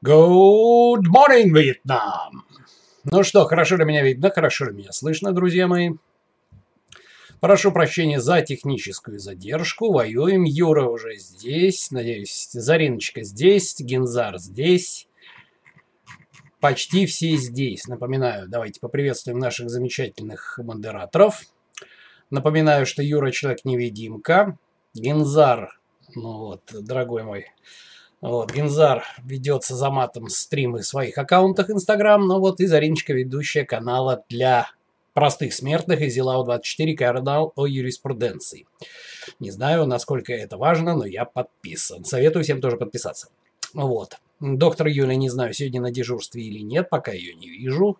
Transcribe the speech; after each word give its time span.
Good 0.00 1.08
morning, 1.08 1.50
Vietnam! 1.52 2.42
Ну 3.02 3.24
что, 3.24 3.46
хорошо 3.46 3.74
ли 3.74 3.84
меня 3.84 4.04
видно, 4.04 4.30
хорошо 4.30 4.66
ли 4.66 4.72
меня 4.72 4.92
слышно, 4.92 5.32
друзья 5.32 5.66
мои? 5.66 5.90
Прошу 7.40 7.72
прощения 7.72 8.20
за 8.20 8.40
техническую 8.42 9.18
задержку. 9.18 9.90
Воюем. 9.92 10.44
Юра 10.44 10.84
уже 10.84 11.16
здесь. 11.16 11.90
Надеюсь, 11.90 12.48
Зариночка 12.52 13.24
здесь. 13.24 13.74
Гензар 13.80 14.38
здесь. 14.38 15.08
Почти 16.60 17.04
все 17.06 17.34
здесь. 17.34 17.88
Напоминаю, 17.88 18.46
давайте 18.48 18.78
поприветствуем 18.78 19.40
наших 19.40 19.68
замечательных 19.68 20.60
модераторов. 20.62 21.42
Напоминаю, 22.30 22.86
что 22.86 23.02
Юра 23.02 23.32
человек-невидимка. 23.32 24.56
Гензар, 24.94 25.76
ну 26.14 26.38
вот, 26.38 26.62
дорогой 26.72 27.24
мой, 27.24 27.46
вот, 28.20 28.52
Гензар 28.52 29.04
ведется 29.22 29.76
за 29.76 29.90
матом 29.90 30.28
стримы 30.28 30.80
в 30.80 30.86
своих 30.86 31.18
аккаунтах 31.18 31.70
Инстаграм, 31.70 32.26
ну 32.26 32.40
вот 32.40 32.60
и 32.60 32.66
Зариночка, 32.66 33.12
ведущая 33.12 33.64
канала 33.64 34.24
для 34.28 34.70
простых 35.14 35.52
смертных 35.52 36.00
и 36.00 36.06
Зилау24 36.06 36.94
канал 36.94 37.52
о 37.54 37.66
юриспруденции. 37.66 38.66
Не 39.38 39.50
знаю, 39.50 39.86
насколько 39.86 40.32
это 40.32 40.56
важно, 40.56 40.94
но 40.94 41.06
я 41.06 41.24
подписан. 41.24 42.04
Советую 42.04 42.44
всем 42.44 42.60
тоже 42.60 42.76
подписаться. 42.76 43.28
Вот. 43.72 44.16
Доктор 44.40 44.86
Юля, 44.88 45.14
не 45.16 45.28
знаю, 45.28 45.52
сегодня 45.54 45.80
на 45.80 45.90
дежурстве 45.90 46.42
или 46.42 46.60
нет, 46.60 46.88
пока 46.88 47.12
ее 47.12 47.34
не 47.34 47.48
вижу. 47.48 47.98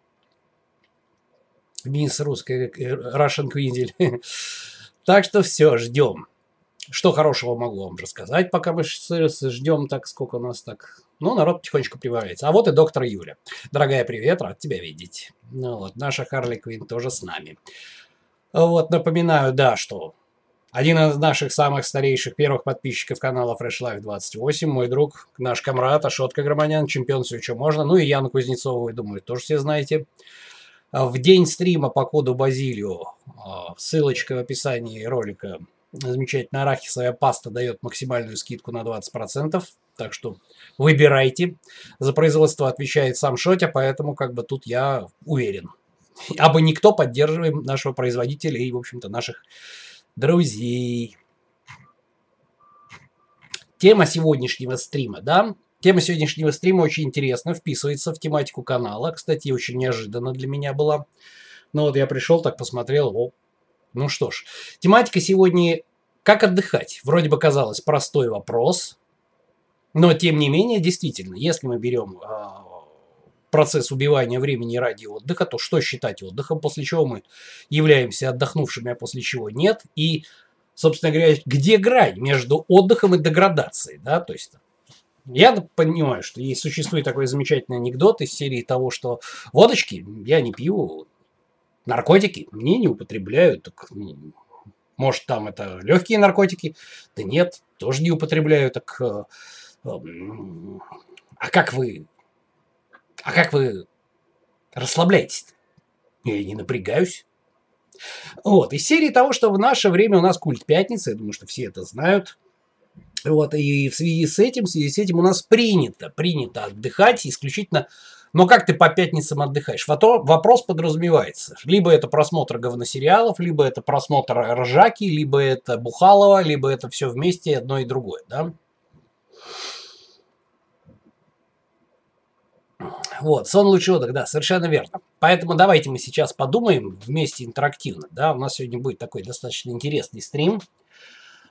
Мисс 1.85 2.21
русская, 2.21 2.71
э, 2.77 2.95
Russian 2.95 3.49
Quinzel. 3.53 3.91
так 5.05 5.25
что 5.25 5.43
все, 5.43 5.77
ждем. 5.77 6.27
Что 6.91 7.13
хорошего 7.13 7.57
могу 7.57 7.85
вам 7.85 7.97
рассказать, 7.97 8.51
пока 8.51 8.73
мы 8.73 8.83
ждем 8.83 9.89
так, 9.89 10.07
сколько 10.07 10.37
у 10.37 10.41
нас 10.41 10.63
так. 10.63 11.03
Ну, 11.21 11.35
народ 11.35 11.59
потихонечку 11.59 11.99
прибавляется. 11.99 12.49
А 12.49 12.53
вот 12.53 12.69
и 12.69 12.73
доктор 12.73 13.03
Юля. 13.03 13.37
Дорогая, 13.73 14.05
привет, 14.05 14.41
рад 14.41 14.59
тебя 14.59 14.81
видеть. 14.81 15.33
Ну 15.51 15.77
вот, 15.77 15.97
наша 15.97 16.25
Харли 16.25 16.57
Квин 16.57 16.87
тоже 16.87 17.11
с 17.11 17.23
нами. 17.23 17.59
Вот, 18.53 18.91
напоминаю, 18.91 19.53
да, 19.53 19.77
что 19.77 20.15
один 20.71 20.99
из 20.99 21.17
наших 21.17 21.53
самых 21.53 21.87
старейших 21.87 22.37
первых 22.37 22.65
подписчиков 22.65 23.19
канала 23.19 23.57
Fresh 23.61 23.83
Life 23.83 24.01
28, 24.01 24.69
мой 24.69 24.89
друг, 24.89 25.29
наш 25.39 25.61
комрад 25.61 26.05
Ашотка 26.05 26.43
Громанян, 26.43 26.87
чемпион 26.87 27.23
все, 27.23 27.41
что 27.41 27.55
можно. 27.55 27.85
Ну 27.85 27.97
и 27.97 28.07
Яну 28.07 28.31
Кузнецову, 28.31 28.85
вы, 28.85 28.93
думаю, 28.93 29.21
тоже 29.21 29.43
все 29.43 29.59
знаете. 29.59 30.07
В 30.93 31.19
день 31.19 31.47
стрима 31.47 31.91
по 31.91 32.07
коду 32.07 32.35
Базилио, 32.35 33.15
а, 33.37 33.75
ссылочка 33.77 34.35
в 34.35 34.39
описании 34.39 35.05
ролика, 35.05 35.59
замечательная 35.93 36.63
арахисовая 36.63 37.13
паста 37.13 37.51
дает 37.51 37.83
максимальную 37.83 38.37
скидку 38.37 38.73
на 38.73 38.83
20%. 38.83 39.63
Так 39.97 40.13
что 40.13 40.37
выбирайте. 40.77 41.57
За 41.99 42.13
производство 42.13 42.69
отвечает 42.69 43.17
сам 43.17 43.37
Шотя, 43.37 43.69
поэтому 43.69 44.15
как 44.15 44.35
бы 44.35 44.43
тут 44.43 44.67
я 44.67 45.07
уверен. 45.25 45.71
Абы 46.39 46.63
никто 46.63 46.93
поддерживаем 46.93 47.63
нашего 47.63 47.93
производителя 47.93 48.59
и, 48.61 48.73
в 48.73 48.77
общем-то, 48.77 49.09
наших 49.09 49.43
друзей. 50.17 51.17
Тема 53.79 54.07
сегодняшнего 54.07 54.77
стрима, 54.77 55.21
да? 55.21 55.55
Тема 55.81 56.01
сегодняшнего 56.01 56.51
стрима 56.51 56.83
очень 56.83 57.05
интересна, 57.05 57.55
вписывается 57.55 58.13
в 58.13 58.19
тематику 58.19 58.63
канала. 58.63 59.13
Кстати, 59.13 59.53
очень 59.53 59.79
неожиданно 59.79 60.33
для 60.33 60.49
меня 60.49 60.75
была. 60.75 61.07
Ну 61.73 61.83
вот 61.83 61.97
я 61.97 62.07
пришел, 62.07 62.43
так 62.43 62.57
посмотрел, 62.57 63.17
о, 63.17 63.31
ну 63.95 64.09
что 64.09 64.31
ж, 64.31 64.45
тематика 64.79 65.21
сегодня 65.21 65.83
«Как 66.23 66.43
отдыхать?» 66.43 67.01
Вроде 67.05 67.29
бы 67.29 67.39
казалось 67.39 67.81
простой 67.81 68.29
вопрос, 68.29 68.99
но 69.95 70.13
тем 70.15 70.37
не 70.37 70.49
менее, 70.49 70.81
действительно, 70.81 71.35
если 71.35 71.67
мы 71.67 71.79
берем 71.79 72.21
э, 72.23 72.49
процесс 73.51 73.91
убивания 73.91 74.39
времени 74.39 74.77
ради 74.77 75.07
отдыха, 75.07 75.47
то 75.47 75.59
что 75.59 75.81
считать 75.81 76.23
отдыхом, 76.23 76.61
после 76.61 76.85
чего 76.85 77.07
мы 77.07 77.23
являемся 77.71 78.31
отдохнувшими, 78.31 78.93
а 78.93 78.95
после 78.95 79.23
чего 79.23 79.51
нет, 79.51 79.83
и, 79.97 80.25
собственно 80.75 81.13
говоря, 81.13 81.37
где 81.47 81.79
грань 81.79 82.21
между 82.21 82.65
отдыхом 82.69 83.15
и 83.15 83.19
деградацией, 83.19 83.99
да, 83.99 84.21
то 84.21 84.33
есть 84.33 84.53
я 85.27 85.53
понимаю, 85.75 86.23
что 86.23 86.41
есть, 86.41 86.63
существует 86.63 87.05
такой 87.05 87.27
замечательный 87.27 87.77
анекдот 87.77 88.21
из 88.21 88.33
серии 88.33 88.63
того, 88.63 88.91
что 88.91 89.21
водочки 89.53 90.07
я 90.25 90.41
не 90.41 90.53
пью, 90.53 91.07
наркотики 91.89 92.49
мне 92.53 92.77
не 92.77 92.87
употребляют, 92.87 93.63
так, 93.63 93.87
ну, 93.91 94.17
может, 94.99 95.25
там 95.27 95.49
это 95.49 95.81
легкие 95.83 96.19
наркотики? 96.19 96.77
Да 97.17 97.23
нет, 97.23 97.63
тоже 97.79 98.03
не 98.03 98.11
употребляю. 98.11 98.71
Так, 98.71 99.01
э, 99.01 99.25
а 99.85 101.49
как 101.51 101.73
вы, 101.73 102.07
а 103.23 103.33
как 103.33 103.53
вы 103.55 103.87
расслабляетесь? 104.75 105.47
-то? 106.25 106.31
Я 106.31 106.45
не 106.45 106.55
напрягаюсь. 106.55 107.25
Вот, 108.45 108.75
из 108.75 108.87
серии 108.87 109.09
того, 109.09 109.33
что 109.33 109.51
в 109.51 109.59
наше 109.59 109.89
время 109.89 110.19
у 110.19 110.21
нас 110.21 110.37
культ 110.37 110.67
пятницы, 110.67 111.11
я 111.11 111.17
думаю, 111.17 111.33
что 111.33 111.47
все 111.47 111.65
это 111.65 111.83
знают. 111.83 112.39
Вот, 113.25 113.55
и 113.55 113.89
в 113.89 113.95
связи 113.95 114.27
с 114.27 114.39
этим, 114.39 114.65
в 114.65 114.69
связи 114.69 114.91
с 114.91 114.99
этим 114.99 115.19
у 115.19 115.23
нас 115.23 115.43
принято, 115.43 116.11
принято 116.11 116.65
отдыхать 116.65 117.27
исключительно 117.27 117.89
но 118.33 118.47
как 118.47 118.67
ты 118.67 118.75
по 118.75 118.89
пятницам 118.89 119.41
отдыхаешь? 119.43 119.87
Вопрос 119.89 120.63
подразумевается. 120.63 121.57
Либо 121.65 121.91
это 121.91 122.09
просмотр 122.09 122.59
говносериалов, 122.59 123.41
либо 123.41 123.65
это 123.65 123.83
просмотр 123.83 124.39
ржаки, 124.39 125.05
либо 125.05 125.39
это 125.39 125.79
бухалова, 125.79 126.43
либо 126.43 126.69
это 126.69 126.89
все 126.89 127.09
вместе 127.09 127.59
одно 127.59 127.79
и 127.79 127.85
другое, 127.85 128.23
да? 128.29 128.53
Вот, 133.21 133.49
сон 133.49 133.67
лучший 133.67 133.97
отдых, 133.97 134.13
да, 134.13 134.27
совершенно 134.27 134.67
верно. 134.67 135.01
Поэтому 135.19 135.55
давайте 135.55 135.91
мы 135.91 135.99
сейчас 135.99 136.33
подумаем 136.33 137.01
вместе 137.05 137.45
интерактивно, 137.45 138.07
да, 138.13 138.33
у 138.33 138.39
нас 138.39 138.55
сегодня 138.55 138.79
будет 138.79 138.99
такой 138.99 139.25
достаточно 139.25 139.71
интересный 139.71 140.23
стрим 140.23 140.61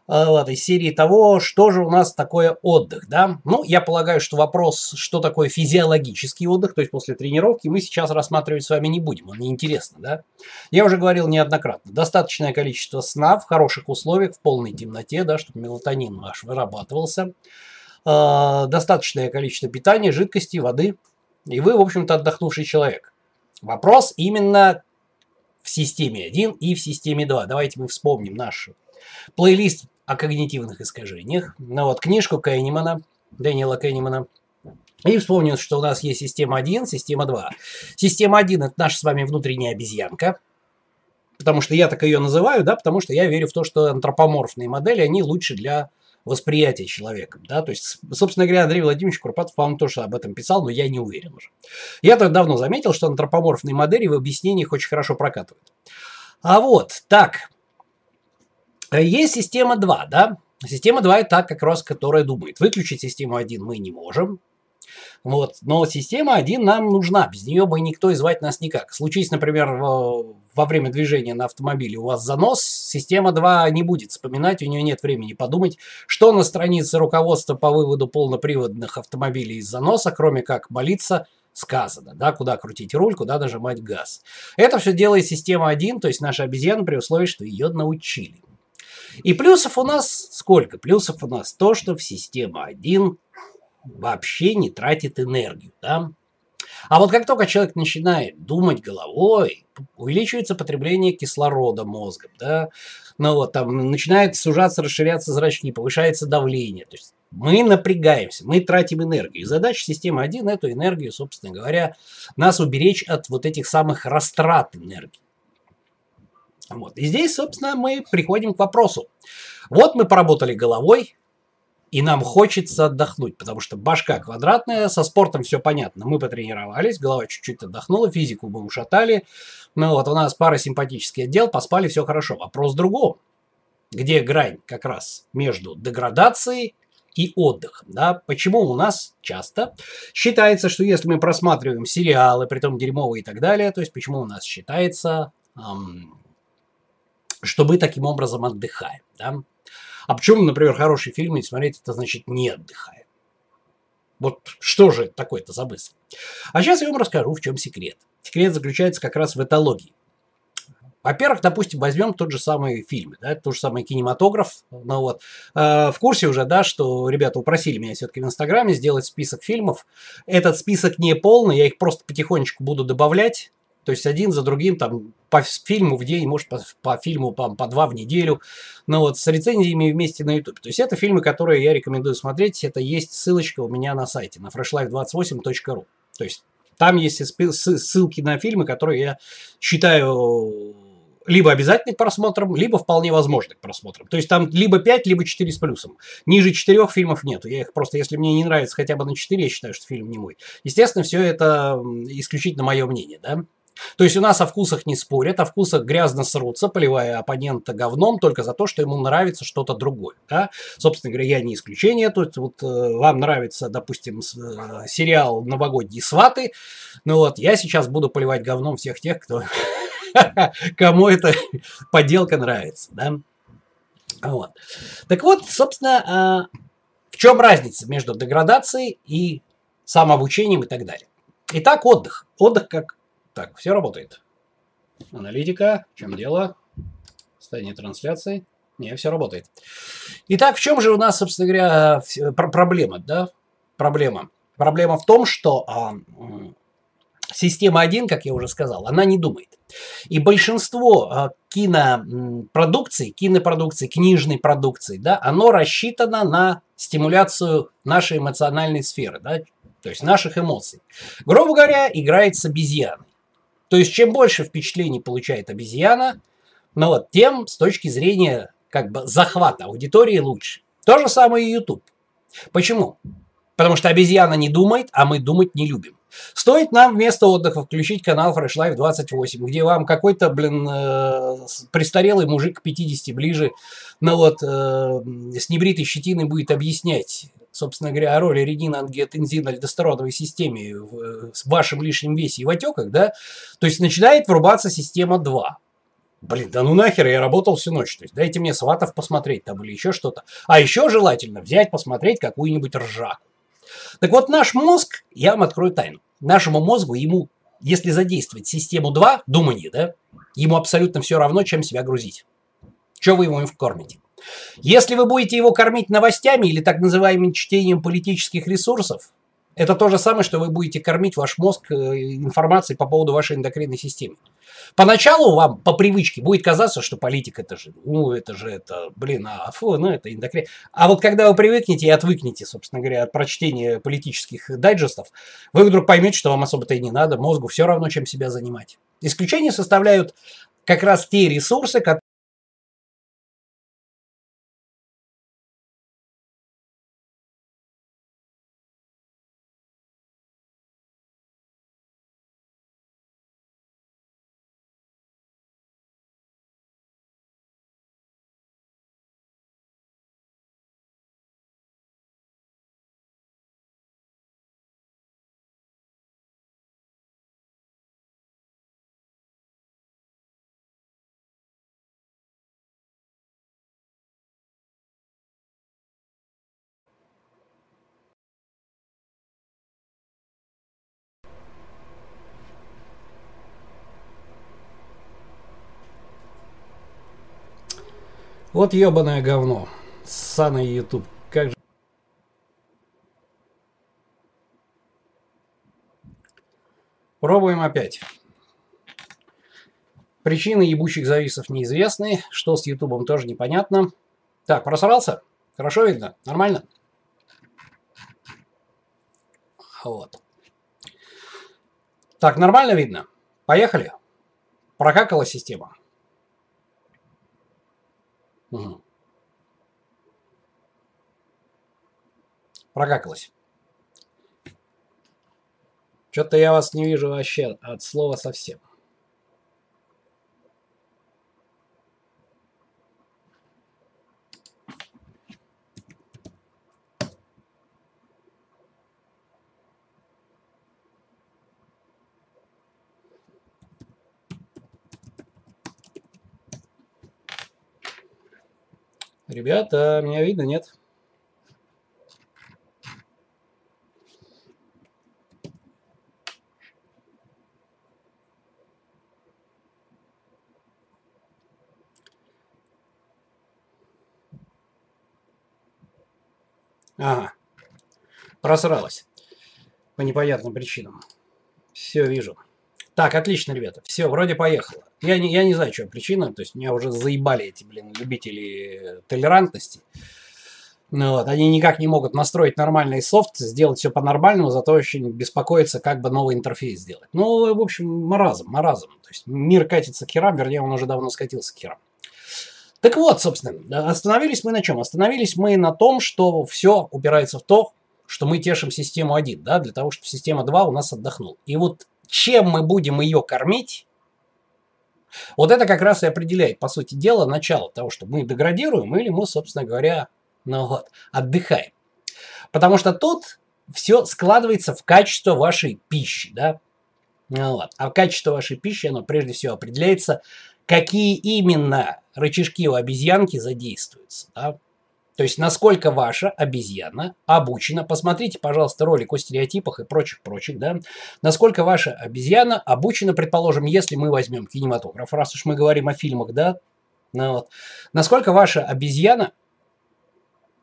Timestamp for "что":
1.41-1.69, 4.21-4.37, 4.95-5.19, 35.57-35.77, 41.61-41.75, 42.99-43.13, 43.63-43.91, 52.93-53.07, 76.07-76.31, 87.25-87.43, 91.73-91.95, 123.59-123.77, 140.67-140.83, 147.41-147.65, 154.59-154.89, 166.65-167.07, 199.73-199.85, 208.67-208.81, 245.27-245.63, 273.75-273.89, 312.99-313.15, 320.23-320.39, 326.83-326.95, 336.19-336.29, 402.31-402.55, 475.71-475.85, 495.99-496.45, 498.07-498.25, 507.89-508.05, 512.77-512.93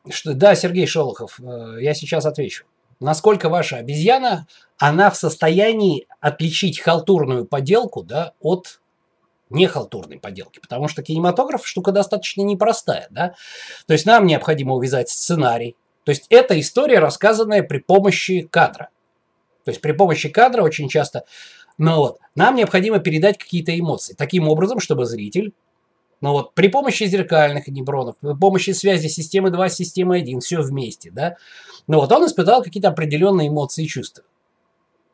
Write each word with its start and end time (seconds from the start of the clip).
что, 0.09 0.33
да, 0.33 0.55
Сергей 0.55 0.87
Шолохов, 0.87 1.37
э, 1.41 1.77
я 1.81 1.93
сейчас 1.93 2.25
отвечу, 2.25 2.63
насколько 3.01 3.49
ваша 3.49 3.75
обезьяна, 3.75 4.47
она 4.77 5.09
в 5.09 5.17
состоянии 5.17 6.07
отличить 6.21 6.79
халтурную 6.79 7.45
поделку, 7.45 8.03
да, 8.03 8.31
от 8.39 8.79
не 9.49 9.67
халтурной 9.67 10.19
поделки, 10.19 10.59
потому 10.59 10.87
что 10.87 11.03
кинематограф 11.03 11.67
штука 11.67 11.91
достаточно 11.91 12.41
непростая, 12.41 13.07
да. 13.09 13.35
То 13.87 13.93
есть 13.93 14.05
нам 14.05 14.25
необходимо 14.25 14.73
увязать 14.73 15.09
сценарий. 15.09 15.75
То 16.03 16.11
есть 16.11 16.25
это 16.29 16.59
история, 16.59 16.99
рассказанная 16.99 17.63
при 17.63 17.79
помощи 17.79 18.41
кадра. 18.41 18.89
То 19.63 19.71
есть 19.71 19.81
при 19.81 19.91
помощи 19.91 20.29
кадра 20.29 20.61
очень 20.61 20.89
часто, 20.89 21.25
ну 21.77 21.97
вот, 21.97 22.19
нам 22.35 22.55
необходимо 22.55 22.99
передать 22.99 23.37
какие-то 23.37 23.77
эмоции. 23.77 24.13
Таким 24.13 24.47
образом, 24.47 24.79
чтобы 24.79 25.05
зритель 25.05 25.53
ну 26.21 26.31
вот, 26.31 26.53
при 26.53 26.69
помощи 26.69 27.03
зеркальных 27.03 27.67
нейронов, 27.67 28.17
при 28.17 28.33
помощи 28.33 28.71
связи 28.71 29.07
системы 29.07 29.51
2 29.51 29.69
с 29.69 29.75
системой 29.75 30.21
1, 30.21 30.39
все 30.39 30.61
вместе, 30.61 31.11
да, 31.11 31.35
ну 31.87 31.99
вот 31.99 32.11
он 32.11 32.25
испытал 32.25 32.63
какие-то 32.63 32.89
определенные 32.89 33.49
эмоции 33.49 33.83
и 33.83 33.87
чувства. 33.87 34.23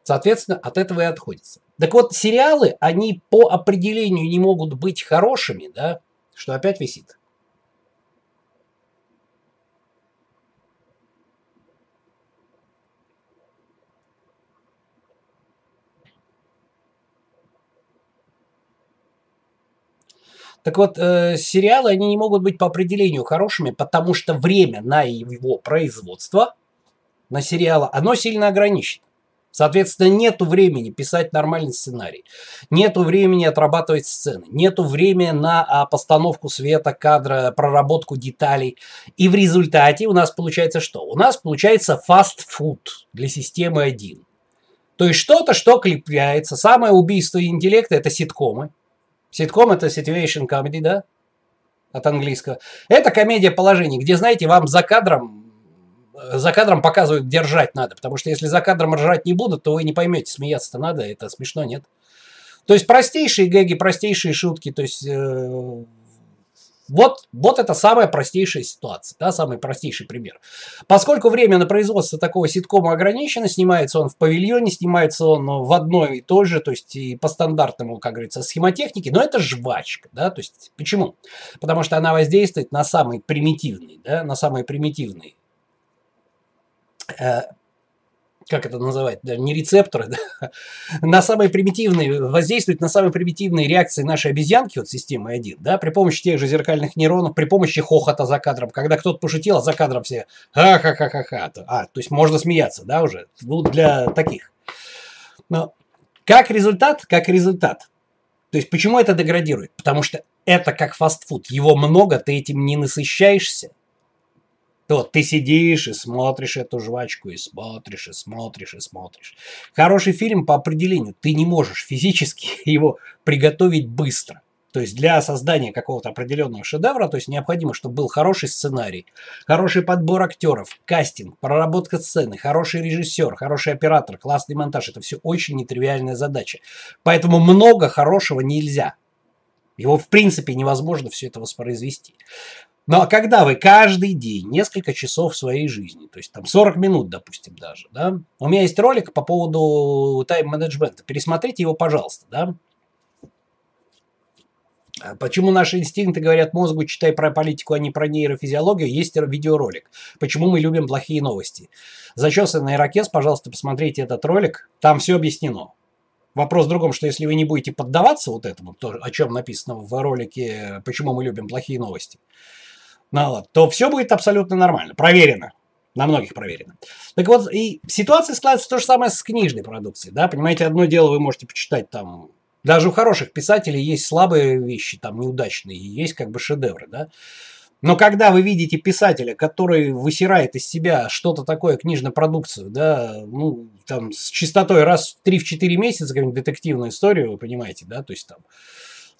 Соответственно, 0.03 0.58
от 0.58 0.77
этого 0.77 1.01
и 1.01 1.05
отходится. 1.05 1.62
Так 1.79 1.93
вот, 1.93 2.13
сериалы, 2.13 2.75
они 2.79 3.22
по 3.29 3.50
определению 3.50 4.27
не 4.27 4.39
могут 4.39 4.74
быть 4.74 5.03
хорошими, 5.03 5.72
да, 5.74 6.00
что 6.34 6.53
опять 6.53 6.79
висит. 6.79 7.17
Так 20.63 20.77
вот, 20.77 20.98
э, 20.98 21.38
сериалы, 21.38 21.91
они 21.91 22.08
не 22.08 22.17
могут 22.17 22.43
быть 22.43 22.58
по 22.58 22.67
определению 22.67 23.24
хорошими, 23.24 23.72
потому 23.72 24.13
что 24.13 24.36
время 24.36 24.81
на 24.81 25.01
его 25.01 25.58
производство, 25.58 26.53
на 27.29 27.41
сериалы, 27.41 27.89
оно 27.91 28.13
сильно 28.13 28.48
ограничено. 28.48 29.03
Соответственно, 29.51 30.08
нету 30.08 30.46
времени 30.46 30.91
писать 30.91 31.34
нормальный 31.34 31.74
сценарий, 31.74 32.24
нету 32.70 33.03
времени 33.03 33.43
отрабатывать 33.46 34.08
сцены, 34.08 34.46
нету 34.50 34.86
времени 34.86 35.31
на 35.31 35.63
а, 35.63 35.86
постановку 35.86 36.48
света, 36.48 36.93
кадра, 36.93 37.51
проработку 37.55 38.15
деталей. 38.15 38.77
И 39.17 39.27
в 39.27 39.36
результате 39.36 40.08
у 40.08 40.13
нас 40.13 40.31
получается 40.31 40.79
что? 40.79 41.03
У 41.03 41.17
нас 41.17 41.36
получается 41.36 41.98
фастфуд 41.98 43.08
для 43.12 43.27
системы 43.27 43.84
1. 43.84 44.25
То 44.96 45.05
есть 45.05 45.20
что-то, 45.20 45.53
что 45.53 45.79
клепляется. 45.79 46.55
Самое 46.55 46.93
убийство 46.93 47.43
интеллекта– 47.43 47.96
это 47.98 48.10
ситкомы. 48.10 48.70
Ситком– 49.31 49.72
это 49.72 49.88
situation 49.88 50.48
comedy, 50.48 50.79
да? 50.79 51.03
От 51.91 52.08
английского. 52.08 52.60
Это 52.88 53.12
комедия 53.12 53.51
положений, 53.51 54.00
где, 54.00 54.15
знаете, 54.15 54.48
вам 54.48 54.67
за 54.67 54.81
кадром 54.84 55.40
за 56.34 56.51
кадром 56.51 56.82
показывают, 56.82 57.25
где 57.25 57.42
ржать 57.42 57.75
надо. 57.75 57.96
Потому 57.96 58.18
что 58.18 58.30
если 58.30 58.48
за 58.48 58.62
кадром 58.62 58.96
ржать 58.96 59.25
не 59.25 59.34
будут, 59.34 59.63
то 59.63 59.74
вы 59.74 59.84
не 59.84 59.94
поймете, 59.94 60.32
смеяться-то 60.32 60.78
надо, 60.78 61.04
это 61.04 61.30
смешно, 61.30 61.63
нет? 61.63 61.84
То 62.66 62.74
есть 62.74 62.88
простейшие 62.88 63.50
гэги, 63.50 63.74
простейшие 63.74 64.34
шутки, 64.34 64.72
то 64.72 64.84
есть 64.84 65.06
э, 65.06 65.84
вот, 66.92 67.28
вот 67.32 67.58
это 67.58 67.74
самая 67.74 68.08
простейшая 68.08 68.63
ситуация, 68.63 69.16
да, 69.18 69.32
самый 69.32 69.58
простейший 69.58 70.06
пример. 70.06 70.40
Поскольку 70.88 71.30
время 71.30 71.58
на 71.58 71.66
производство 71.66 72.20
такого 72.20 72.48
ситкома 72.48 72.92
ограничено, 72.92 73.48
снимается 73.48 74.00
он 74.00 74.10
в 74.10 74.18
павильоне, 74.18 74.72
снимается 74.72 75.25
он 75.25 75.46
в 75.46 75.72
одной 75.72 76.18
и 76.18 76.22
той 76.22 76.46
же, 76.46 76.60
то 76.60 76.72
есть 76.72 76.96
и 76.96 77.16
по 77.16 77.30
стандартному, 77.30 77.98
как 77.98 78.13
говорится, 78.13 78.44
схемотехнике, 78.44 79.12
но 79.12 79.24
это 79.24 79.40
жвачка, 79.40 80.10
да, 80.12 80.30
то 80.30 80.40
есть 80.40 80.72
почему? 80.75 81.16
Потому 81.60 81.84
что 81.84 81.98
она 81.98 82.12
воздействует 82.12 82.72
на 82.72 82.84
самый 82.84 83.22
примитивный, 83.22 84.01
да, 84.04 84.24
на 84.24 84.36
самый 84.36 84.63
примитивный 84.66 85.36
как 88.51 88.65
это 88.65 88.80
называть, 88.80 89.20
да, 89.24 89.38
не 89.38 89.53
рецепторы, 89.53 90.08
да, 90.41 90.51
на 91.01 91.22
самые 91.22 91.50
примитивные, 91.50 92.22
воздействуют 92.22 92.82
на 92.82 92.89
самые 92.89 93.12
примитивные 93.12 93.68
реакции 93.68 94.03
нашей 94.03 94.32
обезьянки, 94.32 94.80
вот 94.80 94.89
системы 94.89 95.32
1, 95.32 95.58
да, 95.60 95.77
при 95.77 95.89
помощи 95.89 96.22
тех 96.22 96.39
же 96.39 96.48
зеркальных 96.48 96.96
нейронов, 96.96 97.34
при 97.34 97.46
помощи 97.46 97.82
хохота 97.82 98.25
за 98.25 98.39
кадром, 98.39 98.70
когда 98.70 98.98
кто-то 98.98 99.20
пошутил, 99.20 99.58
а 99.58 99.62
за 99.62 99.74
кадром 99.74 100.03
все 100.03 100.25
ха-ха-ха-ха-ха, 100.51 101.51
а, 101.68 101.86
то 101.86 102.00
есть 102.00 102.12
можно 102.12 102.38
смеяться, 102.38 102.84
да, 102.84 103.03
уже, 103.03 103.27
ну, 103.41 103.62
для 103.62 104.08
таких. 104.08 104.51
Но 105.50 105.74
как 106.25 106.51
результат, 106.51 107.06
как 107.06 107.30
результат, 107.30 107.89
то 108.51 108.58
есть 108.58 108.70
почему 108.70 109.00
это 109.00 109.13
деградирует? 109.13 109.72
Потому 109.77 110.03
что 110.03 110.24
это 110.46 110.74
как 110.74 110.96
фастфуд, 110.96 111.50
его 111.50 111.75
много, 111.75 112.20
ты 112.20 112.38
этим 112.38 112.65
не 112.65 112.75
насыщаешься, 112.75 113.72
то 114.91 115.03
ты 115.03 115.24
сидишь 115.24 115.88
и 115.88 115.93
смотришь 115.93 116.57
эту 116.57 116.81
жвачку, 116.81 117.29
и 117.29 117.38
смотришь, 117.38 118.10
и 118.10 118.12
смотришь, 118.12 118.74
и 118.74 118.81
смотришь. 118.81 119.38
Хороший 119.74 120.12
фильм 120.12 120.45
по 120.45 120.55
определению. 120.55 121.15
Ты 121.21 121.33
не 121.33 121.45
можешь 121.45 121.86
физически 121.86 122.50
его 122.69 122.98
приготовить 123.24 123.88
быстро. 123.88 124.41
То 124.74 124.81
есть 124.81 124.98
для 124.98 125.21
создания 125.21 125.71
какого-то 125.71 126.10
определенного 126.10 126.65
шедевра, 126.65 127.07
то 127.07 127.15
есть 127.15 127.29
необходимо, 127.29 127.74
чтобы 127.74 127.95
был 127.95 128.10
хороший 128.10 128.50
сценарий, 128.50 129.05
хороший 129.48 129.81
подбор 129.81 130.24
актеров, 130.24 130.77
кастинг, 130.83 131.39
проработка 131.39 131.98
сцены, 131.98 132.38
хороший 132.38 132.81
режиссер, 132.81 133.38
хороший 133.38 133.71
оператор, 133.71 134.17
классный 134.17 134.55
монтаж. 134.55 134.89
Это 134.89 135.00
все 135.00 135.19
очень 135.24 135.55
нетривиальная 135.55 136.15
задача. 136.15 136.60
Поэтому 137.03 137.39
много 137.39 137.88
хорошего 137.88 138.41
нельзя. 138.41 138.95
Его 139.77 139.98
в 139.98 140.10
принципе 140.10 140.53
невозможно 140.53 141.10
все 141.10 141.27
это 141.27 141.39
воспроизвести. 141.39 142.15
Но 142.88 143.08
когда 143.08 143.46
вы 143.46 143.56
каждый 143.56 144.14
день, 144.14 144.50
несколько 144.50 144.94
часов 144.94 145.38
своей 145.38 145.68
жизни, 145.68 146.08
то 146.08 146.18
есть 146.18 146.32
там 146.32 146.46
40 146.46 146.78
минут, 146.78 147.10
допустим, 147.10 147.56
даже, 147.56 147.88
да, 147.92 148.20
у 148.40 148.50
меня 148.50 148.64
есть 148.64 148.78
ролик 148.80 149.14
по 149.14 149.22
поводу 149.22 150.26
тайм-менеджмента, 150.26 151.04
пересмотрите 151.04 151.64
его, 151.64 151.74
пожалуйста, 151.74 152.26
да, 152.30 152.56
а 155.02 155.16
Почему 155.16 155.52
наши 155.52 155.80
инстинкты 155.80 156.20
говорят 156.20 156.54
мозгу, 156.54 156.86
читай 156.86 157.12
про 157.12 157.32
политику, 157.32 157.74
а 157.74 157.80
не 157.80 157.92
про 157.92 158.08
нейрофизиологию, 158.08 158.90
есть 158.90 159.16
видеоролик. 159.16 159.90
Почему 160.20 160.50
мы 160.50 160.60
любим 160.60 160.88
плохие 160.88 161.22
новости. 161.22 161.70
Зачесанный 162.16 162.76
ирокез, 162.76 163.10
пожалуйста, 163.10 163.50
посмотрите 163.50 164.04
этот 164.04 164.24
ролик, 164.26 164.70
там 164.80 165.00
все 165.00 165.16
объяснено. 165.16 165.74
Вопрос 166.34 166.66
в 166.66 166.70
другом, 166.70 166.94
что 166.94 167.08
если 167.08 167.26
вы 167.26 167.36
не 167.36 167.46
будете 167.46 167.74
поддаваться 167.74 168.32
вот 168.32 168.46
этому, 168.46 168.74
то, 168.74 168.98
о 169.02 169.12
чем 169.12 169.34
написано 169.34 169.76
в 169.76 170.02
ролике 170.02 170.82
«Почему 170.86 171.14
мы 171.14 171.24
любим 171.26 171.48
плохие 171.48 171.80
новости», 171.80 172.20
ну, 173.12 173.30
вот, 173.30 173.51
то 173.51 173.70
все 173.70 173.89
будет 173.89 174.12
абсолютно 174.12 174.56
нормально, 174.56 174.96
проверено. 174.96 175.51
На 175.94 176.08
многих 176.08 176.34
проверено. 176.34 176.77
Так 177.15 177.27
вот, 177.27 177.51
и 177.53 177.82
ситуация 177.86 178.34
складывается 178.34 178.70
то 178.70 178.77
же 178.77 178.86
самое 178.86 179.12
с 179.12 179.22
книжной 179.22 179.62
продукцией. 179.62 180.15
Да? 180.15 180.30
Понимаете, 180.30 180.65
одно 180.65 180.86
дело 180.86 181.10
вы 181.10 181.20
можете 181.20 181.46
почитать 181.46 181.89
там 181.89 182.30
даже 182.63 182.89
у 182.89 182.91
хороших 182.91 183.34
писателей 183.34 183.82
есть 183.82 184.06
слабые 184.06 184.60
вещи, 184.60 184.98
там 184.98 185.20
неудачные, 185.20 185.77
есть 185.77 186.13
как 186.13 186.30
бы 186.30 186.39
шедевры, 186.39 186.88
да. 186.88 187.08
Но 187.82 187.96
когда 187.96 188.30
вы 188.30 188.44
видите 188.44 188.77
писателя, 188.77 189.34
который 189.34 189.91
высирает 189.91 190.56
из 190.56 190.68
себя 190.68 191.10
что-то 191.10 191.44
такое, 191.44 191.77
книжную 191.77 192.13
продукцию, 192.13 192.70
да, 192.70 193.24
ну, 193.25 193.70
там, 193.88 194.12
с 194.12 194.30
частотой 194.30 194.84
раз 194.84 195.18
в 195.24 195.27
3-4 195.27 195.77
месяца, 195.77 196.13
какую-нибудь 196.13 196.36
детективную 196.36 196.91
историю, 196.91 197.32
вы 197.32 197.38
понимаете, 197.39 197.86
да, 197.88 198.03
то 198.03 198.13
есть 198.13 198.27
там, 198.27 198.38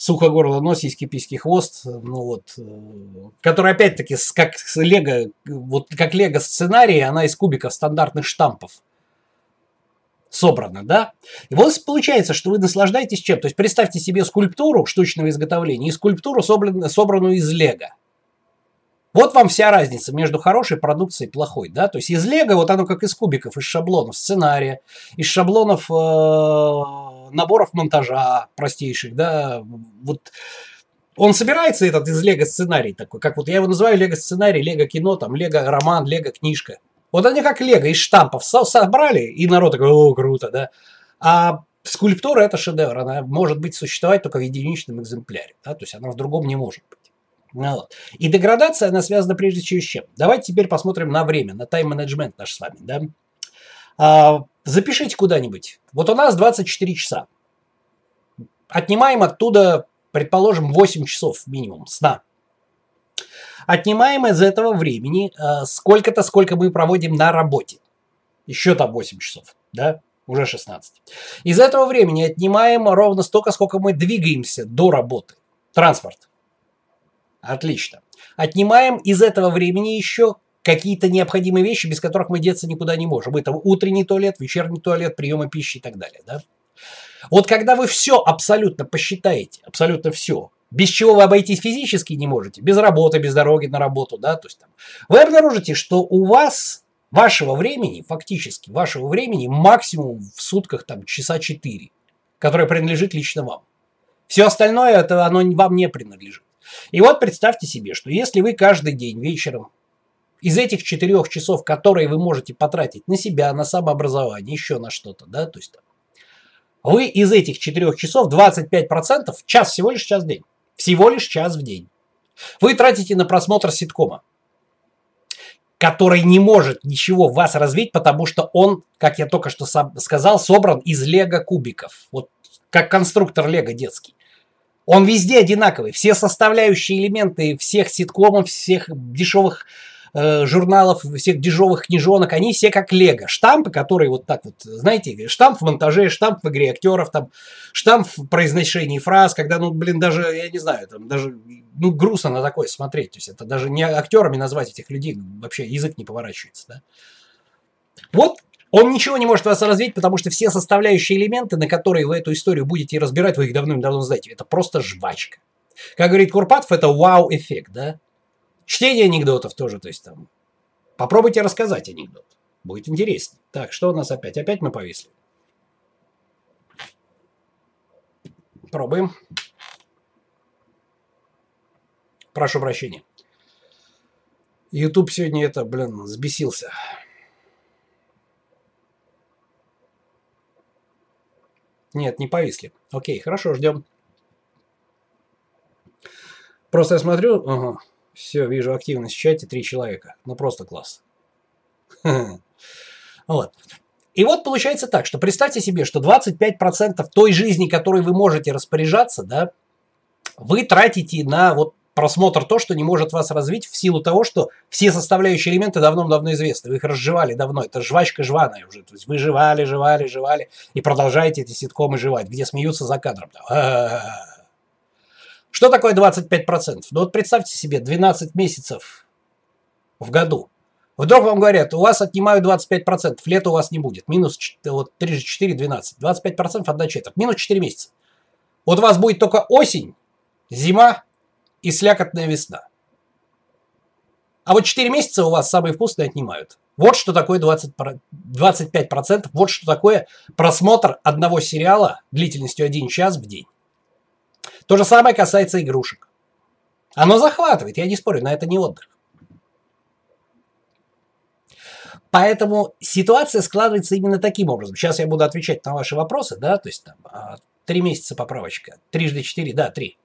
сухо 0.02 0.30
горло, 0.30 0.62
нос, 0.62 0.80
сиськи, 0.80 1.06
письки, 1.06 1.36
хвост, 1.36 1.86
ну 1.86 2.24
вот, 2.24 2.56
э, 2.58 2.64
который 3.40 3.74
опять-таки 3.74 4.16
как 4.34 4.54
лего, 4.76 5.32
вот 5.46 5.90
как 5.96 6.16
лего 6.16 6.40
сценарий, 6.40 7.02
она 7.02 7.26
из 7.26 7.36
кубиков 7.36 7.72
стандартных 7.72 8.26
штампов 8.26 8.72
собрано, 10.32 10.84
да? 10.84 11.12
И 11.50 11.56
вот 11.56 11.86
получается, 11.86 12.34
что 12.34 12.50
вы 12.50 12.58
наслаждаетесь 12.58 13.20
чем? 13.20 13.40
То 13.40 13.46
есть 13.46 13.56
представьте 13.56 14.00
себе 14.00 14.26
скульптуру 14.26 14.88
штучного 14.88 15.30
изготовления 15.30 15.90
и 15.90 15.92
скульптуру, 15.92 16.42
собранную 16.42 17.36
из 17.36 17.52
лего. 17.52 17.94
Вот 19.14 19.36
вам 19.36 19.50
вся 19.50 19.70
разница 19.70 20.16
между 20.16 20.40
хорошей 20.40 20.78
продукцией 20.78 21.28
и 21.28 21.32
плохой, 21.32 21.70
да? 21.70 21.88
То 21.90 22.00
есть 22.00 22.10
из 22.10 22.26
лего, 22.26 22.56
вот 22.56 22.72
оно 22.72 22.88
как 22.88 23.04
из 23.04 23.14
кубиков, 23.14 23.56
из 23.56 23.66
шаблонов 23.66 24.16
сценария, 24.18 24.80
из 25.16 25.28
шаблонов 25.28 25.92
э, 25.92 27.21
наборов 27.34 27.74
монтажа 27.74 28.48
простейших, 28.56 29.16
да? 29.16 29.64
Вот 30.04 30.32
он 31.18 31.34
собирается 31.34 31.86
этот 31.86 32.08
из 32.08 32.22
лего 32.24 32.46
сценарий 32.46 32.94
такой, 32.94 33.20
как 33.20 33.38
вот 33.38 33.48
я 33.48 33.56
его 33.56 33.68
называю 33.68 33.98
лего 33.98 34.16
сценарий, 34.16 34.62
лего 34.62 34.88
кино, 34.88 35.16
там 35.16 35.36
лего 35.36 35.62
роман, 35.62 36.06
лего 36.06 36.32
книжка. 36.32 36.78
Вот 37.12 37.26
они 37.26 37.42
как 37.42 37.60
лего 37.60 37.86
из 37.86 37.98
штампов 37.98 38.44
собрали, 38.44 39.22
и 39.22 39.48
народ 39.48 39.74
такой, 39.74 39.90
о, 39.90 40.14
круто, 40.14 40.50
да. 40.50 40.70
А 41.20 41.64
скульптура– 41.84 42.42
это 42.42 42.58
шедевр, 42.58 42.98
она 42.98 43.22
может 43.22 43.60
быть 43.60 43.76
существовать 43.76 44.24
только 44.24 44.38
в 44.38 44.42
единичном 44.42 45.02
экземпляре, 45.02 45.56
да, 45.64 45.74
то 45.74 45.84
есть 45.84 45.94
она 45.94 46.10
в 46.10 46.16
другом 46.16 46.48
не 46.48 46.56
может 46.56 46.84
быть. 46.90 47.00
Ну, 47.54 47.70
вот. 47.72 47.94
И 48.18 48.30
деградация, 48.30 48.90
она 48.90 49.02
связана 49.02 49.36
прежде 49.36 49.60
всего 49.60 49.82
с 49.82 49.84
чем? 49.84 50.06
Давайте 50.16 50.54
теперь 50.54 50.68
посмотрим 50.68 51.10
на 51.10 51.26
время, 51.26 51.54
на 51.54 51.66
тайм-менеджмент 51.66 52.38
наш 52.38 52.54
с 52.54 52.60
вами, 52.60 52.78
да. 52.80 53.02
А, 53.98 54.44
запишите 54.64 55.16
куда-нибудь. 55.16 55.80
Вот 55.94 56.10
у 56.10 56.16
нас 56.16 56.36
24 56.36 56.96
часа. 56.96 57.28
Отнимаем 58.68 59.24
оттуда, 59.24 59.86
предположим, 60.12 60.72
8 60.72 61.06
часов 61.06 61.46
минимум 61.48 61.88
сна 61.88 62.22
отнимаем 63.68 64.28
из 64.28 64.42
этого 64.42 64.74
времени 64.74 65.32
э, 65.32 65.66
сколько-то, 65.66 66.24
сколько 66.24 66.56
мы 66.56 66.72
проводим 66.72 67.16
на 67.16 67.32
работе. 67.32 67.78
Еще 68.48 68.76
там 68.76 68.92
8 68.92 69.20
часов, 69.20 69.56
да? 69.72 70.02
Уже 70.28 70.46
16. 70.46 71.02
Из 71.44 71.60
этого 71.60 71.86
времени 71.86 72.24
отнимаем 72.24 72.88
ровно 72.88 73.24
столько, 73.24 73.52
сколько 73.52 73.80
мы 73.80 73.94
двигаемся 73.94 74.66
до 74.66 74.92
работы. 74.92 75.36
Транспорт. 75.74 76.30
Отлично. 77.42 78.02
Отнимаем 78.36 78.98
из 78.98 79.22
этого 79.22 79.50
времени 79.50 79.90
еще 79.90 80.36
какие-то 80.64 81.10
необходимые 81.10 81.64
вещи, 81.64 81.88
без 81.88 82.00
которых 82.00 82.30
мы 82.30 82.40
деться 82.40 82.68
никуда 82.68 82.96
не 82.96 83.08
можем. 83.08 83.36
Это 83.36 83.52
утренний 83.52 84.04
туалет, 84.04 84.36
вечерний 84.40 84.80
туалет, 84.80 85.16
приемы 85.16 85.50
пищи 85.50 85.78
и 85.78 85.82
так 85.82 85.98
далее. 85.98 86.22
Да? 86.26 86.42
Вот 87.30 87.48
когда 87.48 87.76
вы 87.76 87.88
все 87.88 88.18
абсолютно 88.18 88.86
посчитаете, 88.86 89.62
абсолютно 89.64 90.12
все, 90.12 90.52
без 90.72 90.90
чего 90.90 91.16
вы 91.16 91.24
обойтись 91.24 91.60
физически 91.60 92.14
не 92.14 92.28
можете, 92.28 92.62
без 92.62 92.78
работы, 92.78 93.20
без 93.20 93.34
дороги 93.34 93.68
на 93.68 93.78
работу, 93.78 94.18
да, 94.18 94.36
то 94.36 94.48
есть 94.48 94.60
там, 94.60 94.70
вы 95.10 95.20
обнаружите, 95.20 95.74
что 95.74 96.02
у 96.02 96.26
вас 96.26 96.84
вашего 97.12 97.56
времени, 97.56 98.06
фактически 98.08 98.72
вашего 98.72 99.08
времени 99.08 99.48
максимум 99.48 100.22
в 100.36 100.42
сутках 100.42 100.86
там 100.86 101.04
часа 101.04 101.40
4, 101.40 101.90
которое 102.40 102.68
принадлежит 102.68 103.14
лично 103.14 103.44
вам. 103.44 103.64
Все 104.28 104.46
остальное 104.46 104.98
это 104.98 105.26
оно 105.26 105.42
вам 105.56 105.76
не 105.76 105.90
принадлежит. 105.90 106.44
И 106.92 107.02
вот 107.02 107.20
представьте 107.20 107.68
себе, 107.68 107.94
что 107.94 108.10
если 108.10 108.40
вы 108.40 108.54
каждый 108.54 108.94
день 108.94 109.20
вечером 109.20 109.68
из 110.42 110.58
этих 110.58 110.84
четырех 110.84 111.30
часов, 111.30 111.64
которые 111.64 112.08
вы 112.08 112.18
можете 112.18 112.54
потратить 112.54 113.08
на 113.08 113.16
себя, 113.16 113.54
на 113.54 113.64
самообразование, 113.64 114.54
еще 114.54 114.80
на 114.80 114.90
что-то, 114.90 115.26
да, 115.28 115.46
то 115.46 115.60
есть 115.60 115.74
вы 116.84 117.06
из 117.06 117.32
этих 117.32 117.60
четырех 117.60 117.96
часов 117.96 118.34
25%, 118.34 119.34
час 119.46 119.72
всего 119.72 119.92
лишь 119.92 120.04
час 120.04 120.24
в 120.24 120.28
день. 120.28 120.44
Всего 120.76 121.10
лишь 121.10 121.28
час 121.28 121.56
в 121.56 121.62
день. 121.62 121.88
Вы 122.60 122.74
тратите 122.74 123.16
на 123.16 123.26
просмотр 123.26 123.72
ситкома, 123.72 124.24
который 125.78 126.24
не 126.24 126.40
может 126.40 126.84
ничего 126.84 127.30
в 127.30 127.36
вас 127.36 127.54
развить, 127.54 127.92
потому 127.92 128.26
что 128.26 128.50
он, 128.54 128.84
как 128.98 129.20
я 129.20 129.28
только 129.28 129.52
что 129.52 129.66
сказал, 129.66 130.40
собран 130.40 130.80
из 130.80 131.04
лего-кубиков. 131.04 132.08
Вот 132.12 132.30
как 132.72 132.90
конструктор 132.90 133.48
лего 133.48 133.74
детский. 133.74 134.16
Он 134.88 135.06
везде 135.06 135.38
одинаковый. 135.38 135.92
Все 135.92 136.16
составляющие 136.16 137.00
элементы 137.00 137.56
всех 137.58 137.90
ситкомов, 137.90 138.50
всех 138.50 138.86
дешевых 138.90 139.68
э, 140.14 140.46
журналов, 140.46 141.04
всех 141.16 141.40
дешевых 141.40 141.84
книжонок, 141.84 142.34
они 142.34 142.54
все 142.54 142.70
как 142.70 142.92
лего. 142.92 143.28
Штампы, 143.28 143.72
которые 143.72 144.10
вот 144.10 144.26
так 144.26 144.46
вот, 144.46 144.56
знаете, 144.64 145.28
штамп 145.28 145.60
в 145.60 145.62
монтаже, 145.62 146.10
штамп 146.10 146.40
в 146.44 146.50
игре 146.50 146.72
актеров, 146.72 147.12
там, 147.12 147.32
штамп 147.74 148.08
в 148.08 148.28
произношении 148.28 149.00
фраз, 149.00 149.34
когда, 149.34 149.60
ну, 149.60 149.72
блин, 149.72 150.00
даже, 150.00 150.24
я 150.24 150.50
не 150.50 150.60
знаю, 150.60 150.88
там, 150.88 151.08
даже, 151.08 151.38
ну, 151.78 151.92
грустно 151.92 152.30
на 152.30 152.42
такое 152.42 152.68
смотреть. 152.68 153.12
То 153.12 153.18
есть 153.18 153.30
это 153.30 153.46
даже 153.46 153.70
не 153.70 153.84
актерами 153.84 154.38
назвать 154.38 154.70
этих 154.70 154.90
людей, 154.90 155.18
вообще 155.40 155.66
язык 155.66 155.98
не 155.98 156.06
поворачивается, 156.06 156.66
да. 156.68 156.82
Вот 158.14 158.40
он 158.72 158.92
ничего 158.94 159.18
не 159.18 159.26
может 159.26 159.46
вас 159.46 159.62
развить, 159.62 159.94
потому 159.94 160.18
что 160.18 160.30
все 160.30 160.50
составляющие 160.50 161.18
элементы, 161.18 161.58
на 161.58 161.68
которые 161.68 162.08
вы 162.08 162.18
эту 162.18 162.32
историю 162.32 162.66
будете 162.66 163.00
разбирать, 163.00 163.38
вы 163.38 163.48
их 163.48 163.54
давным-давно 163.54 164.00
знаете. 164.02 164.32
Это 164.32 164.46
просто 164.46 164.82
жвачка. 164.82 165.40
Как 165.98 166.10
говорит 166.10 166.32
Курпатов, 166.32 166.72
это 166.72 166.88
вау-эффект, 166.88 167.72
да? 167.74 168.00
Чтение 168.72 169.04
анекдотов 169.04 169.54
тоже, 169.54 169.82
то 169.82 169.90
есть 169.90 170.02
там. 170.02 170.30
Попробуйте 170.96 171.42
рассказать 171.42 171.90
анекдот. 171.90 172.26
Будет 172.64 172.88
интересно. 172.88 173.38
Так, 173.52 173.74
что 173.74 173.90
у 173.90 173.94
нас 173.94 174.12
опять? 174.12 174.38
Опять 174.38 174.62
мы 174.62 174.72
повисли. 174.72 175.12
Пробуем. 178.72 179.12
Прошу 182.32 182.62
прощения. 182.62 183.04
YouTube 184.72 185.12
сегодня 185.12 185.44
это, 185.44 185.66
блин, 185.66 186.08
сбесился. 186.08 186.72
Нет, 191.94 192.20
не 192.20 192.30
повисли. 192.30 192.72
Окей, 192.90 193.20
хорошо, 193.20 193.54
ждем. 193.54 193.84
Просто 196.70 196.96
я 196.96 197.00
смотрю, 197.00 197.46
ага, 197.46 197.80
все, 198.14 198.48
вижу 198.48 198.74
активность 198.74 199.16
в 199.16 199.18
чате, 199.18 199.48
три 199.48 199.64
человека. 199.64 200.16
Ну, 200.26 200.36
просто 200.36 200.66
класс. 200.66 201.02
Вот. 203.28 203.54
И 204.14 204.26
вот 204.26 204.44
получается 204.44 204.88
так, 204.88 205.06
что 205.06 205.18
представьте 205.18 205.62
себе, 205.62 205.86
что 205.86 206.02
25% 206.02 207.06
той 207.14 207.32
жизни, 207.32 207.70
которой 207.70 208.02
вы 208.02 208.12
можете 208.12 208.52
распоряжаться, 208.52 209.24
да, 209.24 209.52
вы 210.36 210.64
тратите 210.64 211.24
на 211.24 211.54
вот 211.54 211.74
просмотр 211.94 212.44
то, 212.44 212.60
что 212.60 212.74
не 212.74 212.84
может 212.84 213.14
вас 213.14 213.32
развить 213.32 213.68
в 213.68 213.76
силу 213.76 214.02
того, 214.02 214.24
что 214.24 214.50
все 214.70 214.92
составляющие 214.92 215.54
элементы 215.54 215.80
давно-давно 215.80 216.34
известны. 216.34 216.72
Вы 216.72 216.78
их 216.78 216.84
разжевали 216.84 217.34
давно. 217.34 217.64
Это 217.64 217.82
жвачка 217.82 218.24
жваная 218.24 218.66
уже. 218.68 218.84
То 218.84 218.96
есть 218.96 219.08
вы 219.08 219.18
жевали, 219.18 219.64
жевали, 219.64 220.08
жевали 220.08 220.50
и 220.74 220.82
продолжаете 220.82 221.42
эти 221.42 221.52
ситкомы 221.52 221.98
жевать, 221.98 222.28
где 222.28 222.46
смеются 222.46 222.86
за 222.86 222.98
кадром. 222.98 223.30
Что 225.52 225.70
такое 225.70 225.94
25%? 225.94 226.84
Ну 226.92 227.02
вот 227.02 227.12
представьте 227.12 227.56
себе 227.56 227.80
12 227.80 228.34
месяцев 228.36 229.06
в 230.00 230.10
году. 230.10 230.50
Вдруг 230.98 231.24
вам 231.24 231.40
говорят, 231.40 231.74
у 231.74 231.80
вас 231.80 232.02
отнимают 232.02 232.46
25%, 232.46 233.20
лета 233.26 233.50
у 233.50 233.54
вас 233.54 233.72
не 233.72 233.80
будет. 233.80 234.08
Минус 234.08 234.38
вот 234.66 234.92
3 234.98 235.16
же 235.16 235.22
4, 235.22 235.54
12. 235.54 235.98
25% 236.00 236.64
одна 236.68 236.88
четверть. 236.88 237.18
Минус 237.18 237.36
4 237.36 237.60
месяца. 237.60 237.90
Вот 238.66 238.80
у 238.80 238.82
вас 238.82 238.98
будет 238.98 239.20
только 239.20 239.46
осень, 239.50 239.96
зима 240.50 241.04
и 241.62 241.72
слякотная 241.72 242.28
весна. 242.28 242.68
А 244.44 244.54
вот 244.54 244.66
4 244.66 244.90
месяца 244.90 245.26
у 245.26 245.30
вас 245.30 245.50
самые 245.50 245.74
вкусные 245.74 246.08
отнимают. 246.10 246.58
Вот 246.78 246.96
что 246.96 247.14
такое 247.14 247.40
20, 247.40 247.74
25%, 248.14 249.28
вот 249.34 249.50
что 249.50 249.66
такое 249.66 250.08
просмотр 250.36 251.00
одного 251.04 251.40
сериала 251.40 252.02
длительностью 252.12 252.66
1 252.66 252.88
час 252.88 253.18
в 253.18 253.26
день. 253.26 253.46
То 254.66 254.78
же 254.78 254.86
самое 254.86 255.16
касается 255.16 255.62
игрушек. 255.62 256.08
Оно 256.96 257.18
захватывает, 257.18 257.78
я 257.78 257.86
не 257.86 257.96
спорю, 257.96 258.24
но 258.24 258.32
это 258.32 258.46
не 258.46 258.60
отдых. 258.60 258.90
Поэтому 262.10 262.76
ситуация 262.82 263.42
складывается 263.42 263.96
именно 263.96 264.18
таким 264.18 264.50
образом. 264.50 264.76
Сейчас 264.76 265.00
я 265.00 265.08
буду 265.08 265.24
отвечать 265.24 265.64
на 265.66 265.74
ваши 265.74 265.96
вопросы, 265.96 266.38
да, 266.38 266.58
то 266.58 266.68
есть 266.68 266.84
там 266.84 266.96
а, 267.06 267.38
три 267.66 267.82
месяца 267.82 268.16
поправочка, 268.16 268.78
трижды 268.90 269.22
четыре, 269.22 269.54
да, 269.54 269.70
три. 269.70 269.98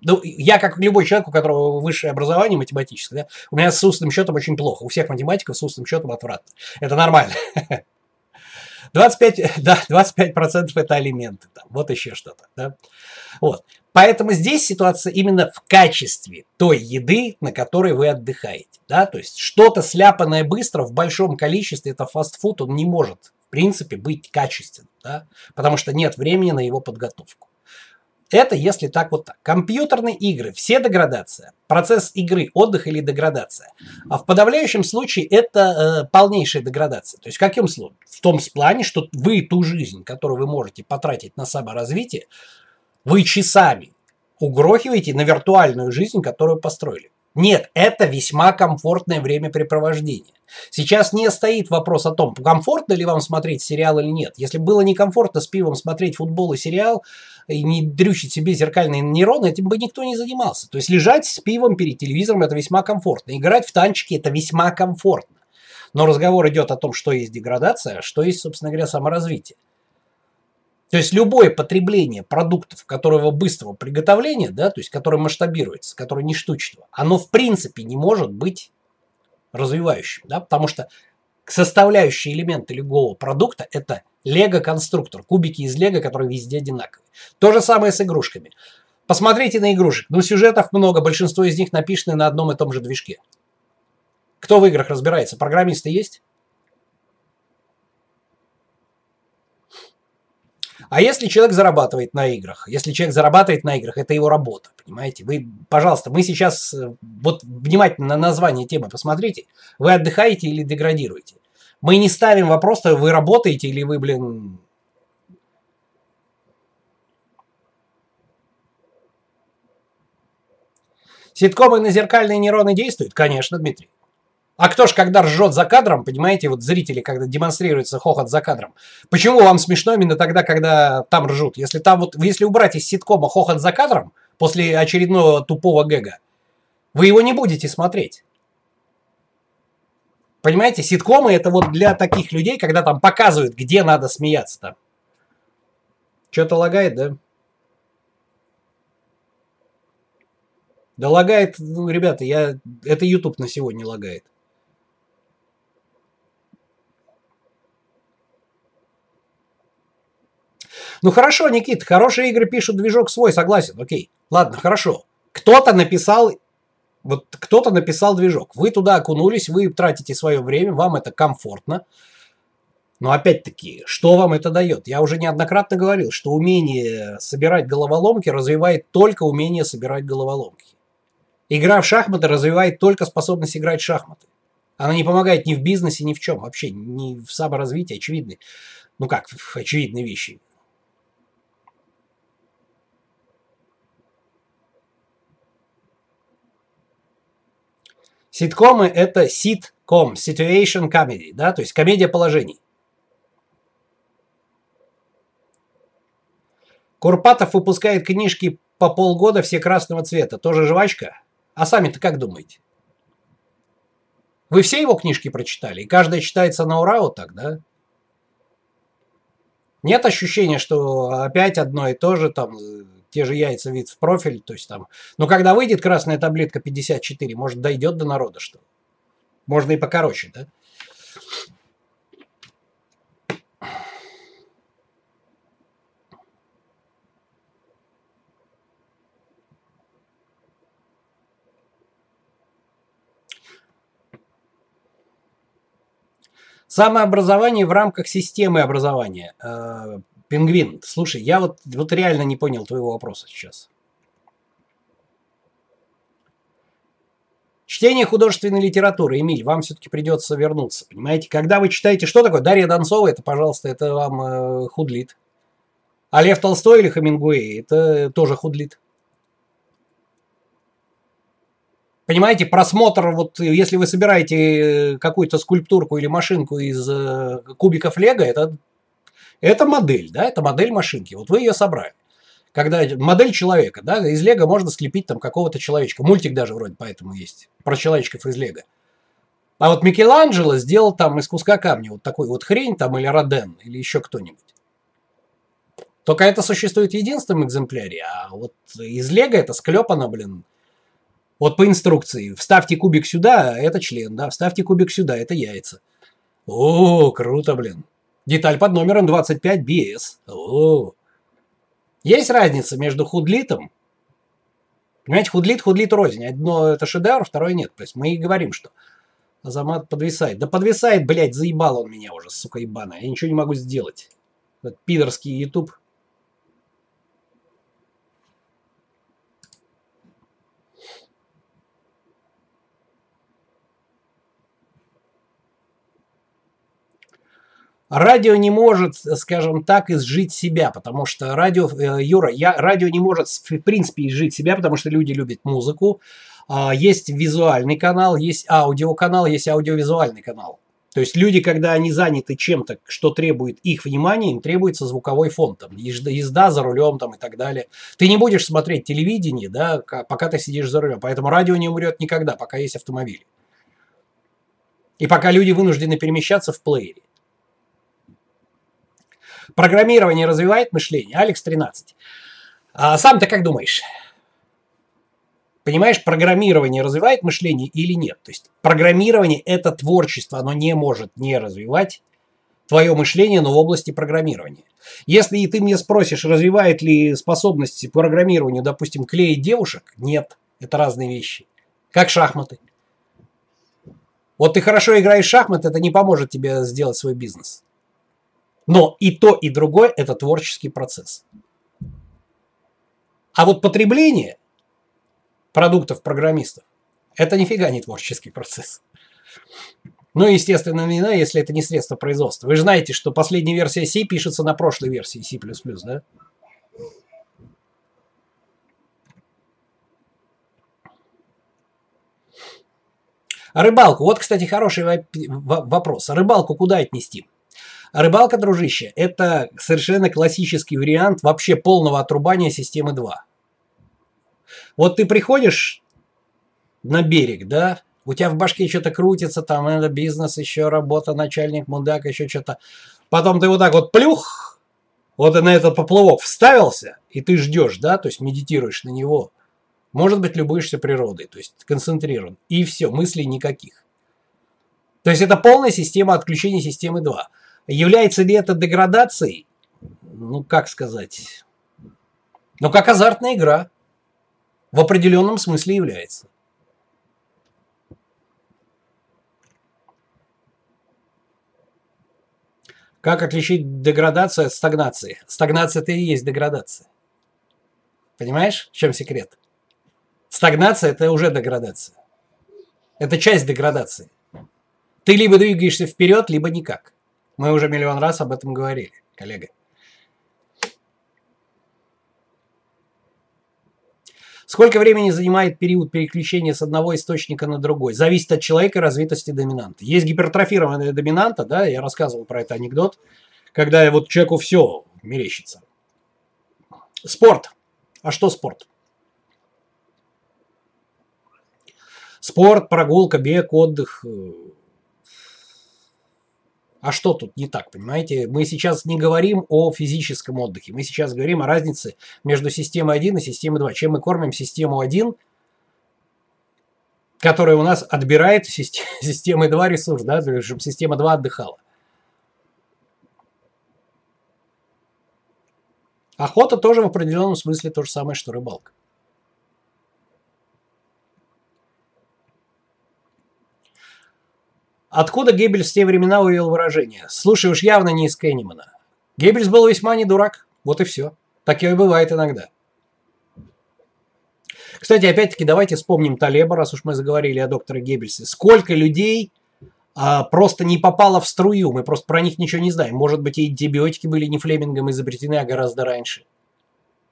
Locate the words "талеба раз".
556.16-556.74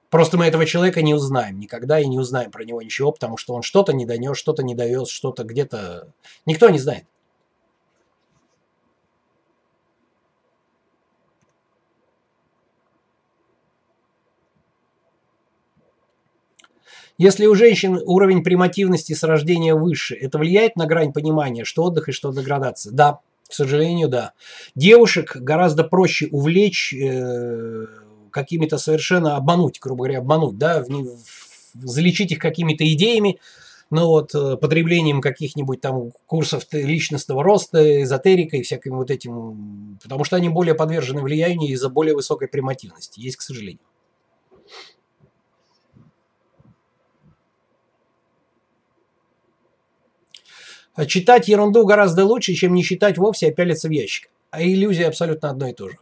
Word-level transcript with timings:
Просто 0.09 0.37
мы 0.37 0.45
этого 0.45 0.65
человека 0.65 1.01
не 1.01 1.13
узнаем 1.13 1.59
никогда 1.59 1.99
и 1.99 2.07
не 2.07 2.17
узнаем 2.17 2.49
про 2.49 2.63
него 2.63 2.81
ничего, 2.81 3.11
потому 3.11 3.35
что 3.35 3.53
он 3.53 3.61
что-то 3.61 3.91
не 3.91 4.05
донес, 4.05 4.37
что-то 4.37 4.63
не 4.63 4.73
довез, 4.73 5.09
что-то 5.09 5.43
где-то... 5.43 6.07
Никто 6.45 6.69
не 6.69 6.79
знает. 6.79 7.03
Если 17.17 17.45
у 17.45 17.53
женщин 17.53 17.99
уровень 18.03 18.43
примативности 18.43 19.13
с 19.13 19.23
рождения 19.23 19.75
выше, 19.75 20.15
это 20.15 20.39
влияет 20.39 20.75
на 20.75 20.87
грань 20.87 21.13
понимания, 21.13 21.63
что 21.63 21.83
отдых 21.83 22.09
и 22.09 22.11
что 22.11 22.31
деградация? 22.31 22.91
Да, 22.91 23.19
к 23.47 23.53
сожалению, 23.53 24.09
да. 24.09 24.33
Девушек 24.73 25.35
гораздо 25.35 25.83
проще 25.83 26.27
увлечь 26.31 26.93
э, 26.93 27.85
какими-то 28.31 28.79
совершенно 28.79 29.35
обмануть, 29.35 29.79
грубо 29.79 30.05
говоря, 30.05 30.19
обмануть, 30.19 30.57
да, 30.57 30.83
в, 30.83 30.87
в, 30.87 31.87
залечить 31.87 32.31
их 32.31 32.39
какими-то 32.39 32.83
идеями, 32.93 33.39
ну 33.91 34.07
вот, 34.07 34.33
э, 34.33 34.57
потреблением 34.57 35.21
каких-нибудь 35.21 35.81
там 35.81 36.13
курсов 36.25 36.65
личностного 36.71 37.43
роста, 37.43 38.01
эзотерика 38.01 38.57
и 38.57 38.63
всяким 38.63 38.95
вот 38.95 39.11
этим, 39.11 39.99
потому 40.01 40.23
что 40.23 40.35
они 40.35 40.49
более 40.49 40.73
подвержены 40.73 41.21
влиянию 41.21 41.71
из-за 41.73 41.89
более 41.89 42.15
высокой 42.15 42.47
примативности, 42.47 43.19
есть, 43.19 43.37
к 43.37 43.41
сожалению. 43.41 43.85
Читать 51.07 51.47
ерунду 51.47 51.85
гораздо 51.85 52.25
лучше, 52.25 52.53
чем 52.53 52.73
не 52.73 52.83
читать 52.83 53.17
вовсе, 53.17 53.47
а 53.47 53.51
пялиться 53.51 53.87
в 53.87 53.91
ящик. 53.91 54.29
А 54.51 54.61
иллюзия 54.61 55.07
абсолютно 55.07 55.49
одно 55.49 55.67
и 55.67 55.73
то 55.73 55.89
же. 55.89 55.97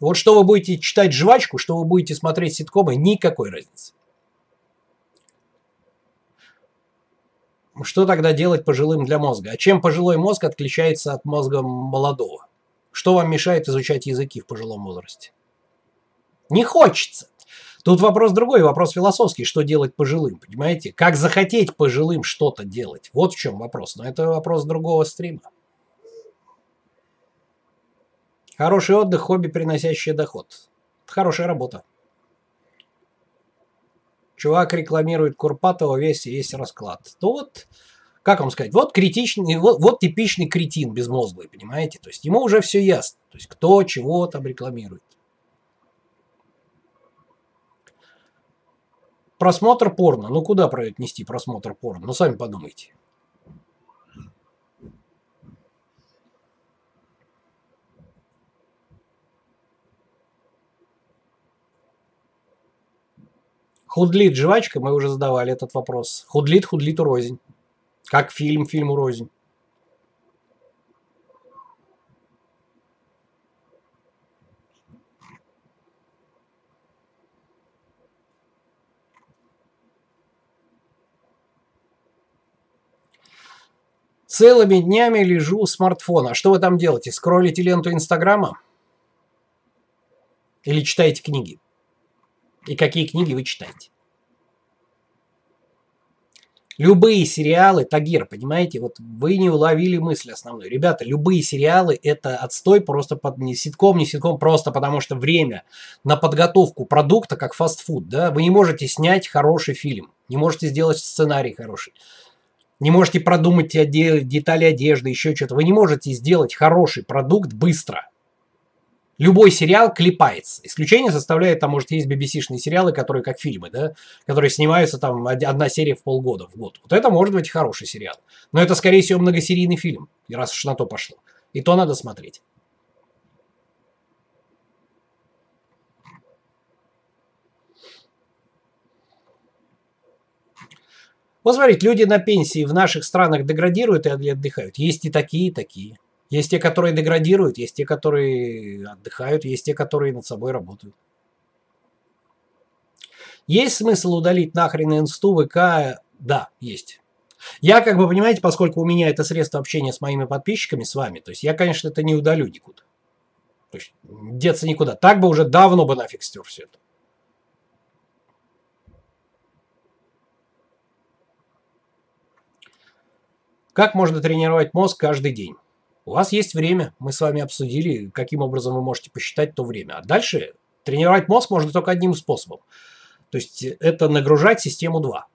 Вот 0.00 0.14
что 0.14 0.34
вы 0.34 0.42
будете 0.42 0.78
читать 0.78 1.12
жвачку, 1.12 1.58
что 1.58 1.76
вы 1.76 1.84
будете 1.84 2.14
смотреть 2.14 2.56
ситкомы, 2.56 2.96
никакой 2.96 3.50
разницы. 3.50 3.92
Что 7.82 8.04
тогда 8.04 8.32
делать 8.32 8.64
пожилым 8.64 9.04
для 9.04 9.18
мозга? 9.18 9.52
А 9.52 9.56
чем 9.56 9.80
пожилой 9.80 10.16
мозг 10.16 10.44
отличается 10.44 11.12
от 11.12 11.24
мозга 11.24 11.62
молодого? 11.62 12.46
Что 12.90 13.14
вам 13.14 13.30
мешает 13.30 13.68
изучать 13.68 14.06
языки 14.06 14.40
в 14.40 14.46
пожилом 14.46 14.84
возрасте? 14.84 15.32
Не 16.50 16.64
хочется. 16.64 17.28
Тут 17.82 18.00
вопрос 18.00 18.32
другой, 18.32 18.62
вопрос 18.62 18.92
философский, 18.92 19.44
что 19.44 19.62
делать 19.62 19.96
пожилым, 19.96 20.38
понимаете? 20.38 20.92
Как 20.92 21.16
захотеть 21.16 21.76
пожилым 21.76 22.22
что-то 22.22 22.64
делать? 22.64 23.10
Вот 23.12 23.32
в 23.32 23.36
чем 23.36 23.58
вопрос. 23.58 23.96
Но 23.96 24.04
это 24.04 24.28
вопрос 24.28 24.64
другого 24.64 25.02
стрима. 25.04 25.40
Хороший 28.56 28.94
отдых, 28.94 29.22
хобби, 29.22 29.48
приносящий 29.48 30.12
доход. 30.12 30.70
Хорошая 31.06 31.48
работа. 31.48 31.82
Чувак 34.36 34.72
рекламирует 34.74 35.36
Курпатова, 35.36 35.96
весь, 35.96 36.26
весь 36.26 36.54
расклад. 36.54 37.00
То 37.18 37.32
вот, 37.32 37.66
как 38.22 38.40
вам 38.40 38.50
сказать, 38.50 38.72
вот 38.72 38.92
критичный, 38.92 39.56
вот, 39.56 39.80
вот 39.80 39.98
типичный 39.98 40.46
кретин 40.46 40.92
безмозглый, 40.92 41.48
понимаете? 41.48 41.98
То 42.00 42.10
есть 42.10 42.24
ему 42.24 42.40
уже 42.40 42.60
все 42.60 42.80
ясно. 42.80 43.18
То 43.30 43.38
есть 43.38 43.48
кто 43.48 43.82
чего 43.82 44.26
там 44.28 44.46
рекламирует. 44.46 45.02
Просмотр 49.42 49.92
порно. 49.92 50.28
Ну 50.28 50.40
куда 50.40 50.68
нести 50.98 51.24
просмотр 51.24 51.74
порно? 51.74 52.06
Ну 52.06 52.12
сами 52.12 52.36
подумайте. 52.36 52.94
Худлит 63.88 64.36
жвачка, 64.36 64.78
мы 64.78 64.94
уже 64.94 65.08
задавали 65.08 65.52
этот 65.52 65.74
вопрос. 65.74 66.24
Худлит, 66.28 66.64
худлит 66.64 67.00
урознь. 67.00 67.40
Как 68.04 68.30
фильм, 68.30 68.64
фильм 68.64 68.92
урознь. 68.92 69.28
Целыми 84.32 84.78
днями 84.78 85.18
лежу 85.18 85.58
у 85.58 85.66
смартфона. 85.66 86.32
Что 86.32 86.52
вы 86.52 86.58
там 86.58 86.78
делаете? 86.78 87.12
Скроллите 87.12 87.60
ленту 87.60 87.92
Инстаграма? 87.92 88.58
Или 90.64 90.80
читаете 90.80 91.22
книги? 91.22 91.60
И 92.66 92.74
какие 92.74 93.06
книги 93.06 93.34
вы 93.34 93.44
читаете? 93.44 93.90
Любые 96.78 97.26
сериалы, 97.26 97.84
Тагир, 97.84 98.24
понимаете, 98.24 98.80
вот 98.80 98.96
вы 98.98 99.36
не 99.36 99.50
уловили 99.50 99.98
мысль 99.98 100.32
основной. 100.32 100.70
Ребята, 100.70 101.04
любые 101.04 101.42
сериалы 101.42 102.00
это 102.02 102.36
отстой 102.36 102.80
просто 102.80 103.16
под 103.16 103.36
не 103.36 103.54
ситком, 103.54 103.98
не 103.98 104.06
ситком, 104.06 104.38
просто 104.38 104.70
потому 104.72 105.00
что 105.00 105.14
время 105.14 105.64
на 106.04 106.16
подготовку 106.16 106.86
продукта 106.86 107.36
как 107.36 107.52
фастфуд, 107.52 108.08
да, 108.08 108.30
вы 108.30 108.44
не 108.44 108.50
можете 108.50 108.88
снять 108.88 109.28
хороший 109.28 109.74
фильм, 109.74 110.10
не 110.30 110.38
можете 110.38 110.68
сделать 110.68 110.96
сценарий 110.96 111.52
хороший 111.52 111.92
не 112.82 112.90
можете 112.90 113.20
продумать 113.20 113.68
детали 113.70 114.64
одежды, 114.64 115.08
еще 115.08 115.36
что-то. 115.36 115.54
Вы 115.54 115.62
не 115.62 115.72
можете 115.72 116.10
сделать 116.12 116.52
хороший 116.52 117.04
продукт 117.04 117.52
быстро. 117.52 118.08
Любой 119.18 119.52
сериал 119.52 119.94
клепается. 119.94 120.60
Исключение 120.64 121.12
составляет, 121.12 121.60
там, 121.60 121.70
может, 121.70 121.92
есть 121.92 122.08
BBC-шные 122.08 122.58
сериалы, 122.58 122.92
которые 122.92 123.22
как 123.22 123.38
фильмы, 123.38 123.70
да, 123.70 123.92
которые 124.26 124.50
снимаются 124.50 124.98
там 124.98 125.24
одна 125.28 125.68
серия 125.68 125.94
в 125.94 126.02
полгода, 126.02 126.48
в 126.48 126.56
год. 126.56 126.80
Вот 126.82 126.92
это 126.92 127.08
может 127.08 127.32
быть 127.32 127.48
хороший 127.48 127.86
сериал. 127.86 128.16
Но 128.50 128.60
это, 128.60 128.74
скорее 128.74 129.00
всего, 129.02 129.20
многосерийный 129.20 129.76
фильм, 129.76 130.08
раз 130.28 130.52
уж 130.52 130.64
на 130.64 130.74
то 130.74 130.84
пошло. 130.84 131.18
И 131.52 131.60
то 131.60 131.76
надо 131.76 131.94
смотреть. 131.94 132.42
Вот 141.44 141.54
смотрите, 141.56 141.86
люди 141.86 142.04
на 142.04 142.18
пенсии 142.18 142.64
в 142.64 142.72
наших 142.72 143.04
странах 143.04 143.44
деградируют 143.44 144.06
и 144.06 144.30
отдыхают. 144.30 144.78
Есть 144.78 145.04
и 145.04 145.10
такие, 145.10 145.48
и 145.48 145.52
такие. 145.52 145.98
Есть 146.30 146.50
те, 146.50 146.58
которые 146.58 146.94
деградируют, 146.94 147.58
есть 147.58 147.76
те, 147.76 147.84
которые 147.84 148.88
отдыхают, 148.88 149.44
есть 149.44 149.66
те, 149.66 149.74
которые 149.74 150.12
над 150.12 150.24
собой 150.24 150.52
работают. 150.52 150.94
Есть 153.46 153.76
смысл 153.76 154.14
удалить 154.14 154.54
нахрен 154.54 154.98
инсту, 154.98 155.36
ВК? 155.36 156.00
Да, 156.18 156.48
есть. 156.60 157.00
Я, 157.60 157.80
как 157.80 157.98
бы, 157.98 158.08
понимаете, 158.08 158.40
поскольку 158.40 158.80
у 158.80 158.84
меня 158.84 159.08
это 159.08 159.24
средство 159.24 159.58
общения 159.58 159.92
с 159.92 160.00
моими 160.00 160.24
подписчиками, 160.24 160.84
с 160.84 160.94
вами, 160.94 161.20
то 161.20 161.32
есть 161.32 161.42
я, 161.42 161.54
конечно, 161.54 161.88
это 161.88 162.02
не 162.02 162.14
удалю 162.14 162.46
никуда. 162.46 162.82
То 163.70 163.78
есть 163.78 163.92
деться 164.04 164.66
никуда. 164.66 164.94
Так 164.94 165.18
бы 165.20 165.28
уже 165.28 165.44
давно 165.44 165.84
бы 165.84 165.96
нафиг 165.96 166.22
стер 166.22 166.44
все 166.44 166.64
это. 166.64 166.78
Как 173.72 173.94
можно 173.94 174.20
тренировать 174.20 174.74
мозг 174.74 175.00
каждый 175.00 175.32
день? 175.32 175.54
У 176.04 176.12
вас 176.12 176.32
есть 176.32 176.54
время, 176.54 176.94
мы 176.98 177.12
с 177.12 177.20
вами 177.20 177.40
обсудили, 177.40 178.10
каким 178.10 178.42
образом 178.42 178.74
вы 178.74 178.82
можете 178.82 179.10
посчитать 179.10 179.54
то 179.54 179.64
время. 179.64 179.94
А 179.94 180.04
дальше 180.04 180.54
тренировать 180.84 181.28
мозг 181.28 181.50
можно 181.50 181.70
только 181.72 181.90
одним 181.90 182.14
способом. 182.14 182.60
То 183.30 183.38
есть 183.38 183.62
это 183.62 184.08
нагружать 184.08 184.60
систему 184.60 185.00
2. 185.00 185.26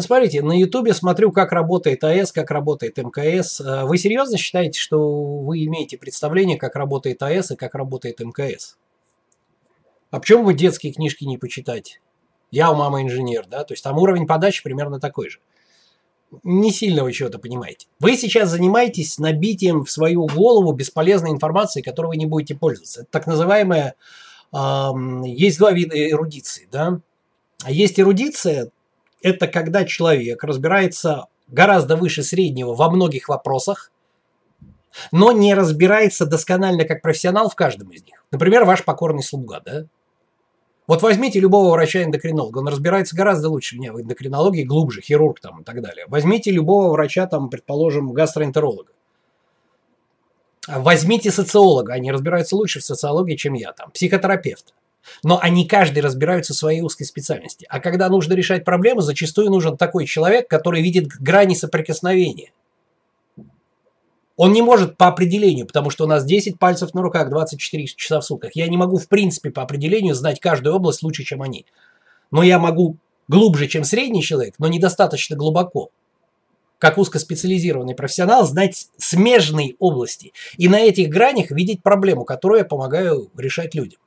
Смотрите, 0.00 0.42
на 0.42 0.58
Ютубе 0.58 0.94
смотрю, 0.94 1.32
как 1.32 1.52
работает 1.52 2.02
АЭС, 2.02 2.32
как 2.32 2.50
работает 2.50 2.96
МКС. 2.96 3.60
А 3.60 3.84
вы 3.84 3.98
серьезно 3.98 4.38
считаете, 4.38 4.80
что 4.80 5.38
вы 5.38 5.64
имеете 5.64 5.98
представление, 5.98 6.56
как 6.56 6.76
работает 6.76 7.22
АЭС 7.22 7.50
и 7.50 7.56
как 7.56 7.74
работает 7.74 8.20
МКС? 8.20 8.78
А 10.10 10.20
почему 10.20 10.44
вы 10.44 10.54
детские 10.54 10.92
книжки 10.92 11.24
не 11.24 11.38
почитать? 11.38 12.00
Я 12.50 12.70
у 12.70 12.74
мамы 12.74 13.02
инженер, 13.02 13.46
да? 13.46 13.64
То 13.64 13.74
есть 13.74 13.82
там 13.84 13.98
уровень 13.98 14.26
подачи 14.26 14.62
примерно 14.62 15.00
такой 15.00 15.30
же. 15.30 15.40
Не 16.42 16.70
сильно 16.70 17.02
вы 17.02 17.12
чего-то 17.12 17.38
понимаете. 17.38 17.88
Вы 18.00 18.16
сейчас 18.16 18.48
занимаетесь 18.50 19.18
набитием 19.18 19.84
в 19.84 19.90
свою 19.90 20.26
голову 20.26 20.72
бесполезной 20.72 21.30
информации, 21.30 21.82
которой 21.82 22.08
вы 22.08 22.16
не 22.16 22.26
будете 22.26 22.54
пользоваться. 22.54 23.02
Это 23.02 23.10
так 23.10 23.26
называемая 23.26 23.94
есть 25.24 25.58
два 25.58 25.72
вида 25.72 25.94
эрудиции, 26.10 26.68
да. 26.70 27.00
Есть 27.66 27.98
эрудиция, 28.00 28.70
это 29.22 29.46
когда 29.46 29.84
человек 29.84 30.44
разбирается 30.44 31.26
гораздо 31.48 31.96
выше 31.96 32.22
среднего 32.22 32.74
во 32.74 32.90
многих 32.90 33.28
вопросах, 33.28 33.90
но 35.10 35.32
не 35.32 35.54
разбирается 35.54 36.26
досконально 36.26 36.84
как 36.84 37.02
профессионал 37.02 37.48
в 37.48 37.54
каждом 37.54 37.90
из 37.90 38.04
них. 38.04 38.24
Например, 38.30 38.64
ваш 38.64 38.84
покорный 38.84 39.22
слуга, 39.22 39.60
да? 39.60 39.86
Вот 40.86 41.00
возьмите 41.00 41.38
любого 41.38 41.70
врача-эндокринолога, 41.72 42.58
он 42.58 42.68
разбирается 42.68 43.16
гораздо 43.16 43.48
лучше 43.48 43.76
меня 43.76 43.92
в 43.92 44.00
эндокринологии, 44.00 44.64
глубже, 44.64 45.00
хирург 45.00 45.40
там 45.40 45.60
и 45.60 45.64
так 45.64 45.80
далее. 45.80 46.06
Возьмите 46.08 46.50
любого 46.50 46.90
врача, 46.90 47.26
там, 47.26 47.48
предположим, 47.48 48.12
гастроэнтеролога. 48.12 48.90
Возьмите 50.66 51.30
социолога, 51.30 51.94
они 51.94 52.12
разбираются 52.12 52.56
лучше 52.56 52.80
в 52.80 52.84
социологии, 52.84 53.36
чем 53.36 53.54
я 53.54 53.72
там, 53.72 53.90
психотерапевт. 53.90 54.74
Но 55.22 55.38
они 55.40 55.66
каждый 55.66 56.00
разбираются 56.00 56.52
в 56.52 56.56
своей 56.56 56.80
узкой 56.80 57.04
специальности. 57.04 57.66
А 57.68 57.80
когда 57.80 58.08
нужно 58.08 58.34
решать 58.34 58.64
проблемы, 58.64 59.02
зачастую 59.02 59.50
нужен 59.50 59.76
такой 59.76 60.06
человек, 60.06 60.48
который 60.48 60.82
видит 60.82 61.08
грани 61.18 61.54
соприкосновения. 61.54 62.52
Он 64.36 64.52
не 64.52 64.62
может 64.62 64.96
по 64.96 65.08
определению, 65.08 65.66
потому 65.66 65.90
что 65.90 66.04
у 66.04 66.08
нас 66.08 66.24
10 66.24 66.58
пальцев 66.58 66.94
на 66.94 67.02
руках, 67.02 67.28
24 67.28 67.86
часа 67.86 68.20
в 68.20 68.24
сутках. 68.24 68.52
Я 68.54 68.66
не 68.68 68.76
могу, 68.76 68.96
в 68.96 69.08
принципе, 69.08 69.50
по 69.50 69.62
определению 69.62 70.14
знать 70.14 70.40
каждую 70.40 70.74
область 70.74 71.02
лучше, 71.02 71.22
чем 71.22 71.42
они. 71.42 71.66
Но 72.30 72.42
я 72.42 72.58
могу 72.58 72.96
глубже, 73.28 73.68
чем 73.68 73.84
средний 73.84 74.22
человек, 74.22 74.54
но 74.58 74.68
недостаточно 74.68 75.36
глубоко 75.36 75.90
как 76.82 76.98
узкоспециализированный 76.98 77.94
профессионал, 77.94 78.44
знать 78.44 78.88
смежные 78.96 79.76
области 79.78 80.32
и 80.58 80.66
на 80.66 80.80
этих 80.80 81.10
гранях 81.10 81.52
видеть 81.52 81.80
проблему, 81.80 82.24
которую 82.24 82.58
я 82.58 82.64
помогаю 82.64 83.30
решать 83.36 83.76
людям. 83.76 84.00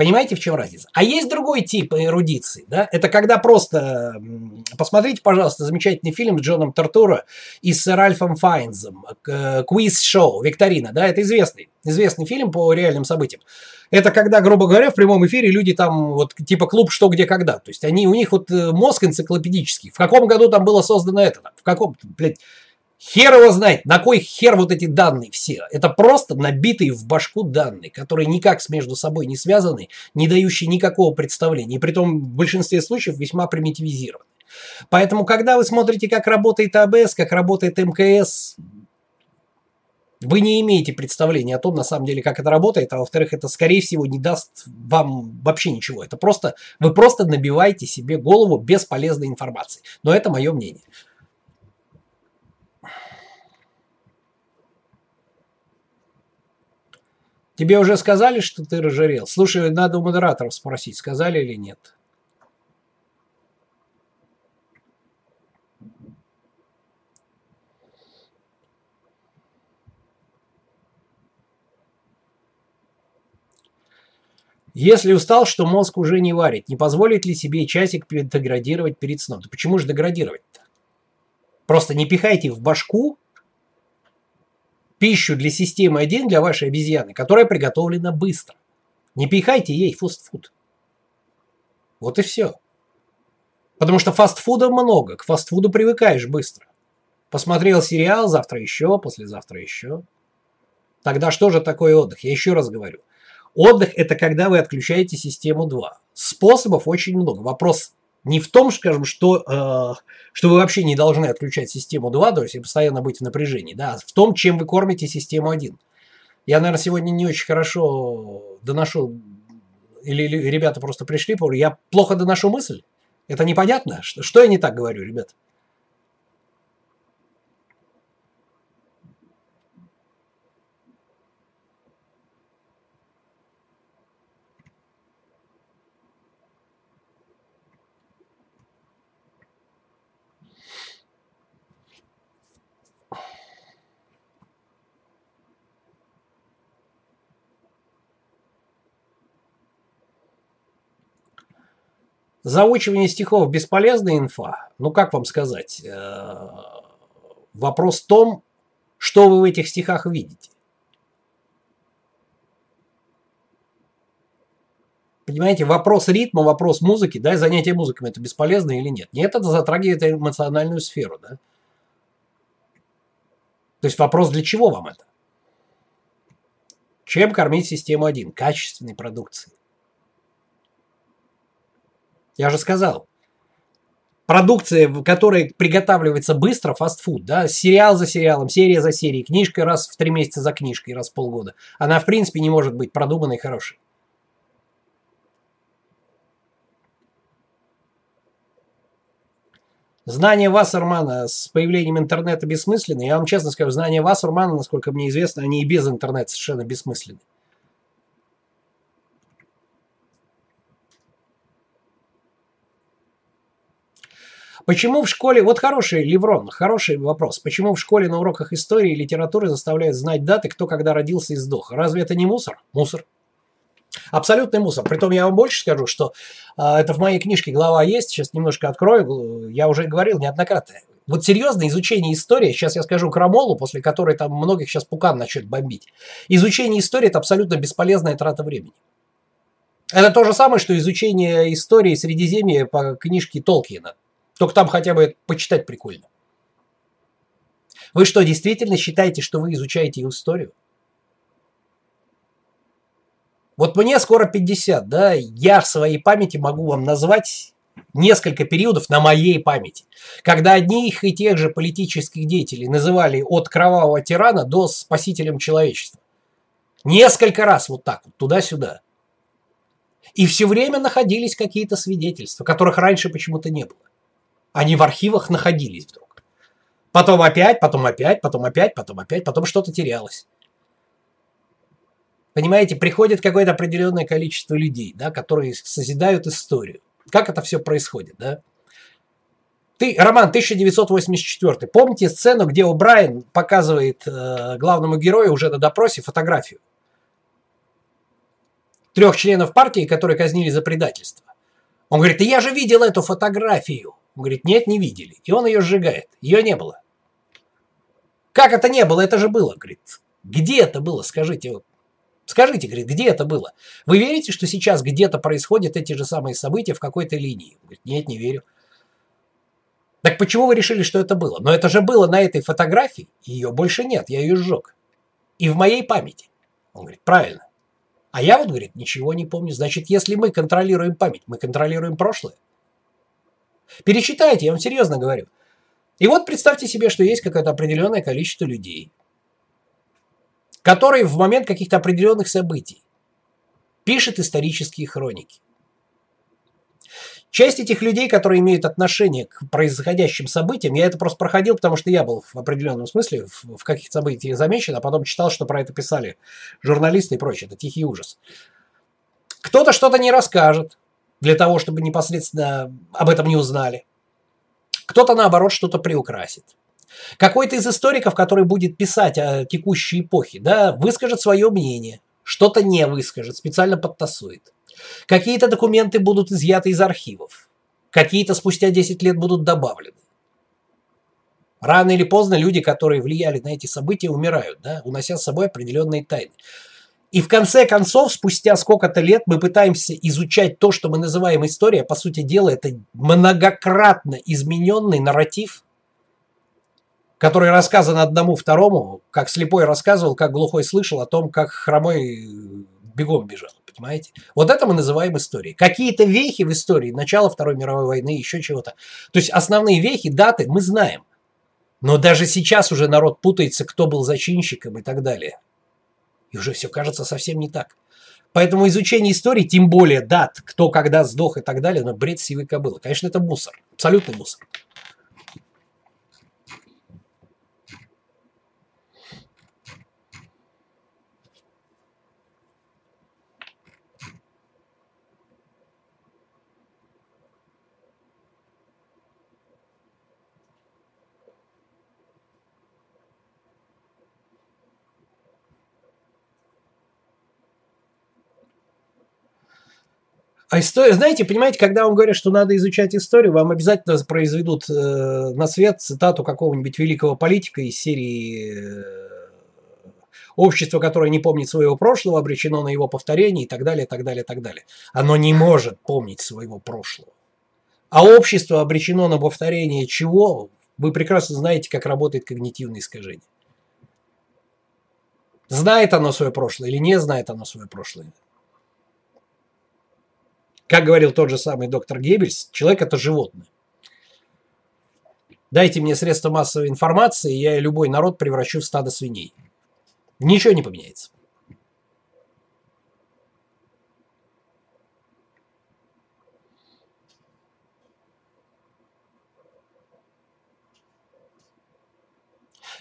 Понимаете, 0.00 0.34
в 0.34 0.40
чем 0.40 0.54
разница? 0.54 0.88
А 0.94 1.04
есть 1.04 1.28
другой 1.28 1.60
тип 1.60 1.92
эрудиции, 1.92 2.64
да? 2.66 2.88
Это 2.90 3.10
когда 3.10 3.36
просто... 3.36 4.14
Посмотрите, 4.78 5.20
пожалуйста, 5.20 5.66
замечательный 5.66 6.12
фильм 6.12 6.38
с 6.38 6.40
Джоном 6.40 6.72
Тартуро 6.72 7.26
и 7.60 7.74
с 7.74 7.86
Ральфом 7.86 8.34
Файнзом. 8.36 9.04
Квиз-шоу, 9.22 10.42
викторина, 10.42 10.92
да? 10.94 11.06
Это 11.06 11.20
известный, 11.20 11.68
известный 11.84 12.24
фильм 12.24 12.50
по 12.50 12.72
реальным 12.72 13.04
событиям. 13.04 13.42
Это 13.90 14.10
когда, 14.10 14.40
грубо 14.40 14.68
говоря, 14.68 14.90
в 14.90 14.94
прямом 14.94 15.26
эфире 15.26 15.50
люди 15.50 15.74
там 15.74 16.14
вот 16.14 16.34
типа 16.34 16.66
клуб 16.66 16.90
«Что, 16.90 17.10
где, 17.10 17.26
когда». 17.26 17.58
То 17.58 17.68
есть 17.68 17.84
они, 17.84 18.08
у 18.08 18.14
них 18.14 18.32
вот 18.32 18.50
э, 18.50 18.72
мозг 18.72 19.04
энциклопедический. 19.04 19.90
В 19.90 19.98
каком 19.98 20.26
году 20.26 20.48
там 20.48 20.64
было 20.64 20.80
создано 20.80 21.20
это? 21.20 21.40
В 21.56 21.62
каком, 21.62 21.94
блядь, 22.16 22.38
Хер 23.00 23.32
его 23.34 23.50
знает, 23.50 23.86
на 23.86 23.98
кой 23.98 24.18
хер 24.20 24.56
вот 24.56 24.70
эти 24.70 24.84
данные 24.84 25.30
все. 25.30 25.62
Это 25.70 25.88
просто 25.88 26.34
набитые 26.34 26.92
в 26.92 27.06
башку 27.06 27.44
данные, 27.44 27.90
которые 27.90 28.26
никак 28.26 28.60
между 28.68 28.94
собой 28.94 29.24
не 29.24 29.38
связаны, 29.38 29.88
не 30.12 30.28
дающие 30.28 30.68
никакого 30.68 31.14
представления. 31.14 31.76
И 31.76 31.78
при 31.78 31.92
том 31.92 32.20
в 32.20 32.28
большинстве 32.28 32.82
случаев 32.82 33.16
весьма 33.16 33.46
примитивизированы. 33.46 34.26
Поэтому, 34.90 35.24
когда 35.24 35.56
вы 35.56 35.64
смотрите, 35.64 36.08
как 36.08 36.26
работает 36.26 36.76
АБС, 36.76 37.14
как 37.14 37.32
работает 37.32 37.78
МКС, 37.78 38.56
вы 40.22 40.42
не 40.42 40.60
имеете 40.60 40.92
представления 40.92 41.56
о 41.56 41.58
том, 41.58 41.74
на 41.74 41.84
самом 41.84 42.04
деле, 42.04 42.22
как 42.22 42.38
это 42.38 42.50
работает, 42.50 42.92
а 42.92 42.98
во-вторых, 42.98 43.32
это, 43.32 43.48
скорее 43.48 43.80
всего, 43.80 44.04
не 44.04 44.18
даст 44.18 44.64
вам 44.66 45.40
вообще 45.42 45.70
ничего. 45.70 46.04
Это 46.04 46.18
просто, 46.18 46.54
вы 46.78 46.92
просто 46.92 47.24
набиваете 47.24 47.86
себе 47.86 48.18
голову 48.18 48.58
бесполезной 48.58 49.28
информацией. 49.28 49.84
Но 50.02 50.14
это 50.14 50.28
мое 50.28 50.52
мнение. 50.52 50.82
Тебе 57.60 57.78
уже 57.78 57.98
сказали, 57.98 58.40
что 58.40 58.64
ты 58.64 58.80
разжирел? 58.80 59.26
Слушай, 59.26 59.70
надо 59.70 59.98
у 59.98 60.02
модераторов 60.02 60.54
спросить, 60.54 60.96
сказали 60.96 61.40
или 61.40 61.56
нет. 61.56 61.94
Если 74.72 75.12
устал, 75.12 75.44
что 75.44 75.66
мозг 75.66 75.98
уже 75.98 76.22
не 76.22 76.32
варит, 76.32 76.66
не 76.70 76.76
позволит 76.76 77.26
ли 77.26 77.34
себе 77.34 77.66
часик 77.66 78.06
деградировать 78.08 78.98
перед 78.98 79.20
сном? 79.20 79.42
Да 79.42 79.50
почему 79.50 79.76
же 79.76 79.86
деградировать-то? 79.86 80.62
Просто 81.66 81.94
не 81.94 82.06
пихайте 82.06 82.50
в 82.50 82.62
башку 82.62 83.18
пищу 85.00 85.34
для 85.34 85.50
системы 85.50 86.00
1 86.00 86.28
для 86.28 86.40
вашей 86.40 86.68
обезьяны, 86.68 87.14
которая 87.14 87.46
приготовлена 87.46 88.12
быстро. 88.12 88.54
Не 89.16 89.26
пихайте 89.26 89.74
ей 89.74 89.94
фастфуд. 89.94 90.52
Вот 91.98 92.18
и 92.18 92.22
все. 92.22 92.54
Потому 93.78 93.98
что 93.98 94.12
фастфуда 94.12 94.68
много, 94.68 95.16
к 95.16 95.24
фастфуду 95.24 95.70
привыкаешь 95.70 96.28
быстро. 96.28 96.66
Посмотрел 97.30 97.80
сериал, 97.80 98.28
завтра 98.28 98.60
еще, 98.60 98.98
послезавтра 98.98 99.60
еще. 99.60 100.02
Тогда 101.02 101.30
что 101.30 101.48
же 101.48 101.62
такое 101.62 101.96
отдых? 101.96 102.20
Я 102.20 102.30
еще 102.30 102.52
раз 102.52 102.68
говорю. 102.68 103.00
Отдых– 103.54 103.90
это 103.96 104.16
когда 104.16 104.50
вы 104.50 104.58
отключаете 104.58 105.16
систему 105.16 105.66
2. 105.66 105.98
Способов 106.12 106.86
очень 106.86 107.16
много. 107.16 107.40
Вопрос 107.40 107.94
не 108.24 108.40
в 108.40 108.48
том, 108.50 108.70
скажем, 108.70 109.04
что, 109.04 109.38
э, 109.38 109.94
что 110.32 110.48
вы 110.48 110.56
вообще 110.56 110.84
не 110.84 110.96
должны 110.96 111.26
отключать 111.26 111.70
систему 111.70 112.10
2, 112.10 112.32
то 112.32 112.42
есть 112.42 112.60
постоянно 112.60 113.00
быть 113.02 113.18
в 113.18 113.22
напряжении, 113.22 113.74
да, 113.74 113.94
а 113.94 113.98
в 113.98 114.12
том, 114.12 114.34
чем 114.34 114.58
вы 114.58 114.66
кормите 114.66 115.06
систему 115.06 115.50
1. 115.50 115.78
Я, 116.46 116.58
наверное, 116.60 116.82
сегодня 116.82 117.10
не 117.10 117.26
очень 117.26 117.46
хорошо 117.46 118.58
доношу, 118.62 119.20
или, 120.02 120.22
или 120.22 120.48
ребята 120.48 120.80
просто 120.80 121.04
пришли, 121.04 121.36
я 121.52 121.78
плохо 121.90 122.16
доношу 122.16 122.50
мысль. 122.50 122.82
Это 123.28 123.44
непонятно? 123.44 124.00
Что, 124.02 124.22
что 124.22 124.40
я 124.40 124.48
не 124.48 124.58
так 124.58 124.74
говорю, 124.74 125.04
ребят? 125.04 125.34
Заучивание 152.50 153.06
стихов 153.06 153.48
бесполезная 153.48 154.18
инфа. 154.18 154.70
Ну, 154.78 154.90
как 154.90 155.12
вам 155.12 155.24
сказать? 155.24 155.84
Э, 155.84 156.48
вопрос 157.54 158.00
в 158.00 158.06
том, 158.08 158.42
что 158.98 159.28
вы 159.28 159.40
в 159.40 159.44
этих 159.44 159.68
стихах 159.68 160.04
видите. 160.04 160.50
Понимаете, 165.26 165.64
вопрос 165.64 166.08
ритма, 166.08 166.42
вопрос 166.42 166.80
музыки, 166.80 167.18
да, 167.18 167.36
занятие 167.36 167.74
музыкой 167.74 168.08
это 168.08 168.20
бесполезно 168.20 168.76
или 168.80 168.88
нет. 168.88 169.08
Нет, 169.12 169.36
это 169.36 169.44
затрагивает 169.44 170.02
эмоциональную 170.02 170.80
сферу, 170.80 171.20
да. 171.22 171.38
То 173.80 173.86
есть 173.86 173.98
вопрос, 174.00 174.28
для 174.30 174.42
чего 174.42 174.70
вам 174.70 174.88
это? 174.88 175.04
Чем 177.04 177.30
кормить 177.30 177.66
систему 177.66 178.06
1? 178.06 178.32
Качественной 178.32 178.96
продукцией. 178.96 179.59
Я 182.40 182.48
же 182.48 182.56
сказал. 182.56 183.06
Продукция, 184.24 184.90
которая 185.02 185.50
приготавливается 185.54 186.34
быстро, 186.34 186.72
фастфуд, 186.72 187.26
да, 187.26 187.48
сериал 187.48 187.96
за 187.96 188.06
сериалом, 188.06 188.48
серия 188.48 188.80
за 188.80 188.92
серией, 188.92 189.24
книжка 189.24 189.66
раз 189.66 189.86
в 189.86 189.96
три 189.98 190.10
месяца 190.10 190.40
за 190.40 190.52
книжкой, 190.52 190.94
раз 190.94 191.10
в 191.10 191.12
полгода. 191.12 191.52
Она, 191.78 192.00
в 192.00 192.06
принципе, 192.06 192.40
не 192.40 192.48
может 192.48 192.74
быть 192.74 192.92
продуманной 192.92 193.36
и 193.36 193.38
хорошей. 193.38 193.78
Знания 200.06 200.48
Вассермана 200.48 201.28
с 201.28 201.48
появлением 201.48 201.98
интернета 201.98 202.46
бессмысленны. 202.46 203.02
Я 203.02 203.18
вам 203.18 203.26
честно 203.26 203.50
скажу, 203.50 203.70
знания 203.70 204.00
Вассермана, 204.00 204.54
насколько 204.54 204.92
мне 204.92 205.10
известно, 205.10 205.42
они 205.42 205.60
и 205.60 205.66
без 205.66 205.86
интернета 205.86 206.30
совершенно 206.30 206.64
бессмысленны. 206.64 207.20
Почему 214.70 215.02
в 215.02 215.08
школе, 215.08 215.42
вот 215.42 215.58
хороший 215.58 216.04
Леврон, 216.04 216.46
хороший 216.46 216.96
вопрос, 216.96 217.40
почему 217.40 217.74
в 217.74 217.80
школе 217.80 218.06
на 218.08 218.20
уроках 218.20 218.52
истории 218.52 218.92
и 218.92 218.94
литературы 218.94 219.48
заставляют 219.48 219.96
знать 219.96 220.24
даты, 220.24 220.48
кто 220.48 220.68
когда 220.68 220.94
родился 220.94 221.32
и 221.32 221.36
сдох? 221.36 221.72
Разве 221.72 222.02
это 222.02 222.14
не 222.14 222.24
мусор? 222.24 222.62
Мусор. 222.72 223.04
Абсолютный 224.12 224.60
мусор. 224.60 224.84
Притом 224.84 225.10
я 225.10 225.24
вам 225.24 225.34
больше 225.34 225.62
скажу, 225.62 225.88
что 225.88 226.12
э, 226.56 226.62
это 226.62 226.94
в 226.94 226.98
моей 226.98 227.18
книжке 227.18 227.50
глава 227.50 227.82
есть, 227.82 228.10
сейчас 228.10 228.32
немножко 228.32 228.68
открою, 228.68 229.48
я 229.50 229.66
уже 229.66 229.88
говорил 229.88 230.20
неоднократно. 230.20 230.76
Вот 231.08 231.24
серьезно, 231.24 231.66
изучение 231.66 232.14
истории, 232.14 232.52
сейчас 232.52 232.76
я 232.76 232.84
скажу 232.84 233.10
крамолу, 233.10 233.56
после 233.56 233.82
которой 233.82 234.16
там 234.16 234.30
многих 234.30 234.70
сейчас 234.70 234.84
пукан 234.84 235.18
начнет 235.18 235.48
бомбить. 235.48 235.88
Изучение 236.28 236.78
истории– 236.78 237.08
это 237.08 237.18
абсолютно 237.18 237.56
бесполезная 237.56 238.16
трата 238.16 238.44
времени. 238.44 238.74
Это 239.92 240.12
то 240.12 240.22
же 240.22 240.32
самое, 240.32 240.60
что 240.60 240.78
изучение 240.78 241.52
истории 241.52 241.96
Средиземья 241.96 242.66
по 242.66 242.94
книжке 242.94 243.42
Толкиена. 243.42 243.94
Только 244.40 244.54
там 244.54 244.68
хотя 244.68 244.94
бы 244.94 245.16
почитать 245.26 245.66
прикольно. 245.66 246.08
Вы 247.92 248.06
что, 248.06 248.22
действительно 248.22 248.78
считаете, 248.78 249.20
что 249.20 249.38
вы 249.38 249.52
изучаете 249.52 250.00
историю? 250.00 250.54
Вот 253.58 253.76
мне 253.76 253.98
скоро 254.00 254.24
50, 254.24 254.88
да, 254.88 255.12
я 255.12 255.60
в 255.60 255.66
своей 255.66 255.98
памяти 255.98 256.38
могу 256.38 256.64
вам 256.68 256.84
назвать 256.84 257.52
несколько 257.92 258.46
периодов 258.46 258.88
на 258.88 258.98
моей 258.98 259.40
памяти, 259.40 259.84
когда 260.22 260.54
одних 260.54 261.04
и 261.04 261.12
тех 261.12 261.36
же 261.36 261.50
политических 261.50 262.26
деятелей 262.26 262.66
называли 262.66 263.20
от 263.20 263.50
кровавого 263.50 264.00
тирана 264.00 264.46
до 264.46 264.68
спасителем 264.68 265.36
человечества. 265.36 266.00
Несколько 266.84 267.44
раз 267.44 267.68
вот 267.68 267.84
так 267.84 268.00
вот, 268.06 268.16
туда-сюда. 268.16 268.80
И 270.14 270.24
все 270.24 270.46
время 270.46 270.78
находились 270.78 271.36
какие-то 271.36 271.76
свидетельства, 271.76 272.42
которых 272.42 272.78
раньше 272.78 273.10
почему-то 273.10 273.50
не 273.50 273.66
было. 273.66 273.89
Они 274.52 274.76
в 274.76 274.82
архивах 274.82 275.30
находились 275.30 275.86
вдруг. 275.86 276.22
Потом 276.92 277.22
опять, 277.22 277.60
потом 277.60 277.86
опять, 277.86 278.20
потом 278.20 278.44
опять, 278.44 278.74
потом 278.74 278.98
опять, 278.98 279.24
потом 279.24 279.44
что-то 279.44 279.72
терялось. 279.72 280.26
Понимаете, 282.32 282.76
приходит 282.76 283.20
какое-то 283.20 283.52
определенное 283.52 284.04
количество 284.04 284.54
людей, 284.54 284.92
да, 284.96 285.10
которые 285.10 285.54
созидают 285.54 286.26
историю. 286.26 286.80
Как 287.10 287.28
это 287.28 287.42
все 287.42 287.58
происходит, 287.58 288.14
да? 288.18 288.40
Ты, 289.78 289.96
Роман, 289.98 290.28
1984. 290.28 291.66
Помните 291.72 292.08
сцену, 292.08 292.46
где 292.46 292.62
О'Брайен 292.62 293.24
показывает 293.32 294.06
э, 294.06 294.58
главному 294.58 294.98
герою 294.98 295.32
уже 295.32 295.48
на 295.48 295.58
допросе 295.58 296.02
фотографию? 296.02 296.60
Трех 298.92 299.16
членов 299.16 299.54
партии, 299.54 299.86
которые 299.86 300.18
казнили 300.18 300.50
за 300.50 300.60
предательство. 300.60 301.24
Он 301.88 302.00
говорит, 302.00 302.20
я 302.20 302.40
же 302.40 302.50
видел 302.50 302.82
эту 302.82 303.00
фотографию. 303.00 303.94
Он 304.20 304.24
говорит, 304.24 304.44
нет, 304.44 304.66
не 304.66 304.78
видели. 304.78 305.16
И 305.24 305.32
он 305.32 305.46
ее 305.46 305.62
сжигает. 305.62 306.04
Ее 306.20 306.42
не 306.42 306.54
было. 306.54 306.82
Как 308.32 308.52
это 308.52 308.68
не 308.68 308.84
было? 308.84 309.00
Это 309.00 309.16
же 309.16 309.30
было, 309.30 309.54
говорит. 309.54 309.80
Где 310.24 310.60
это 310.60 310.82
было, 310.82 311.00
скажите? 311.00 311.60
Скажите, 312.26 312.66
говорит, 312.66 312.86
где 312.86 313.08
это 313.08 313.24
было? 313.24 313.54
Вы 313.86 313.98
верите, 313.98 314.30
что 314.30 314.46
сейчас 314.46 314.82
где-то 314.82 315.16
происходят 315.16 315.74
эти 315.78 315.94
же 315.94 316.04
самые 316.04 316.34
события 316.34 316.74
в 316.74 316.80
какой-то 316.80 317.16
линии? 317.16 317.56
Говорит, 317.62 317.80
нет, 317.86 318.08
не 318.08 318.18
верю. 318.18 318.42
Так 320.02 320.18
почему 320.18 320.46
вы 320.46 320.54
решили, 320.54 320.82
что 320.82 320.98
это 320.98 321.14
было? 321.14 321.38
Но 321.40 321.50
это 321.50 321.70
же 321.70 321.80
было 321.80 322.06
на 322.06 322.20
этой 322.20 322.42
фотографии, 322.42 323.08
ее 323.22 323.52
больше 323.52 323.84
нет, 323.84 324.10
я 324.10 324.20
ее 324.20 324.36
сжег. 324.36 324.76
И 325.38 325.48
в 325.48 325.56
моей 325.56 325.82
памяти. 325.82 326.28
Он 326.74 326.82
говорит, 326.82 327.00
правильно. 327.04 327.46
А 328.10 328.20
я 328.20 328.36
вот, 328.36 328.48
говорит, 328.48 328.74
ничего 328.74 329.14
не 329.14 329.24
помню. 329.24 329.54
Значит, 329.54 329.88
если 329.88 330.14
мы 330.14 330.30
контролируем 330.30 330.94
память, 330.94 331.22
мы 331.26 331.38
контролируем 331.38 331.96
прошлое. 331.96 332.34
Перечитайте, 333.84 334.46
я 334.46 334.52
вам 334.52 334.60
серьезно 334.60 334.98
говорю. 334.98 335.26
И 335.98 336.06
вот 336.06 336.26
представьте 336.26 336.66
себе, 336.66 336.88
что 336.88 337.04
есть 337.04 337.22
какое-то 337.22 337.50
определенное 337.50 338.02
количество 338.02 338.44
людей, 338.44 338.90
который 340.62 341.04
в 341.04 341.16
момент 341.16 341.46
каких-то 341.46 341.76
определенных 341.76 342.28
событий 342.28 342.82
пишет 343.84 344.18
исторические 344.18 344.86
хроники. 344.86 345.40
Часть 347.30 347.60
этих 347.60 347.80
людей, 347.80 348.08
которые 348.08 348.40
имеют 348.40 348.64
отношение 348.64 349.26
к 349.26 349.48
происходящим 349.50 350.26
событиям, 350.26 350.74
я 350.74 350.86
это 350.86 350.98
просто 350.98 351.16
проходил, 351.16 351.54
потому 351.54 351.76
что 351.76 351.88
я 351.88 352.02
был 352.02 352.24
в 352.26 352.36
определенном 352.36 352.88
смысле 352.88 353.26
в, 353.26 353.56
в 353.56 353.62
каких-то 353.62 354.00
событиях 354.00 354.36
замечен, 354.36 354.74
а 354.74 354.80
потом 354.80 355.04
читал, 355.04 355.30
что 355.30 355.46
про 355.46 355.60
это 355.60 355.72
писали 355.72 356.16
журналисты 356.60 357.14
и 357.14 357.18
прочее. 357.18 357.46
Это 357.46 357.56
тихий 357.56 357.84
ужас. 357.84 358.18
Кто-то 359.42 359.72
что-то 359.72 359.98
не 359.98 360.10
расскажет 360.10 360.76
для 361.20 361.34
того, 361.34 361.58
чтобы 361.58 361.82
непосредственно 361.82 362.76
об 362.92 363.08
этом 363.08 363.26
не 363.26 363.36
узнали. 363.36 363.86
Кто-то, 364.86 365.14
наоборот, 365.14 365.52
что-то 365.52 365.78
приукрасит. 365.78 366.44
Какой-то 367.16 367.56
из 367.56 367.66
историков, 367.66 368.14
который 368.14 368.44
будет 368.44 368.76
писать 368.76 369.18
о 369.18 369.44
текущей 369.44 370.00
эпохе, 370.00 370.40
да, 370.40 370.72
выскажет 370.72 371.20
свое 371.20 371.50
мнение, 371.50 372.00
что-то 372.22 372.62
не 372.62 372.86
выскажет, 372.86 373.36
специально 373.36 373.76
подтасует. 373.76 374.52
Какие-то 375.06 375.48
документы 375.48 375.98
будут 375.98 376.32
изъяты 376.32 376.70
из 376.70 376.80
архивов, 376.80 377.48
какие-то 377.90 378.34
спустя 378.34 378.70
10 378.70 379.02
лет 379.02 379.16
будут 379.16 379.44
добавлены. 379.44 379.96
Рано 381.60 381.90
или 381.90 382.04
поздно 382.04 382.34
люди, 382.34 382.60
которые 382.60 383.02
влияли 383.02 383.40
на 383.40 383.48
эти 383.54 383.66
события, 383.66 384.08
умирают, 384.08 384.60
да, 384.62 384.80
унося 384.84 385.16
с 385.16 385.22
собой 385.22 385.46
определенные 385.46 386.04
тайны. 386.04 386.32
И 387.10 387.20
в 387.20 387.28
конце 387.28 387.66
концов, 387.66 388.12
спустя 388.12 388.54
сколько-то 388.56 389.00
лет 389.00 389.22
мы 389.26 389.40
пытаемся 389.40 389.94
изучать 389.94 390.58
то, 390.58 390.70
что 390.70 390.88
мы 390.88 390.98
называем 390.98 391.44
историей. 391.44 391.82
По 391.82 391.96
сути 391.96 392.22
дела, 392.22 392.50
это 392.50 392.70
многократно 392.92 394.16
измененный 394.24 395.00
нарратив, 395.00 395.64
который 397.18 397.50
рассказан 397.50 397.98
одному 397.98 398.36
второму, 398.36 399.02
как 399.10 399.28
слепой 399.28 399.64
рассказывал, 399.64 400.14
как 400.14 400.30
глухой 400.30 400.62
слышал 400.62 401.00
о 401.00 401.06
том, 401.06 401.30
как 401.30 401.50
хромой 401.50 402.66
бегом 402.94 403.26
бежал. 403.26 403.50
Понимаете? 403.76 404.12
Вот 404.34 404.50
это 404.50 404.66
мы 404.66 404.74
называем 404.74 405.16
историей. 405.16 405.54
Какие-то 405.54 406.04
вехи 406.04 406.42
в 406.42 406.52
истории, 406.52 406.92
начало 406.92 407.30
Второй 407.30 407.56
мировой 407.56 407.86
войны, 407.86 408.16
еще 408.16 408.40
чего-то. 408.42 408.74
То 409.12 409.18
есть 409.18 409.30
основные 409.30 409.80
вехи, 409.80 410.10
даты 410.10 410.46
мы 410.48 410.60
знаем. 410.60 411.04
Но 411.80 411.96
даже 411.96 412.26
сейчас 412.26 412.72
уже 412.72 412.88
народ 412.88 413.20
путается, 413.20 413.64
кто 413.64 413.86
был 413.86 414.02
зачинщиком 414.02 414.78
и 414.78 414.82
так 414.82 415.02
далее. 415.02 415.38
И 416.30 416.38
уже 416.38 416.52
все 416.52 416.68
кажется 416.68 417.04
совсем 417.04 417.38
не 417.38 417.50
так. 417.50 417.76
Поэтому 418.32 418.68
изучение 418.68 419.12
истории, 419.12 419.42
тем 419.42 419.68
более 419.68 420.00
дат, 420.00 420.40
кто 420.44 420.70
когда 420.70 421.02
сдох 421.04 421.36
и 421.36 421.40
так 421.40 421.60
далее, 421.60 421.82
но 421.82 421.94
бред 421.94 422.20
сивой 422.20 422.46
кобылы. 422.46 422.78
Конечно, 422.78 423.08
это 423.08 423.18
мусор. 423.18 423.60
Абсолютный 423.72 424.14
мусор. 424.14 424.46
А 450.50 450.58
история, 450.58 450.94
знаете, 450.94 451.24
понимаете, 451.24 451.60
когда 451.60 451.84
вам 451.84 451.94
говорят, 451.94 452.16
что 452.16 452.32
надо 452.32 452.56
изучать 452.56 452.92
историю, 452.92 453.32
вам 453.32 453.52
обязательно 453.52 453.96
произведут 454.04 454.68
э, 454.68 454.72
на 454.72 455.46
свет 455.46 455.80
цитату 455.80 456.24
какого-нибудь 456.24 456.76
великого 456.76 457.14
политика 457.14 457.62
из 457.62 457.78
серии 457.78 458.58
э, 458.58 459.28
«Общество, 460.34 460.80
которое 460.80 461.08
не 461.08 461.20
помнит 461.20 461.48
своего 461.48 461.76
прошлого, 461.76 462.18
обречено 462.18 462.64
на 462.64 462.68
его 462.68 462.88
повторение» 462.88 463.44
и 463.44 463.48
так 463.48 463.62
далее, 463.62 463.86
так 463.86 464.02
далее, 464.02 464.24
так 464.24 464.42
далее. 464.42 464.64
Оно 464.92 465.16
не 465.16 465.32
может 465.32 465.78
помнить 465.82 466.20
своего 466.20 466.58
прошлого. 466.58 467.12
А 467.88 468.04
общество 468.04 468.60
обречено 468.60 469.06
на 469.06 469.18
повторение 469.18 469.86
чего? 469.86 470.50
Вы 470.78 470.92
прекрасно 470.92 471.36
знаете, 471.36 471.70
как 471.70 471.86
работает 471.86 472.24
когнитивное 472.24 472.80
искажение. 472.80 473.22
Знает 475.46 475.94
оно 475.94 476.10
свое 476.10 476.32
прошлое 476.32 476.70
или 476.70 476.78
не 476.78 476.98
знает 476.98 477.30
оно 477.30 477.44
свое 477.44 477.68
прошлое? 477.68 478.12
Как 480.70 480.84
говорил 480.84 481.10
тот 481.10 481.30
же 481.30 481.36
самый 481.36 481.66
доктор 481.66 481.98
Геббельс, 481.98 482.48
человек– 482.52 482.80
это 482.82 482.96
животное. 482.96 483.44
Дайте 485.50 485.80
мне 485.80 485.96
средства 485.96 486.30
массовой 486.30 486.68
информации, 486.68 487.32
я 487.32 487.58
любой 487.58 487.88
народ 487.88 488.18
превращу 488.18 488.60
в 488.60 488.64
стадо 488.64 488.90
свиней. 488.90 489.34
Ничего 490.20 490.52
не 490.52 490.62
поменяется. 490.62 491.10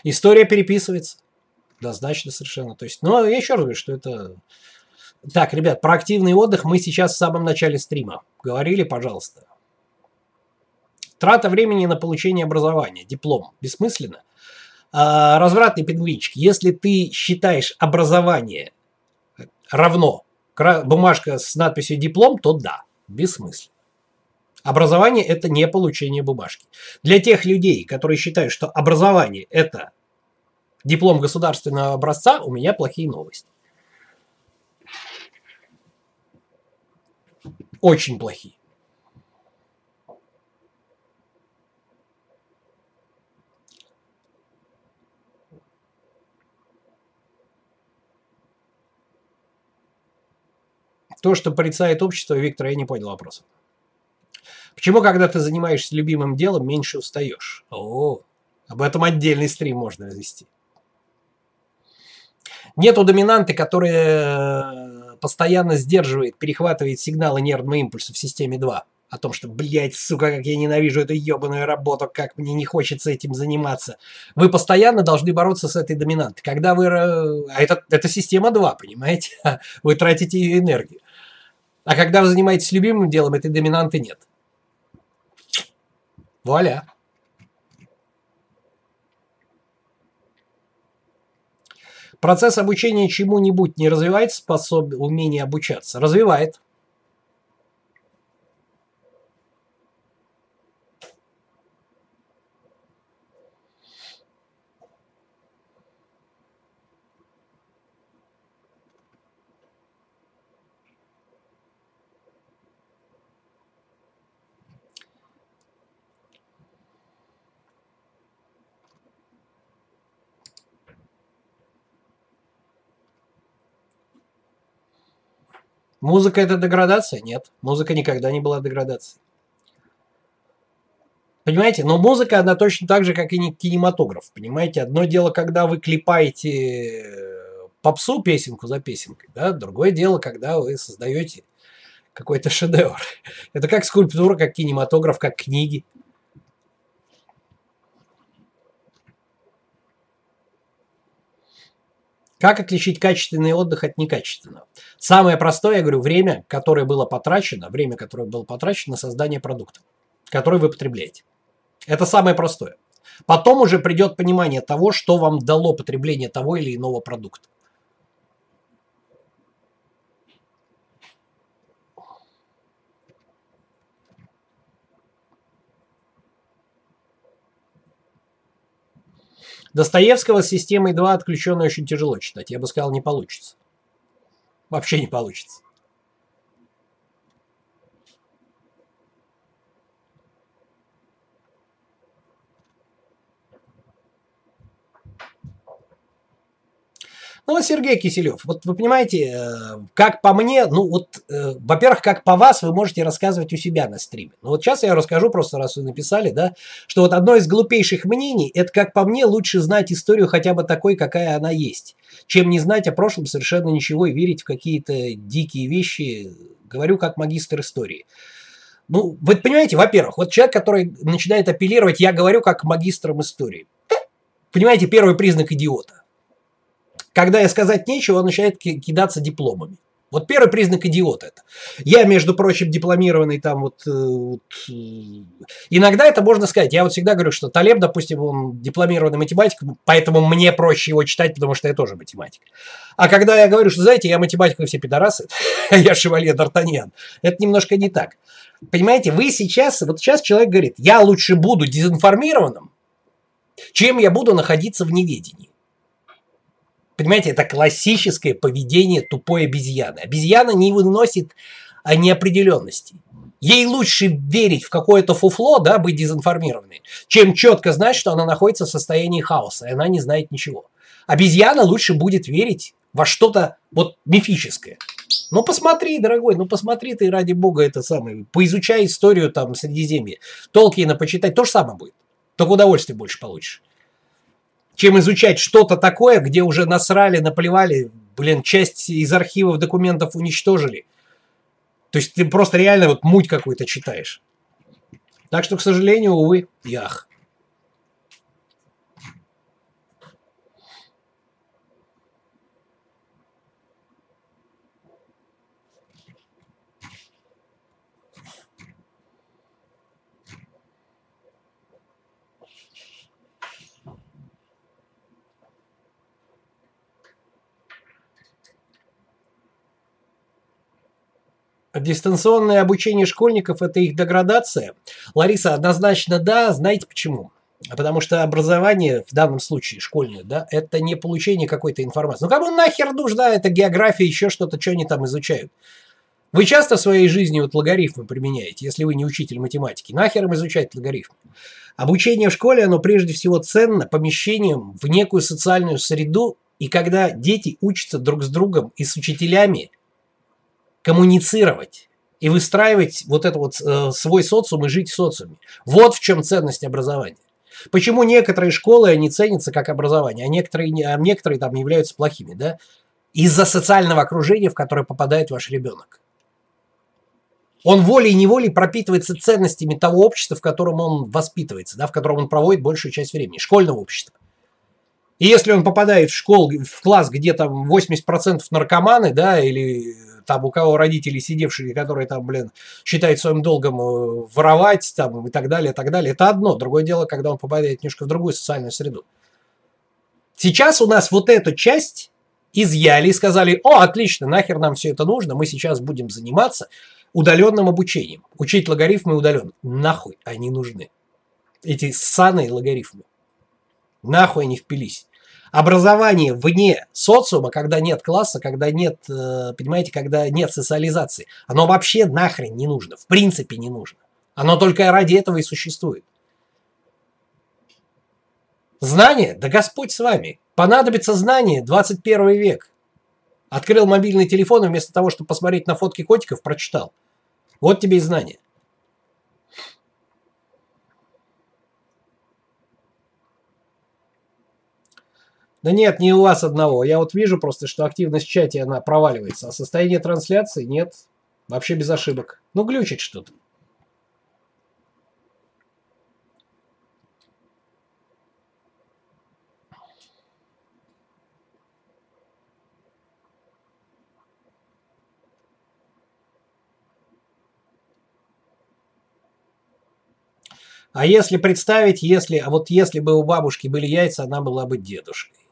История 0.03 0.45
переписывается. 0.45 1.17
Однозначно 1.77 2.31
совершенно. 2.31 2.75
То 2.75 2.85
есть, 2.85 3.01
но 3.01 3.25
я 3.25 3.37
еще 3.37 3.55
раз 3.55 3.61
говорю, 3.61 3.75
что 3.75 3.93
это 3.93 4.35
так, 5.33 5.53
ребят, 5.53 5.81
про 5.81 5.93
активный 5.93 6.33
отдых 6.33 6.63
мы 6.63 6.79
сейчас 6.79 7.13
в 7.13 7.17
самом 7.17 7.43
начале 7.43 7.77
стрима. 7.77 8.23
Говорили, 8.41 8.83
пожалуйста. 8.83 9.43
Трата 11.17 11.49
времени 11.49 11.85
на 11.85 11.97
получение 11.97 12.45
образования, 12.45 13.03
диплом. 13.03 13.51
Бессмысленно. 13.59 14.23
А, 14.91 15.37
развратный 15.39 15.83
пингвинчик. 15.83 16.35
Если 16.35 16.71
ты 16.71 17.09
считаешь 17.11 17.75
образование 17.79 18.71
равно 19.69 20.23
бумажка 20.85 21.37
с 21.37 21.55
надписью 21.55 21.97
диплом, 21.97 22.37
то 22.37 22.53
да, 22.53 22.83
бессмысленно. 23.07 23.73
Образование– 24.63 25.25
это 25.25 25.49
не 25.49 25.67
получение 25.67 26.21
бумажки. 26.21 26.65
Для 27.01 27.19
тех 27.19 27.45
людей, 27.45 27.85
которые 27.85 28.17
считают, 28.17 28.51
что 28.51 28.67
образование– 28.67 29.47
это 29.49 29.91
диплом 30.83 31.19
государственного 31.19 31.93
образца, 31.93 32.39
у 32.39 32.51
меня 32.51 32.73
плохие 32.73 33.09
новости. 33.09 33.47
Очень 37.81 38.19
плохие. 38.19 38.55
То, 51.21 51.35
что 51.35 51.51
порицает 51.51 52.01
общество, 52.01 52.33
Виктор, 52.35 52.67
я 52.67 52.75
не 52.75 52.85
понял 52.85 53.09
вопроса. 53.09 53.43
Почему, 54.73 55.01
когда 55.01 55.27
ты 55.27 55.39
занимаешься 55.39 55.95
любимым 55.95 56.35
делом, 56.37 56.65
меньше 56.65 56.97
устаешь? 56.99 57.65
О, 57.69 58.21
об 58.69 58.81
этом 58.81 59.03
отдельный 59.03 59.49
стрим 59.49 59.77
можно 59.77 60.05
развести. 60.05 60.47
Нету 62.77 63.03
доминанты, 63.03 63.53
которая 63.53 64.71
э, 64.71 64.98
постоянно 65.19 65.75
сдерживает, 65.75 66.37
перехватывает 66.37 66.99
сигналы 66.99 67.41
нервного 67.41 67.75
импульса 67.75 68.13
в 68.13 68.17
системе 68.17 68.57
2. 68.57 68.83
О 69.09 69.17
том, 69.17 69.33
что, 69.33 69.47
блядь, 69.47 69.95
сука, 69.95 70.31
как 70.31 70.45
я 70.45 70.55
ненавижу 70.55 71.01
эту 71.01 71.13
ебаную 71.13 71.65
работу, 71.65 72.09
как 72.13 72.37
мне 72.37 72.53
не 72.53 72.65
хочется 72.65 73.09
этим 73.09 73.33
заниматься. 73.33 73.97
Вы 74.35 74.49
постоянно 74.49 75.01
должны 75.01 75.33
бороться 75.33 75.67
с 75.67 75.75
этой 75.75 75.95
доминантой. 75.95 76.43
Когда 76.43 76.75
вы... 76.75 76.85
Э, 76.85 77.43
а 77.49 77.61
это, 77.61 77.83
это 77.89 78.07
система 78.07 78.51
2, 78.51 78.75
понимаете? 78.75 79.31
Вы 79.83 79.95
тратите 79.95 80.57
энергию. 80.57 80.99
А 81.85 81.95
когда 81.95 82.21
вы 82.21 82.27
занимаетесь 82.27 82.71
любимым 82.71 83.09
делом, 83.09 83.33
этой 83.33 83.49
доминанты 83.49 83.99
нет. 83.99 84.19
Вуаля. 86.43 86.85
Процесс 92.19 92.57
обучения 92.57 93.07
чему-нибудь 93.07 93.77
не 93.77 93.89
развивает 93.89 94.31
способ... 94.33 94.93
умение 94.93 95.43
обучаться? 95.43 95.99
Развивает. 95.99 96.59
Музыка 126.01 126.41
это 126.41 126.57
деградация? 126.57 127.21
Нет. 127.21 127.51
Музыка 127.61 127.93
никогда 127.93 128.31
не 128.31 128.39
была 128.39 128.61
деградацией. 128.61 129.21
Понимаете? 131.43 131.83
Но 131.83 131.97
музыка, 131.97 132.39
она 132.39 132.55
точно 132.55 132.87
так 132.87 133.03
же, 133.03 133.13
как 133.13 133.33
и 133.33 133.51
кинематограф. 133.51 134.31
Понимаете? 134.33 134.81
Одно 134.81 135.05
дело, 135.05 135.31
когда 135.31 135.67
вы 135.67 135.79
клепаете 135.79 137.01
э, 137.01 137.67
попсу 137.81 138.21
песенку 138.21 138.67
за 138.67 138.79
песенкой, 138.79 139.29
да? 139.33 139.51
Другое 139.51 139.91
дело, 139.91 140.19
когда 140.19 140.59
вы 140.59 140.77
создаете 140.77 141.43
какой-то 142.13 142.49
шедевр. 142.49 142.99
Это 143.53 143.67
как 143.67 143.83
скульптура, 143.83 144.35
как 144.35 144.53
кинематограф, 144.53 145.19
как 145.19 145.37
книги. 145.37 145.85
Как 152.39 152.61
отличить 152.61 152.99
качественный 152.99 153.51
отдых 153.51 153.83
от 153.83 153.97
некачественного? 153.97 154.65
Самое 154.97 155.35
простое, 155.35 155.77
я 155.77 155.81
говорю, 155.81 156.01
время, 156.01 156.45
которое 156.47 156.85
было 156.85 157.05
потрачено, 157.05 157.69
время, 157.69 157.97
которое 157.97 158.25
было 158.25 158.43
потрачено 158.43 158.93
на 158.93 158.97
создание 158.97 159.41
продукта, 159.41 159.81
который 160.29 160.59
вы 160.59 160.69
потребляете. 160.69 161.23
Это 161.85 162.05
самое 162.05 162.35
простое. 162.35 162.77
Потом 163.25 163.59
уже 163.59 163.79
придет 163.79 164.15
понимание 164.15 164.61
того, 164.61 164.93
что 164.93 165.17
вам 165.17 165.39
дало 165.39 165.73
потребление 165.73 166.29
того 166.29 166.55
или 166.55 166.75
иного 166.75 167.01
продукта. 167.01 167.49
Достоевского 179.73 180.41
с 180.41 180.47
системой 180.47 180.93
2 180.93 181.13
отключенно 181.13 181.63
очень 181.63 181.85
тяжело 181.85 182.17
читать. 182.17 182.49
Я 182.49 182.59
бы 182.59 182.67
сказал, 182.67 182.91
не 182.91 183.01
получится. 183.01 183.55
Вообще 184.69 184.99
не 184.99 185.07
получится. 185.07 185.61
Ну 197.49 197.55
вот 197.55 197.65
Сергей 197.65 197.97
Киселев, 197.97 198.45
вот 198.45 198.63
вы 198.65 198.75
понимаете, 198.75 199.33
э, 199.35 199.79
как 199.95 200.21
по 200.21 200.35
мне, 200.35 200.67
ну 200.67 200.87
вот, 200.87 201.07
э, 201.29 201.53
во-первых, 201.59 202.03
как 202.03 202.23
по 202.23 202.35
вас 202.35 202.61
вы 202.61 202.75
можете 202.75 203.01
рассказывать 203.01 203.51
у 203.51 203.57
себя 203.57 203.89
на 203.89 203.97
стриме. 203.97 204.33
Ну 204.43 204.49
вот 204.49 204.61
сейчас 204.61 204.83
я 204.83 204.93
расскажу 204.93 205.31
просто, 205.31 205.57
раз 205.57 205.75
вы 205.75 205.81
написали, 205.81 206.29
да, 206.29 206.53
что 206.85 207.01
вот 207.01 207.11
одно 207.11 207.35
из 207.35 207.47
глупейших 207.47 208.05
мнений, 208.05 208.51
это 208.53 208.71
как 208.71 208.93
по 208.93 209.03
мне 209.03 209.25
лучше 209.25 209.61
знать 209.61 209.91
историю 209.91 210.27
хотя 210.27 210.53
бы 210.53 210.63
такой, 210.63 210.95
какая 210.95 211.35
она 211.35 211.49
есть, 211.49 211.95
чем 212.27 212.51
не 212.51 212.59
знать 212.59 212.87
о 212.87 212.91
прошлом 212.91 213.25
совершенно 213.25 213.69
ничего 213.69 214.05
и 214.05 214.13
верить 214.13 214.43
в 214.43 214.45
какие-то 214.45 214.93
дикие 215.15 215.67
вещи, 215.67 216.31
говорю 216.69 216.99
как 216.99 217.17
магистр 217.17 217.61
истории. 217.61 218.05
Ну, 218.89 219.17
вы 219.21 219.37
понимаете, 219.37 219.75
во-первых, 219.75 220.19
вот 220.19 220.31
человек, 220.31 220.53
который 220.53 220.93
начинает 221.01 221.49
апеллировать, 221.49 221.99
я 221.99 222.13
говорю 222.13 222.41
как 222.41 222.63
магистром 222.63 223.21
истории. 223.21 223.65
Понимаете, 224.51 224.85
первый 224.85 225.15
признак 225.15 225.51
идиота 225.51 225.98
когда 227.19 227.41
я 227.41 227.49
сказать 227.49 227.85
нечего, 227.85 228.19
он 228.19 228.25
начинает 228.25 228.57
кидаться 228.57 229.19
дипломами. 229.19 229.75
Вот 230.09 230.25
первый 230.25 230.49
признак 230.49 230.85
идиота 230.85 231.27
это. 231.27 231.41
Я, 231.83 232.03
между 232.05 232.33
прочим, 232.33 232.71
дипломированный 232.71 233.41
там 233.41 233.61
вот, 233.61 233.85
э, 233.85 233.91
вот... 233.91 234.41
Э, 234.69 234.73
иногда 235.69 236.05
это 236.05 236.21
можно 236.21 236.47
сказать. 236.47 236.71
Я 236.71 236.83
вот 236.83 236.93
всегда 236.93 237.15
говорю, 237.15 237.31
что 237.31 237.49
Талеб, 237.49 237.79
допустим, 237.79 238.21
он 238.21 238.61
дипломированный 238.61 239.17
математик, 239.17 239.59
поэтому 239.83 240.25
мне 240.25 240.53
проще 240.53 240.91
его 240.91 241.03
читать, 241.03 241.35
потому 241.35 241.55
что 241.55 241.67
я 241.67 241.73
тоже 241.73 241.97
математик. 241.97 242.41
А 242.95 243.09
когда 243.09 243.37
я 243.37 243.49
говорю, 243.49 243.69
что, 243.69 243.81
знаете, 243.81 244.07
я 244.07 244.17
математик, 244.17 244.57
вы 244.57 244.65
все 244.65 244.79
пидорасы, 244.79 245.27
я 245.71 245.93
шевалье 245.93 246.33
Д'Артаньян, 246.33 246.91
это 247.21 247.35
немножко 247.39 247.75
не 247.75 247.89
так. 247.89 248.15
Понимаете, 248.71 249.11
вы 249.11 249.29
сейчас, 249.29 249.81
вот 249.81 249.99
сейчас 249.99 250.21
человек 250.21 250.49
говорит, 250.49 250.75
я 250.77 251.01
лучше 251.01 251.35
буду 251.35 251.67
дезинформированным, 251.67 252.71
чем 253.73 253.97
я 253.97 254.09
буду 254.09 254.33
находиться 254.33 254.85
в 254.85 254.91
неведении. 254.93 255.48
Понимаете, 256.99 257.29
это 257.29 257.45
классическое 257.45 258.33
поведение 258.33 258.99
тупой 258.99 259.45
обезьяны. 259.45 259.99
Обезьяна 259.99 260.51
не 260.51 260.73
выносит 260.73 261.31
а, 261.81 261.95
неопределенности. 261.95 262.97
Ей 263.39 263.65
лучше 263.67 264.07
верить 264.07 264.65
в 264.65 264.69
какое-то 264.69 265.13
фуфло, 265.13 265.59
да, 265.59 265.77
быть 265.77 265.95
дезинформированной, 265.95 266.81
чем 267.07 267.33
четко 267.35 267.71
знать, 267.71 267.95
что 267.95 268.11
она 268.11 268.25
находится 268.25 268.65
в 268.65 268.69
состоянии 268.69 269.21
хаоса, 269.21 269.69
и 269.69 269.71
она 269.71 269.87
не 269.87 270.01
знает 270.01 270.29
ничего. 270.29 270.65
Обезьяна 271.07 271.63
лучше 271.63 271.93
будет 271.93 272.27
верить 272.27 272.73
во 272.91 273.05
что-то 273.05 273.55
вот 273.71 273.95
мифическое. 274.03 274.77
Ну 275.31 275.43
посмотри, 275.43 275.99
дорогой, 275.99 276.35
ну 276.35 276.47
посмотри 276.47 276.95
ты, 276.95 277.09
ради 277.09 277.31
бога, 277.31 277.63
это 277.63 277.81
самое, 277.81 278.25
поизучай 278.33 278.85
историю 278.85 279.31
там 279.31 279.55
Средиземья. 279.55 280.17
Толкина 280.51 280.95
почитай, 280.95 281.31
то 281.31 281.45
же 281.45 281.51
самое 281.51 281.77
будет. 281.77 281.93
Только 282.35 282.51
удовольствие 282.51 282.97
больше 282.97 283.21
получишь 283.21 283.63
чем 284.79 284.97
изучать 284.99 285.39
что-то 285.39 285.75
такое, 285.75 286.21
где 286.21 286.41
уже 286.41 286.65
насрали, 286.65 287.19
наплевали, 287.19 287.91
блин, 288.15 288.41
часть 288.43 288.89
из 288.89 289.11
архивов 289.11 289.57
документов 289.57 290.15
уничтожили. 290.15 290.85
То 291.89 291.99
есть 291.99 292.13
ты 292.13 292.23
просто 292.23 292.57
реально 292.57 292.87
вот 292.87 293.03
муть 293.03 293.27
какую-то 293.27 293.65
читаешь. 293.65 294.21
Так 295.29 295.43
что, 295.43 295.57
к 295.57 295.61
сожалению, 295.61 296.13
увы, 296.13 296.47
ях. 296.63 297.08
дистанционное 321.73 322.61
обучение 322.61 323.05
школьников– 323.05 323.61
это 323.61 323.79
их 323.79 323.95
деградация? 323.95 324.73
Лариса, 325.13 325.53
однозначно 325.53 326.19
да. 326.19 326.51
Знаете 326.53 326.87
почему? 326.87 327.31
Потому 327.69 327.99
что 327.99 328.23
образование, 328.23 329.03
в 329.07 329.13
данном 329.13 329.39
случае 329.39 329.81
школьное, 329.81 330.23
да, 330.23 330.47
это 330.49 330.79
не 330.79 330.95
получение 330.95 331.47
какой-то 331.47 331.83
информации. 331.83 332.25
Ну 332.25 332.29
кому 332.29 332.51
нахер 332.51 332.93
нужна 332.93 333.29
эта 333.29 333.49
география, 333.49 334.05
еще 334.05 334.29
что-то, 334.29 334.59
что 334.59 334.71
они 334.71 334.85
там 334.85 335.05
изучают? 335.05 335.51
Вы 336.31 336.45
часто 336.45 336.77
в 336.77 336.81
своей 336.81 337.07
жизни 337.09 337.39
вот 337.39 337.55
логарифмы 337.55 338.05
применяете, 338.05 338.65
если 338.65 338.83
вы 338.83 338.95
не 338.95 339.05
учитель 339.05 339.39
математики. 339.39 339.93
Нахер 339.93 340.25
им 340.25 340.33
изучать 340.35 340.73
логарифмы? 340.75 341.15
Обучение 341.75 342.29
в 342.29 342.33
школе, 342.33 342.65
оно 342.65 342.79
прежде 342.79 343.13
всего 343.13 343.39
ценно 343.39 343.85
помещением 343.85 344.77
в 344.81 344.87
некую 344.87 345.21
социальную 345.21 345.79
среду, 345.79 346.37
и 346.59 346.67
когда 346.67 347.09
дети 347.09 347.57
учатся 347.61 347.99
друг 347.99 348.23
с 348.23 348.29
другом 348.29 348.73
и 348.75 348.83
с 348.83 348.95
учителями, 348.95 349.71
коммуницировать 350.81 351.89
и 352.19 352.29
выстраивать 352.29 353.05
вот 353.07 353.25
это 353.25 353.39
вот 353.39 353.61
э, 353.61 353.91
свой 353.91 354.23
социум 354.23 354.65
и 354.65 354.69
жить 354.69 354.89
в 354.89 354.95
социуме. 354.95 355.37
Вот 355.65 355.95
в 355.95 355.99
чем 355.99 356.23
ценность 356.23 356.63
образования. 356.63 357.17
Почему 357.71 358.03
некоторые 358.03 358.51
школы, 358.51 358.89
они 358.89 359.09
ценятся 359.09 359.51
как 359.51 359.69
образование, 359.69 360.25
а 360.25 360.29
некоторые, 360.29 360.87
а 360.87 360.97
некоторые 360.97 361.39
там 361.39 361.53
являются 361.55 361.95
плохими, 361.95 362.33
да? 362.33 362.57
Из-за 363.13 363.45
социального 363.45 364.01
окружения, 364.01 364.49
в 364.49 364.53
которое 364.53 364.83
попадает 364.83 365.31
ваш 365.31 365.49
ребенок. 365.49 365.99
Он 367.65 367.81
волей 367.81 368.11
и 368.11 368.15
неволей 368.15 368.49
пропитывается 368.49 369.15
ценностями 369.15 369.75
того 369.75 370.05
общества, 370.05 370.37
в 370.37 370.41
котором 370.41 370.79
он 370.79 371.09
воспитывается, 371.09 371.77
да, 371.77 371.87
в 371.87 371.91
котором 371.91 372.17
он 372.17 372.29
проводит 372.29 372.61
большую 372.61 372.91
часть 372.91 373.13
времени, 373.13 373.37
школьного 373.37 373.79
общества. 373.79 374.15
И 375.17 375.27
если 375.27 375.51
он 375.51 375.65
попадает 375.65 376.11
в 376.11 376.15
школу, 376.15 376.49
в 376.63 376.81
класс, 376.81 377.09
где 377.09 377.33
там 377.33 377.69
80% 377.69 378.39
наркоманы, 378.51 379.13
да, 379.13 379.39
или 379.39 379.93
там 380.29 380.45
у 380.45 380.51
кого 380.51 380.77
родители 380.77 381.17
сидевшие, 381.17 381.73
которые 381.73 382.05
там, 382.05 382.23
блин, 382.23 382.51
считают 382.85 383.19
своим 383.19 383.41
долгом 383.41 383.81
э, 383.81 384.27
воровать 384.35 384.93
там 384.95 385.25
и 385.27 385.31
так 385.31 385.49
далее, 385.49 385.71
и 385.71 385.73
так 385.73 385.89
далее, 385.89 386.11
это 386.11 386.29
одно. 386.29 386.53
Другое 386.53 386.83
дело, 386.83 387.05
когда 387.05 387.31
он 387.31 387.39
попадает 387.39 387.81
немножко 387.81 388.03
в 388.03 388.07
другую 388.07 388.35
социальную 388.35 388.71
среду. 388.71 389.05
Сейчас 390.35 390.81
у 390.83 390.87
нас 390.87 391.09
вот 391.09 391.29
эту 391.31 391.55
часть 391.55 392.11
изъяли 392.53 393.07
и 393.07 393.13
сказали, 393.13 393.59
о, 393.63 393.79
отлично, 393.79 394.27
нахер 394.27 394.59
нам 394.59 394.75
все 394.75 394.89
это 394.89 395.03
нужно, 395.03 395.33
мы 395.33 395.47
сейчас 395.47 395.79
будем 395.79 396.11
заниматься 396.11 396.69
удаленным 397.11 397.67
обучением. 397.67 398.23
Учить 398.37 398.69
логарифмы 398.69 399.15
удаленно. 399.15 399.53
Нахуй 399.63 400.19
они 400.25 400.51
нужны. 400.51 400.91
Эти 401.63 401.91
ссаные 401.91 402.51
логарифмы. 402.51 403.01
Нахуй 404.03 404.43
они 404.43 404.57
впились 404.57 405.07
образование 405.51 406.33
вне 406.33 406.85
социума, 406.91 407.49
когда 407.49 407.79
нет 407.79 408.01
класса, 408.03 408.39
когда 408.39 408.71
нет, 408.71 408.97
э, 409.09 409.53
понимаете, 409.57 409.91
когда 409.91 410.29
нет 410.29 410.51
социализации, 410.51 411.27
оно 411.47 411.67
вообще 411.67 412.05
нахрен 412.05 412.55
не 412.55 412.67
нужно, 412.67 412.97
в 412.97 413.07
принципе 413.07 413.57
не 413.57 413.69
нужно. 413.69 413.99
Оно 414.35 414.57
только 414.57 414.91
ради 414.91 415.15
этого 415.15 415.37
и 415.37 415.43
существует. 415.43 416.05
Знание? 418.79 419.33
Да 419.33 419.49
Господь 419.49 419.91
с 419.91 419.99
вами. 419.99 420.39
Понадобится 420.55 421.13
знание, 421.13 421.61
21 421.61 422.29
век. 422.29 422.71
Открыл 423.49 423.85
мобильный 423.85 424.27
телефон 424.27 424.63
и 424.63 424.67
вместо 424.67 424.93
того, 424.93 425.09
чтобы 425.09 425.27
посмотреть 425.27 425.67
на 425.67 425.75
фотки 425.75 426.03
котиков, 426.03 426.41
прочитал. 426.41 426.93
Вот 427.59 427.79
тебе 427.81 427.97
и 427.97 427.99
знание. 427.99 428.39
Да 435.61 435.71
нет, 435.71 435.99
не 435.99 436.13
у 436.13 436.21
вас 436.21 436.43
одного. 436.43 436.83
Я 436.83 436.99
вот 436.99 437.13
вижу 437.13 437.37
просто, 437.37 437.67
что 437.67 437.85
активность 437.85 438.25
в 438.25 438.29
чате, 438.29 438.63
она 438.63 438.79
проваливается. 438.79 439.49
А 439.49 439.51
состояние 439.51 439.99
трансляции 439.99 440.63
нет. 440.63 440.93
Вообще 441.49 441.75
без 441.75 441.89
ошибок. 441.89 442.41
Ну, 442.53 442.63
глючит 442.63 443.01
что-то. 443.01 443.33
А 460.91 461.05
если 461.05 461.37
представить, 461.37 462.01
если, 462.01 462.37
а 462.37 462.49
вот 462.49 462.69
если 462.69 462.99
бы 462.99 463.15
у 463.15 463.23
бабушки 463.23 463.67
были 463.67 463.85
яйца, 463.85 464.23
она 464.23 464.41
была 464.41 464.65
бы 464.65 464.77
дедушкой. 464.77 465.48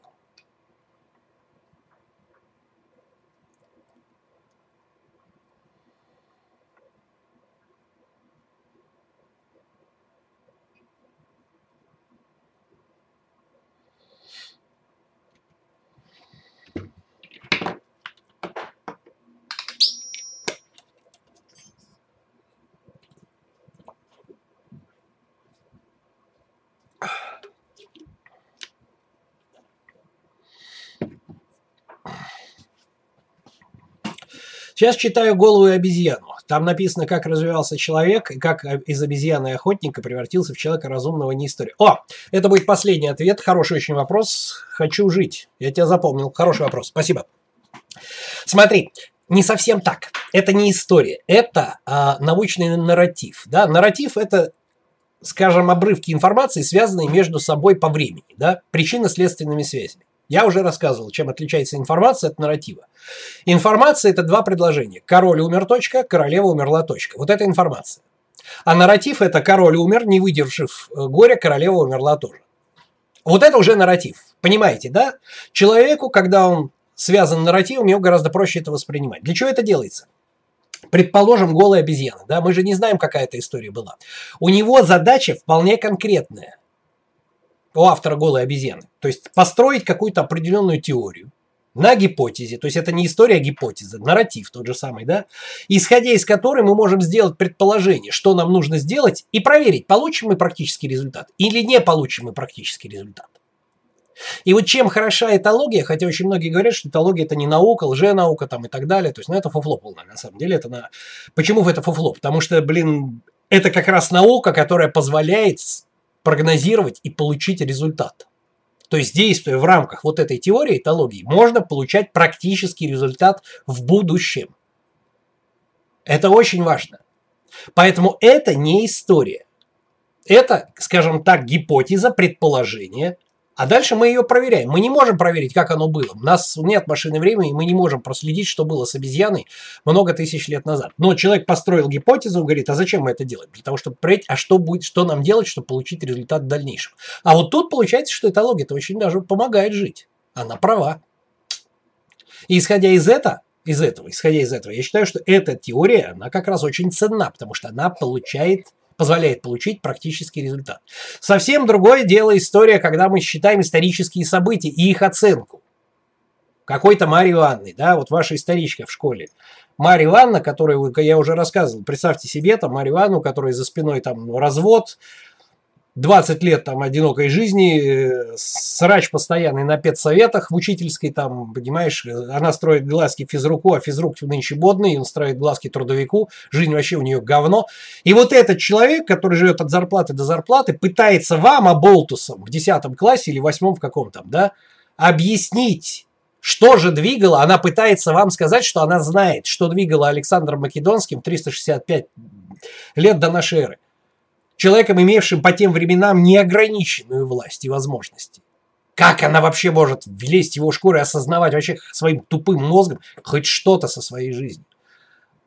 Сейчас 34.78 34.94
читаю 34.94 35.34
«Голову 35.34 35.66
и 35.66 35.72
обезьяну». 35.72 36.36
Там 36.46 36.64
написано, 36.64 37.04
как 37.04 37.26
развивался 37.26 37.76
человек 37.76 38.30
и 38.30 38.38
как 38.38 38.64
из 38.86 39.02
обезьяны 39.02 39.54
охотника 39.54 40.00
превратился 40.00 40.54
в 40.54 40.56
человека 40.56 40.88
разумного 40.88 41.32
не 41.32 41.46
история. 41.46 41.74
О, 41.78 41.96
это 42.30 42.48
будет 42.48 42.64
последний 42.64 43.08
ответ. 43.08 43.40
Хороший 43.40 43.78
очень 43.78 43.94
вопрос. 43.94 44.62
Хочу 44.70 45.10
жить. 45.10 45.48
Я 45.58 45.72
тебя 45.72 45.86
запомнил. 45.86 46.30
Хороший 46.32 46.62
вопрос. 46.62 46.86
Спасибо. 46.86 47.26
Смотри, 48.46 48.92
не 49.28 49.42
совсем 49.42 49.80
так. 49.80 50.12
Это 50.32 50.52
не 50.52 50.70
история. 50.70 51.22
Это 51.26 51.80
а, 51.84 52.16
научный 52.20 52.76
нарратив. 52.76 53.42
Да? 53.46 53.66
Нарратив– 53.66 54.16
это 54.16 54.52
скажем, 55.20 55.72
обрывки 55.72 56.12
информации, 56.12 56.62
связанные 56.62 57.08
между 57.08 57.40
собой 57.40 57.74
по 57.74 57.88
времени, 57.88 58.36
да, 58.36 58.60
причинно-следственными 58.70 59.64
связями. 59.64 60.04
Я 60.28 60.44
уже 60.44 60.62
рассказывал, 60.62 61.10
чем 61.10 61.30
отличается 61.30 61.76
информация 61.76 62.30
от 62.30 62.38
нарратива. 62.38 62.86
Информация– 63.46 64.10
это 64.12 64.22
два 64.22 64.42
предложения. 64.42 65.02
Король 65.04 65.40
умер, 65.40 65.64
точка, 65.64 66.02
королева 66.02 66.48
умерла, 66.48 66.82
точка. 66.82 67.18
Вот 67.18 67.30
это 67.30 67.44
информация. 67.44 68.02
А 68.64 68.74
нарратив– 68.74 69.22
это 69.22 69.40
король 69.40 69.76
умер, 69.76 70.06
не 70.06 70.20
выдержав 70.20 70.90
э, 70.90 71.06
горя, 71.06 71.36
королева 71.36 71.76
умерла 71.76 72.16
тоже. 72.16 72.40
Вот 73.24 73.42
это 73.42 73.56
уже 73.56 73.74
нарратив. 73.74 74.16
Понимаете, 74.42 74.90
да? 74.90 75.14
Человеку, 75.52 76.10
когда 76.10 76.48
он 76.48 76.70
связан 76.94 77.44
нарративом, 77.44 77.86
ему 77.86 78.00
гораздо 78.00 78.28
проще 78.28 78.60
это 78.60 78.70
воспринимать. 78.70 79.22
Для 79.22 79.34
чего 79.34 79.48
это 79.48 79.62
делается? 79.62 80.08
Предположим, 80.90 81.54
голая 81.54 81.80
обезьяна, 81.80 82.22
да, 82.28 82.40
мы 82.40 82.52
же 82.52 82.62
не 82.62 82.74
знаем, 82.74 82.98
какая 82.98 83.24
эта 83.24 83.38
история 83.38 83.70
была. 83.70 83.96
У 84.40 84.48
него 84.48 84.82
задача 84.82 85.34
вполне 85.34 85.76
конкретная 85.76 86.57
у 87.78 87.84
автора 87.84 88.16
голой 88.16 88.42
обезьяны. 88.42 88.82
То 89.00 89.08
есть 89.08 89.30
построить 89.34 89.84
какую-то 89.84 90.20
определенную 90.22 90.80
теорию 90.80 91.30
на 91.74 91.94
гипотезе, 91.94 92.58
то 92.58 92.66
есть 92.66 92.76
это 92.76 92.90
не 92.90 93.06
история, 93.06 93.36
а 93.36 93.38
гипотеза, 93.38 93.98
нарратив 93.98 94.50
тот 94.50 94.66
же 94.66 94.74
самый, 94.74 95.04
да, 95.04 95.26
исходя 95.68 96.10
из 96.10 96.24
которой 96.24 96.64
мы 96.64 96.74
можем 96.74 97.00
сделать 97.00 97.36
предположение, 97.36 98.10
что 98.10 98.34
нам 98.34 98.52
нужно 98.52 98.78
сделать, 98.78 99.26
и 99.30 99.38
проверить, 99.38 99.86
получим 99.86 100.28
мы 100.28 100.36
практический 100.36 100.88
результат 100.88 101.28
или 101.38 101.62
не 101.62 101.80
получим 101.80 102.26
мы 102.26 102.32
практический 102.32 102.88
результат. 102.88 103.28
И 104.44 104.52
вот 104.52 104.66
чем 104.66 104.88
хороша 104.88 105.36
этология, 105.36 105.84
хотя 105.84 106.08
очень 106.08 106.26
многие 106.26 106.48
говорят, 106.48 106.74
что 106.74 106.88
этология 106.88 107.24
это 107.24 107.36
не 107.36 107.46
наука, 107.46 107.84
лженаука 107.84 108.48
там 108.48 108.64
и 108.64 108.68
так 108.68 108.88
далее, 108.88 109.12
то 109.12 109.20
есть, 109.20 109.28
ну, 109.28 109.36
это 109.36 109.48
фуфло 109.48 109.76
полное, 109.76 110.04
на 110.04 110.16
самом 110.16 110.38
деле, 110.38 110.56
это 110.56 110.68
на... 110.68 110.90
Почему 111.36 111.64
это 111.68 111.80
фуфло? 111.82 112.12
Потому 112.12 112.40
что, 112.40 112.60
блин, 112.60 113.22
это 113.50 113.70
как 113.70 113.86
раз 113.86 114.10
наука, 114.10 114.52
которая 114.52 114.88
позволяет 114.88 115.60
прогнозировать 116.22 117.00
и 117.02 117.10
получить 117.10 117.60
результат. 117.60 118.28
То 118.88 118.96
есть, 118.96 119.14
действуя 119.14 119.58
в 119.58 119.64
рамках 119.64 120.04
вот 120.04 120.18
этой 120.18 120.38
теории 120.38 120.78
этологии, 120.78 121.22
можно 121.24 121.60
получать 121.60 122.12
практический 122.12 122.88
результат 122.88 123.42
в 123.66 123.84
будущем. 123.84 124.54
Это 126.04 126.30
очень 126.30 126.62
важно. 126.62 127.00
Поэтому 127.74 128.16
это 128.20 128.54
не 128.54 128.86
история. 128.86 129.44
Это, 130.26 130.72
скажем 130.76 131.22
так, 131.22 131.44
гипотеза, 131.44 132.10
предположение, 132.10 133.18
а 133.58 133.66
дальше 133.66 133.96
мы 133.96 134.06
ее 134.06 134.22
проверяем. 134.22 134.70
Мы 134.70 134.78
не 134.78 134.88
можем 134.88 135.18
проверить, 135.18 135.52
как 135.52 135.72
оно 135.72 135.88
было. 135.88 136.12
У 136.14 136.20
нас 136.20 136.56
нет 136.56 136.86
машины 136.86 137.18
времени, 137.18 137.50
и 137.50 137.52
мы 137.52 137.64
не 137.64 137.74
можем 137.74 138.00
проследить, 138.00 138.46
что 138.46 138.64
было 138.64 138.84
с 138.84 138.94
обезьяной 138.94 139.46
много 139.84 140.12
тысяч 140.12 140.46
лет 140.46 140.64
назад. 140.64 140.92
Но 140.96 141.14
человек 141.16 141.44
построил 141.44 141.88
гипотезу, 141.88 142.44
говорит, 142.44 142.70
а 142.70 142.76
зачем 142.76 143.02
мы 143.02 143.10
это 143.10 143.24
делаем? 143.24 143.50
Для 143.52 143.64
того, 143.64 143.76
чтобы 143.76 143.96
проверить, 143.96 144.26
а 144.28 144.36
что 144.36 144.58
будет, 144.58 144.84
что 144.84 145.04
нам 145.04 145.24
делать, 145.24 145.48
чтобы 145.48 145.66
получить 145.66 146.04
результат 146.04 146.42
в 146.42 146.46
дальнейшем. 146.46 146.92
А 147.24 147.34
вот 147.34 147.50
тут 147.50 147.68
получается, 147.68 148.14
что 148.14 148.30
этология 148.30 148.62
это 148.62 148.74
очень 148.76 148.96
даже 148.96 149.22
помогает 149.22 149.72
жить. 149.72 150.06
Она 150.34 150.54
права. 150.54 151.02
И 152.46 152.58
исходя 152.58 152.90
из 152.90 153.08
этого, 153.08 153.40
из 153.64 153.82
этого, 153.82 154.08
исходя 154.08 154.38
из 154.40 154.52
этого, 154.52 154.72
я 154.72 154.84
считаю, 154.84 155.04
что 155.04 155.18
эта 155.26 155.56
теория, 155.56 156.12
она 156.14 156.30
как 156.30 156.46
раз 156.46 156.62
очень 156.62 156.92
ценна, 156.92 157.32
потому 157.32 157.54
что 157.54 157.70
она 157.70 157.90
получает 157.90 158.68
позволяет 158.98 159.40
получить 159.40 159.80
практический 159.80 160.42
результат. 160.42 160.80
Совсем 161.20 161.66
другое 161.66 162.04
дело 162.04 162.36
история, 162.36 162.80
когда 162.80 163.08
мы 163.08 163.20
считаем 163.20 163.60
исторические 163.60 164.26
события 164.26 164.68
и 164.68 164.90
их 164.90 165.00
оценку. 165.00 165.62
Какой-то 166.66 167.06
Марьи 167.06 167.32
Ивановны, 167.32 167.74
да, 167.78 167.96
вот 167.96 168.10
ваша 168.10 168.34
историчка 168.34 168.84
в 168.84 168.92
школе. 168.92 169.28
Марья 169.78 170.06
Ивановна, 170.06 170.40
которую 170.40 170.92
я 170.98 171.16
уже 171.16 171.34
рассказывал, 171.34 171.84
представьте 171.84 172.28
себе 172.28 172.56
там 172.56 172.72
Марью 172.72 172.94
Ивановну, 172.94 173.20
которая 173.22 173.52
за 173.52 173.64
спиной 173.64 174.00
там 174.00 174.36
развод, 174.36 174.98
20 175.98 176.44
лет 176.44 176.62
там 176.62 176.80
одинокой 176.82 177.28
жизни, 177.28 177.80
э, 177.80 178.32
срач 178.36 179.10
постоянный 179.10 179.64
на 179.64 179.78
педсоветах 179.78 180.52
в 180.52 180.54
учительской, 180.54 181.10
там, 181.10 181.52
понимаешь, 181.52 182.06
она 182.06 182.52
строит 182.52 182.86
глазки 182.86 183.26
физруку, 183.28 183.74
а 183.74 183.80
физрук 183.80 184.14
нынче 184.22 184.54
бодный, 184.54 184.96
он 184.96 185.04
строит 185.04 185.38
глазки 185.38 185.68
трудовику, 185.68 186.30
жизнь 186.52 186.72
вообще 186.72 186.96
у 186.96 187.02
нее 187.02 187.20
говно. 187.20 187.66
И 188.04 188.14
вот 188.14 188.32
этот 188.32 188.58
человек, 188.58 189.08
который 189.08 189.34
живет 189.34 189.60
от 189.60 189.70
зарплаты 189.70 190.12
до 190.12 190.22
зарплаты, 190.22 190.72
пытается 190.72 191.36
вам, 191.36 191.66
оболтусом, 191.66 192.44
в 192.44 192.48
10 192.48 192.96
классе 192.96 193.32
или 193.32 193.40
8 193.40 193.74
в 193.74 193.80
каком 193.80 194.12
там, 194.12 194.30
да, 194.30 194.52
объяснить, 194.96 196.06
что 196.38 196.76
же 196.76 196.92
двигало, 196.92 197.42
она 197.42 197.58
пытается 197.58 198.12
вам 198.12 198.30
сказать, 198.30 198.64
что 198.64 198.82
она 198.82 199.00
знает, 199.00 199.46
что 199.46 199.66
двигало 199.66 200.08
Александром 200.08 200.60
Македонским 200.60 201.22
365 201.22 202.06
лет 202.94 203.18
до 203.18 203.32
нашей 203.32 203.58
эры 203.58 203.78
человеком, 204.58 205.00
имевшим 205.00 205.40
по 205.40 205.52
тем 205.52 205.72
временам 205.72 206.22
неограниченную 206.22 207.26
власть 207.26 207.64
и 207.64 207.70
возможности. 207.70 208.42
Как 208.94 209.22
она 209.22 209.40
вообще 209.40 209.70
может 209.70 210.06
влезть 210.06 210.54
в 210.54 210.56
его 210.56 210.72
шкуру 210.72 210.98
и 210.98 211.00
осознавать 211.00 211.54
вообще 211.54 211.78
своим 211.92 212.20
тупым 212.20 212.62
мозгом 212.62 212.98
хоть 213.22 213.46
что-то 213.46 213.86
со 213.88 214.02
своей 214.02 214.32
жизнью? 214.32 214.66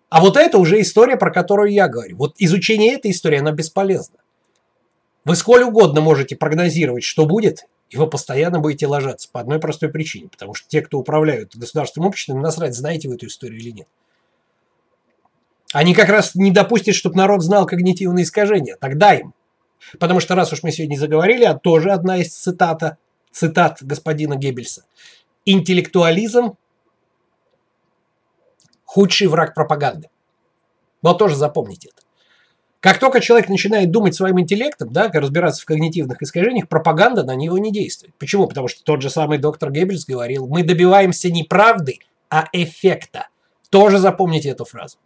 А 0.09 0.21
вот 0.21 0.37
это 0.37 0.57
уже 0.57 0.81
история, 0.81 1.17
про 1.17 1.31
которую 1.31 1.71
я 1.71 1.87
говорю. 1.87 2.15
Вот 2.17 2.35
изучение 2.37 2.93
этой 2.93 3.11
истории, 3.11 3.39
она 3.39 3.51
бесполезна. 3.51 4.17
Вы 5.25 5.35
сколь 5.35 5.63
угодно 5.63 6.01
можете 6.01 6.35
прогнозировать, 6.35 7.03
что 7.03 7.25
будет, 7.25 7.65
и 7.89 7.97
вы 7.97 8.07
постоянно 8.07 8.59
будете 8.59 8.87
ложаться 8.87 9.29
по 9.31 9.41
одной 9.41 9.59
простой 9.59 9.89
причине. 9.89 10.29
Потому 10.29 10.53
что 10.53 10.67
те, 10.69 10.81
кто 10.81 10.97
управляют 10.97 11.55
государственным 11.55 12.07
обществом, 12.07 12.41
насрать, 12.41 12.73
знаете 12.73 13.09
вы 13.09 13.15
эту 13.15 13.27
историю 13.27 13.59
или 13.59 13.71
нет. 13.71 13.87
Они 15.73 15.93
как 15.93 16.09
раз 16.09 16.35
не 16.35 16.51
допустят, 16.51 16.95
чтобы 16.95 17.15
народ 17.15 17.41
знал 17.41 17.65
когнитивные 17.65 18.23
искажения. 18.23 18.77
Тогда 18.79 19.13
им. 19.13 19.33
Потому 19.99 20.19
что 20.19 20.35
раз 20.35 20.51
уж 20.53 20.63
мы 20.63 20.71
сегодня 20.71 20.97
заговорили, 20.97 21.43
а 21.43 21.55
тоже 21.57 21.91
одна 21.91 22.17
из 22.17 22.33
цитата, 22.33 22.97
цитат 23.31 23.77
господина 23.81 24.35
Геббельса. 24.35 24.83
Интеллектуализм– 25.45 26.55
худший 28.85 29.27
враг 29.27 29.53
пропаганды. 29.53 30.09
Вот 31.01 31.17
тоже 31.17 31.35
запомните 31.35 31.89
это. 31.89 32.05
Как 32.81 32.99
только 32.99 33.21
человек 33.21 33.47
начинает 33.47 33.91
думать 33.91 34.15
своим 34.15 34.39
интеллектом, 34.39 34.91
да, 34.91 35.09
разбираться 35.13 35.61
в 35.61 35.65
когнитивных 35.65 36.21
искажениях, 36.21 36.67
пропаганда 36.67 37.23
на 37.23 37.35
него 37.35 37.57
не 37.57 37.71
действует. 37.71 38.13
Почему? 38.15 38.47
Потому 38.47 38.67
что 38.67 38.83
тот 38.83 39.01
же 39.01 39.09
самый 39.09 39.37
доктор 39.37 39.71
Геббельс 39.71 40.05
говорил, 40.05 40.47
мы 40.47 40.63
добиваемся 40.63 41.31
не 41.31 41.43
правды, 41.43 41.99
а 42.29 42.47
эффекта. 42.53 43.27
Тоже 43.69 43.99
запомните 43.99 44.49
эту 44.49 44.65
фразу. 44.65 44.97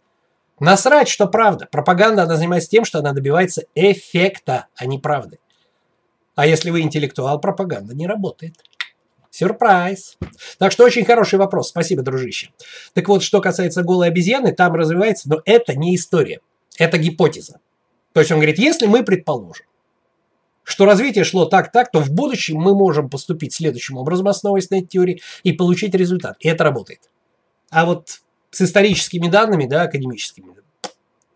Насрать, 0.58 1.08
что 1.08 1.26
правда. 1.26 1.68
Пропаганда, 1.70 2.22
она 2.22 2.36
занимается 2.36 2.70
тем, 2.70 2.84
что 2.84 2.98
она 3.00 3.12
добивается 3.12 3.64
эффекта, 3.74 4.66
а 4.76 4.86
не 4.86 4.98
правды. 4.98 5.38
А 6.34 6.46
если 6.46 6.70
вы 6.70 6.80
интеллектуал, 6.80 7.40
пропаганда 7.40 7.94
не 7.94 8.06
работает. 8.06 8.54
Сюрприз. 9.30 10.16
Так 10.58 10.72
что 10.72 10.84
очень 10.84 11.04
хороший 11.04 11.38
вопрос. 11.38 11.68
Спасибо, 11.68 12.02
дружище. 12.02 12.50
Так 12.94 13.08
вот, 13.08 13.22
что 13.22 13.42
касается 13.42 13.82
голой 13.82 14.08
обезьяны, 14.08 14.52
там 14.52 14.74
развивается, 14.74 15.28
но 15.28 15.42
это 15.44 15.74
не 15.74 15.94
история. 15.94 16.40
Это 16.78 16.96
гипотеза. 16.96 17.60
То 18.14 18.20
есть 18.20 18.32
он 18.32 18.38
говорит, 18.38 18.58
если 18.58 18.86
мы 18.86 19.02
предположим, 19.02 19.66
что 20.62 20.86
развитие 20.86 21.24
шло 21.24 21.44
так-так, 21.44 21.90
то 21.90 22.00
в 22.00 22.10
будущем 22.10 22.56
мы 22.56 22.74
можем 22.74 23.10
поступить 23.10 23.52
следующим 23.54 23.98
образом, 23.98 24.26
основываясь 24.26 24.70
на 24.70 24.76
этой 24.76 24.88
теории, 24.88 25.22
и 25.42 25.52
получить 25.52 25.94
результат. 25.94 26.36
И 26.40 26.48
это 26.48 26.64
работает. 26.64 27.10
А 27.70 27.84
вот 27.84 28.20
с 28.50 28.62
историческими 28.62 29.28
данными, 29.28 29.66
да, 29.66 29.82
академическими. 29.82 30.54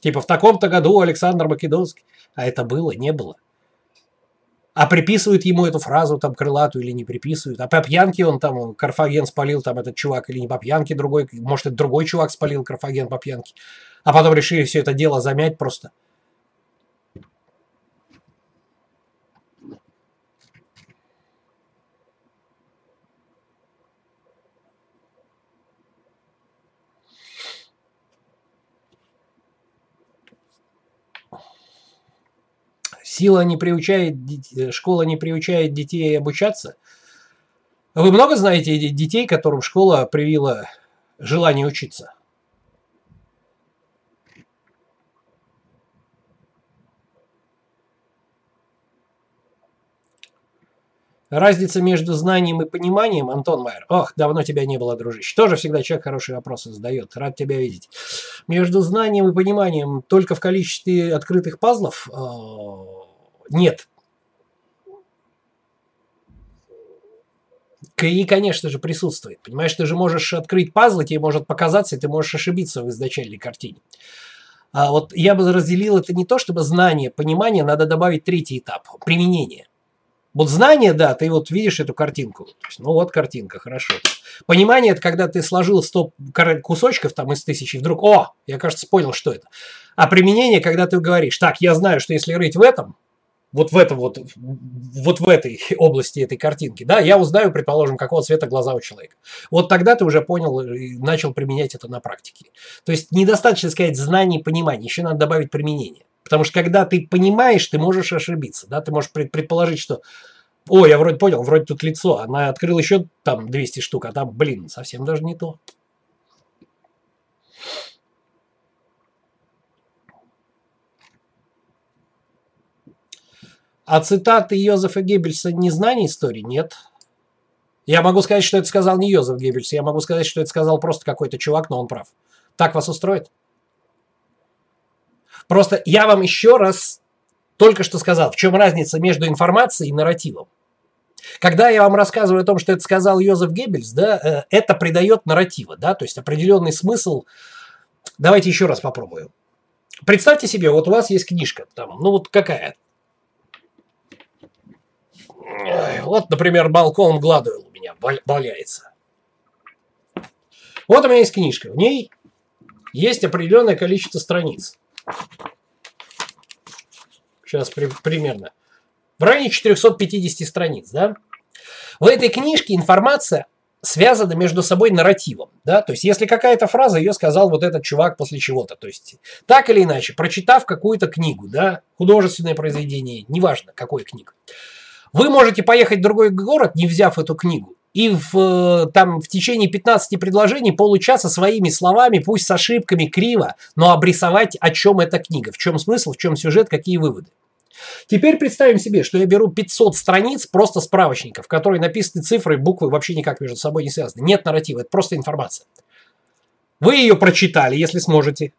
Типа 0.01 0.21
в 0.21 0.27
таком-то 0.27 0.69
году 0.69 1.01
Александр 1.01 1.47
Македонский. 1.49 2.05
А 2.35 2.47
это 2.47 2.65
было, 2.65 2.93
не 2.93 3.13
было. 3.13 3.37
А 4.73 4.87
приписывают 4.87 5.45
ему 5.45 5.67
эту 5.67 5.79
фразу 5.79 6.19
там 6.19 6.35
крылатую 6.35 6.85
или 6.85 6.93
не 6.93 7.05
приписывают. 7.05 7.61
А 7.61 7.69
по 7.69 7.83
пьянке 7.83 8.25
он 8.25 8.39
там, 8.39 8.75
Карфаген 8.75 9.27
спалил 9.27 9.63
там 9.63 9.79
этот 9.79 9.97
чувак 9.97 10.31
или 10.31 10.39
не 10.39 10.49
по 10.49 10.59
пьянке 10.59 10.95
другой. 10.95 11.29
Может, 11.33 11.67
это 11.67 11.75
другой 11.77 12.07
чувак 12.07 12.31
спалил 12.31 12.65
Карфаген 12.65 13.09
по 13.09 13.19
пьянке. 13.19 13.55
А 14.05 14.13
потом 14.13 14.33
решили 14.33 14.65
все 14.65 14.79
это 14.79 14.95
дело 14.95 15.21
замять 15.21 15.59
просто. 15.59 15.91
Сила 33.11 33.41
не 33.41 33.57
приучает, 33.57 34.15
э, 34.57 34.71
школа 34.71 35.03
не 35.03 35.17
приучает 35.17 35.73
детей 35.73 36.17
обучаться. 36.17 36.77
Вы 37.93 38.13
много 38.13 38.37
знаете 38.37 38.79
детей, 38.79 39.27
которым 39.27 39.63
школа 39.63 40.05
привила 40.05 40.71
желание 41.19 41.67
учиться? 41.67 42.15
Разница 51.31 51.83
между 51.83 52.13
знанием 52.13 52.63
и 52.63 52.65
пониманием, 52.69 53.29
Антон 53.29 53.63
Майер. 53.63 53.87
Ох, 53.89 54.13
давно 54.17 54.45
тебя 54.45 54.67
не 54.67 54.79
было, 54.79 54.97
дружище. 54.97 55.35
Тоже 55.35 55.57
всегда 55.57 55.83
человек 55.83 56.05
хорошие 56.05 56.37
вопросы 56.37 56.73
задает. 56.73 57.17
Рад 57.17 57.35
тебя 57.35 57.59
видеть. 57.59 57.89
Между 58.47 58.81
знанием 58.83 59.29
и 59.29 59.35
пониманием 59.35 60.03
только 60.03 60.37
в 60.37 60.41
количестве 60.41 61.13
открытых 61.15 61.59
пазлов 61.59 62.09
э, 62.13 63.00
нет. 63.51 63.87
И, 68.03 68.25
конечно 68.25 68.71
же, 68.71 68.79
присутствует. 68.79 69.41
Понимаешь, 69.43 69.75
ты 69.75 69.85
же 69.85 69.95
можешь 69.95 70.33
открыть 70.33 70.73
пазлы, 70.73 71.05
тебе 71.05 71.21
может 71.21 71.47
показаться, 71.47 71.97
и 71.97 71.99
ты 71.99 72.09
можешь 72.09 72.35
ошибиться 72.35 72.83
в 72.83 72.89
изначальной 72.89 73.37
картине. 73.37 73.79
А 74.73 74.91
вот 74.91 75.13
я 75.15 75.35
бы 75.35 75.53
разделил 75.53 75.99
это 75.99 76.15
не 76.15 76.25
то, 76.25 76.39
чтобы 76.39 76.63
знание, 76.63 77.11
понимание, 77.11 77.65
надо 77.65 77.87
добавить 77.87 78.25
третий 78.25 78.59
этап– 78.59 78.87
применение. 79.05 79.67
Вот 80.33 80.49
знание, 80.49 80.93
да, 80.93 81.13
ты 81.15 81.29
вот 81.29 81.51
видишь 81.51 81.81
эту 81.81 81.93
картинку. 81.93 82.47
Ну 82.79 82.93
вот 82.93 83.11
картинка, 83.11 83.59
хорошо. 83.59 83.95
Понимание– 84.47 84.93
это 84.93 85.01
когда 85.01 85.27
ты 85.27 85.43
сложил 85.43 85.83
100 85.83 86.13
кусочков 86.63 87.13
там 87.15 87.33
из 87.33 87.43
тысячи, 87.43 87.77
и 87.77 87.79
вдруг, 87.81 88.05
о, 88.05 88.33
я, 88.47 88.59
кажется, 88.59 88.87
понял, 88.87 89.13
что 89.13 89.33
это. 89.33 89.49
А 89.97 90.07
применение, 90.07 90.61
когда 90.61 90.87
ты 90.87 91.01
говоришь, 91.01 91.37
так, 91.37 91.61
я 91.61 91.75
знаю, 91.75 91.99
что 91.99 92.13
если 92.13 92.35
рыть 92.35 92.55
в 92.55 92.63
этом, 92.63 92.97
вот 93.53 93.73
в 93.73 93.77
этом 93.77 93.99
вот, 93.99 94.19
вот 94.37 95.21
в 95.21 95.29
этой 95.29 95.61
области 95.79 96.21
этой 96.21 96.39
картинки, 96.39 96.85
да, 96.85 97.01
я 97.01 97.19
узнаю, 97.19 97.53
предположим, 97.53 97.97
какого 97.97 98.23
цвета 98.23 98.47
глаза 98.47 98.75
у 98.75 98.81
человека. 98.81 99.17
Вот 99.51 99.69
тогда 99.69 99.97
ты 99.97 100.05
уже 100.05 100.21
понял 100.21 100.61
и 100.61 100.97
начал 100.99 101.33
применять 101.33 101.75
это 101.75 101.89
на 101.89 102.01
практике. 102.01 102.47
То 102.85 102.93
есть 102.93 103.13
недостаточно 103.13 103.71
сказать 103.71 103.97
знание 103.97 104.41
и 104.41 104.43
понимание, 104.43 104.85
еще 104.85 105.03
надо 105.03 105.19
добавить 105.19 105.51
применение. 105.51 106.05
Потому 106.23 106.45
что 106.45 106.55
когда 106.55 106.85
ты 106.85 107.07
понимаешь, 107.11 107.67
ты 107.67 107.79
можешь 107.79 108.13
ошибиться, 108.13 108.69
да, 108.69 108.81
ты 108.81 108.93
можешь 108.93 109.11
предположить, 109.11 109.81
что 109.81 110.03
о, 110.69 110.87
я 110.87 110.99
вроде 110.99 111.17
понял, 111.17 111.43
вроде 111.43 111.65
тут 111.65 111.83
лицо, 111.83 112.19
она 112.19 112.49
открыла 112.49 112.79
еще 112.79 113.07
там 113.25 113.49
200 113.51 113.81
штук, 113.81 114.05
а 114.05 114.13
там, 114.13 114.31
блин, 114.31 114.69
совсем 114.69 115.05
даже 115.05 115.25
не 115.25 115.35
то. 115.35 115.59
А 123.91 124.01
цитаты 124.01 124.55
Йозефа 124.55 125.01
Геббельса 125.01 125.51
не 125.51 125.69
знание 125.69 126.07
истории? 126.07 126.43
Нет. 126.43 126.77
Я 127.87 128.03
могу 128.03 128.23
сказать, 128.23 128.45
что 128.45 128.57
это 128.57 128.69
сказал 128.69 128.97
не 128.99 129.11
Йозеф 129.11 129.37
Геббельс, 129.37 129.73
я 129.73 129.83
могу 129.83 129.99
сказать, 129.99 130.27
что 130.27 130.41
это 130.41 130.49
сказал 130.49 130.79
просто 130.79 131.05
какой-то 131.05 131.39
чувак, 131.39 131.71
но 131.71 131.81
он 131.81 131.89
прав. 131.89 132.07
Так 132.55 132.77
вас 132.77 132.89
устроит? 132.89 133.33
Просто 135.49 135.83
я 135.87 136.07
вам 136.07 136.23
еще 136.23 136.57
раз 136.57 137.01
только 137.57 137.83
что 137.83 137.99
сказал, 137.99 138.31
в 138.31 138.37
чем 138.37 138.55
разница 138.55 139.01
между 139.01 139.27
информацией 139.27 139.91
и 139.91 139.93
нарративом. 139.93 140.47
Когда 141.41 141.69
я 141.69 141.83
вам 141.83 141.97
рассказываю 141.97 142.43
о 142.43 142.47
том, 142.47 142.61
что 142.61 142.71
это 142.71 142.83
сказал 142.83 143.19
Йозеф 143.19 143.51
Геббельс, 143.51 143.91
да, 143.91 144.21
э, 144.23 144.57
это 144.57 144.75
придает 144.75 145.27
нарратива, 145.27 145.77
да, 145.77 145.97
то 145.97 146.05
есть 146.05 146.17
определенный 146.17 146.73
смысл. 146.73 147.25
Давайте 148.19 148.51
еще 148.51 148.67
раз 148.67 148.79
попробую. 148.79 149.33
Представьте 150.07 150.47
себе, 150.47 150.71
вот 150.71 150.87
у 150.87 150.93
вас 150.93 151.11
есть 151.11 151.27
книжка, 151.27 151.67
там, 151.75 151.99
ну 151.99 152.13
вот 152.13 152.29
какая, 152.29 152.77
вот, 156.03 156.31
например, 156.31 156.69
балкон 156.69 157.21
Гладуэлл 157.21 157.67
у 157.67 157.71
меня 157.71 157.95
валяется. 158.27 158.93
Вот 160.89 161.05
у 161.05 161.09
меня 161.09 161.19
есть 161.19 161.35
книжка. 161.35 161.71
В 161.71 161.77
ней 161.77 162.11
есть 162.93 163.25
определенное 163.25 163.77
количество 163.77 164.19
страниц. 164.19 164.77
Сейчас 167.45 167.71
при, 167.71 167.89
примерно. 168.03 168.53
В 169.19 169.25
районе 169.25 169.51
450 169.51 170.47
страниц, 170.47 170.91
да? 170.91 171.15
В 171.99 172.07
этой 172.07 172.29
книжке 172.29 172.75
информация 172.75 173.47
связаны 173.83 174.35
между 174.35 174.63
собой 174.63 174.91
нарративом. 174.91 175.51
Да? 175.65 175.83
То 175.83 175.93
есть, 175.93 176.05
если 176.05 176.27
какая-то 176.27 176.67
фраза, 176.67 176.99
ее 176.99 177.13
сказал 177.13 177.51
вот 177.51 177.63
этот 177.63 177.83
чувак 177.83 178.17
после 178.17 178.39
чего-то. 178.39 178.77
То 178.77 178.87
есть, 178.87 179.17
так 179.47 179.71
или 179.71 179.83
иначе, 179.83 180.15
прочитав 180.15 180.67
какую-то 180.67 181.07
книгу, 181.07 181.49
да, 181.49 181.83
художественное 181.97 182.55
произведение, 182.55 183.25
неважно, 183.29 183.73
какой 183.75 184.05
книгу, 184.05 184.33
вы 185.13 185.31
можете 185.31 185.63
поехать 185.63 185.99
в 185.99 186.03
другой 186.03 186.31
город, 186.31 186.75
не 186.75 186.87
взяв 186.87 187.19
эту 187.19 187.35
книгу, 187.35 187.75
и 187.93 188.11
в, 188.11 188.91
там, 188.95 189.21
в 189.21 189.29
течение 189.29 189.69
15 189.69 190.19
предложений 190.21 190.73
получаса 190.73 191.29
своими 191.29 191.69
словами, 191.71 192.21
пусть 192.21 192.47
с 192.47 192.51
ошибками, 192.51 193.07
криво, 193.07 193.57
но 193.75 193.93
обрисовать, 193.93 194.57
о 194.61 194.71
чем 194.71 195.01
эта 195.01 195.19
книга, 195.19 195.51
в 195.53 195.59
чем 195.59 195.79
смысл, 195.79 196.13
в 196.13 196.17
чем 196.17 196.37
сюжет, 196.37 196.69
какие 196.69 196.99
выводы. 196.99 197.31
Теперь 198.07 198.37
представим 198.37 198.79
себе, 198.79 199.03
что 199.03 199.19
я 199.19 199.27
беру 199.27 199.49
500 199.49 199.97
страниц 199.97 200.47
просто 200.47 200.81
справочников, 200.81 201.49
которые 201.49 201.81
написаны 201.81 202.23
цифры 202.23 202.59
буквы 202.59 202.91
вообще 202.91 203.15
никак 203.15 203.41
между 203.41 203.57
собой 203.57 203.83
не 203.83 203.91
связаны. 203.91 204.23
Нет 204.23 204.45
нарратива, 204.45 204.81
это 204.81 204.91
просто 204.91 205.17
информация. 205.17 205.67
Вы 206.79 206.97
ее 206.97 207.17
прочитали, 207.17 207.77
если 207.77 207.99
сможете. 207.99 208.53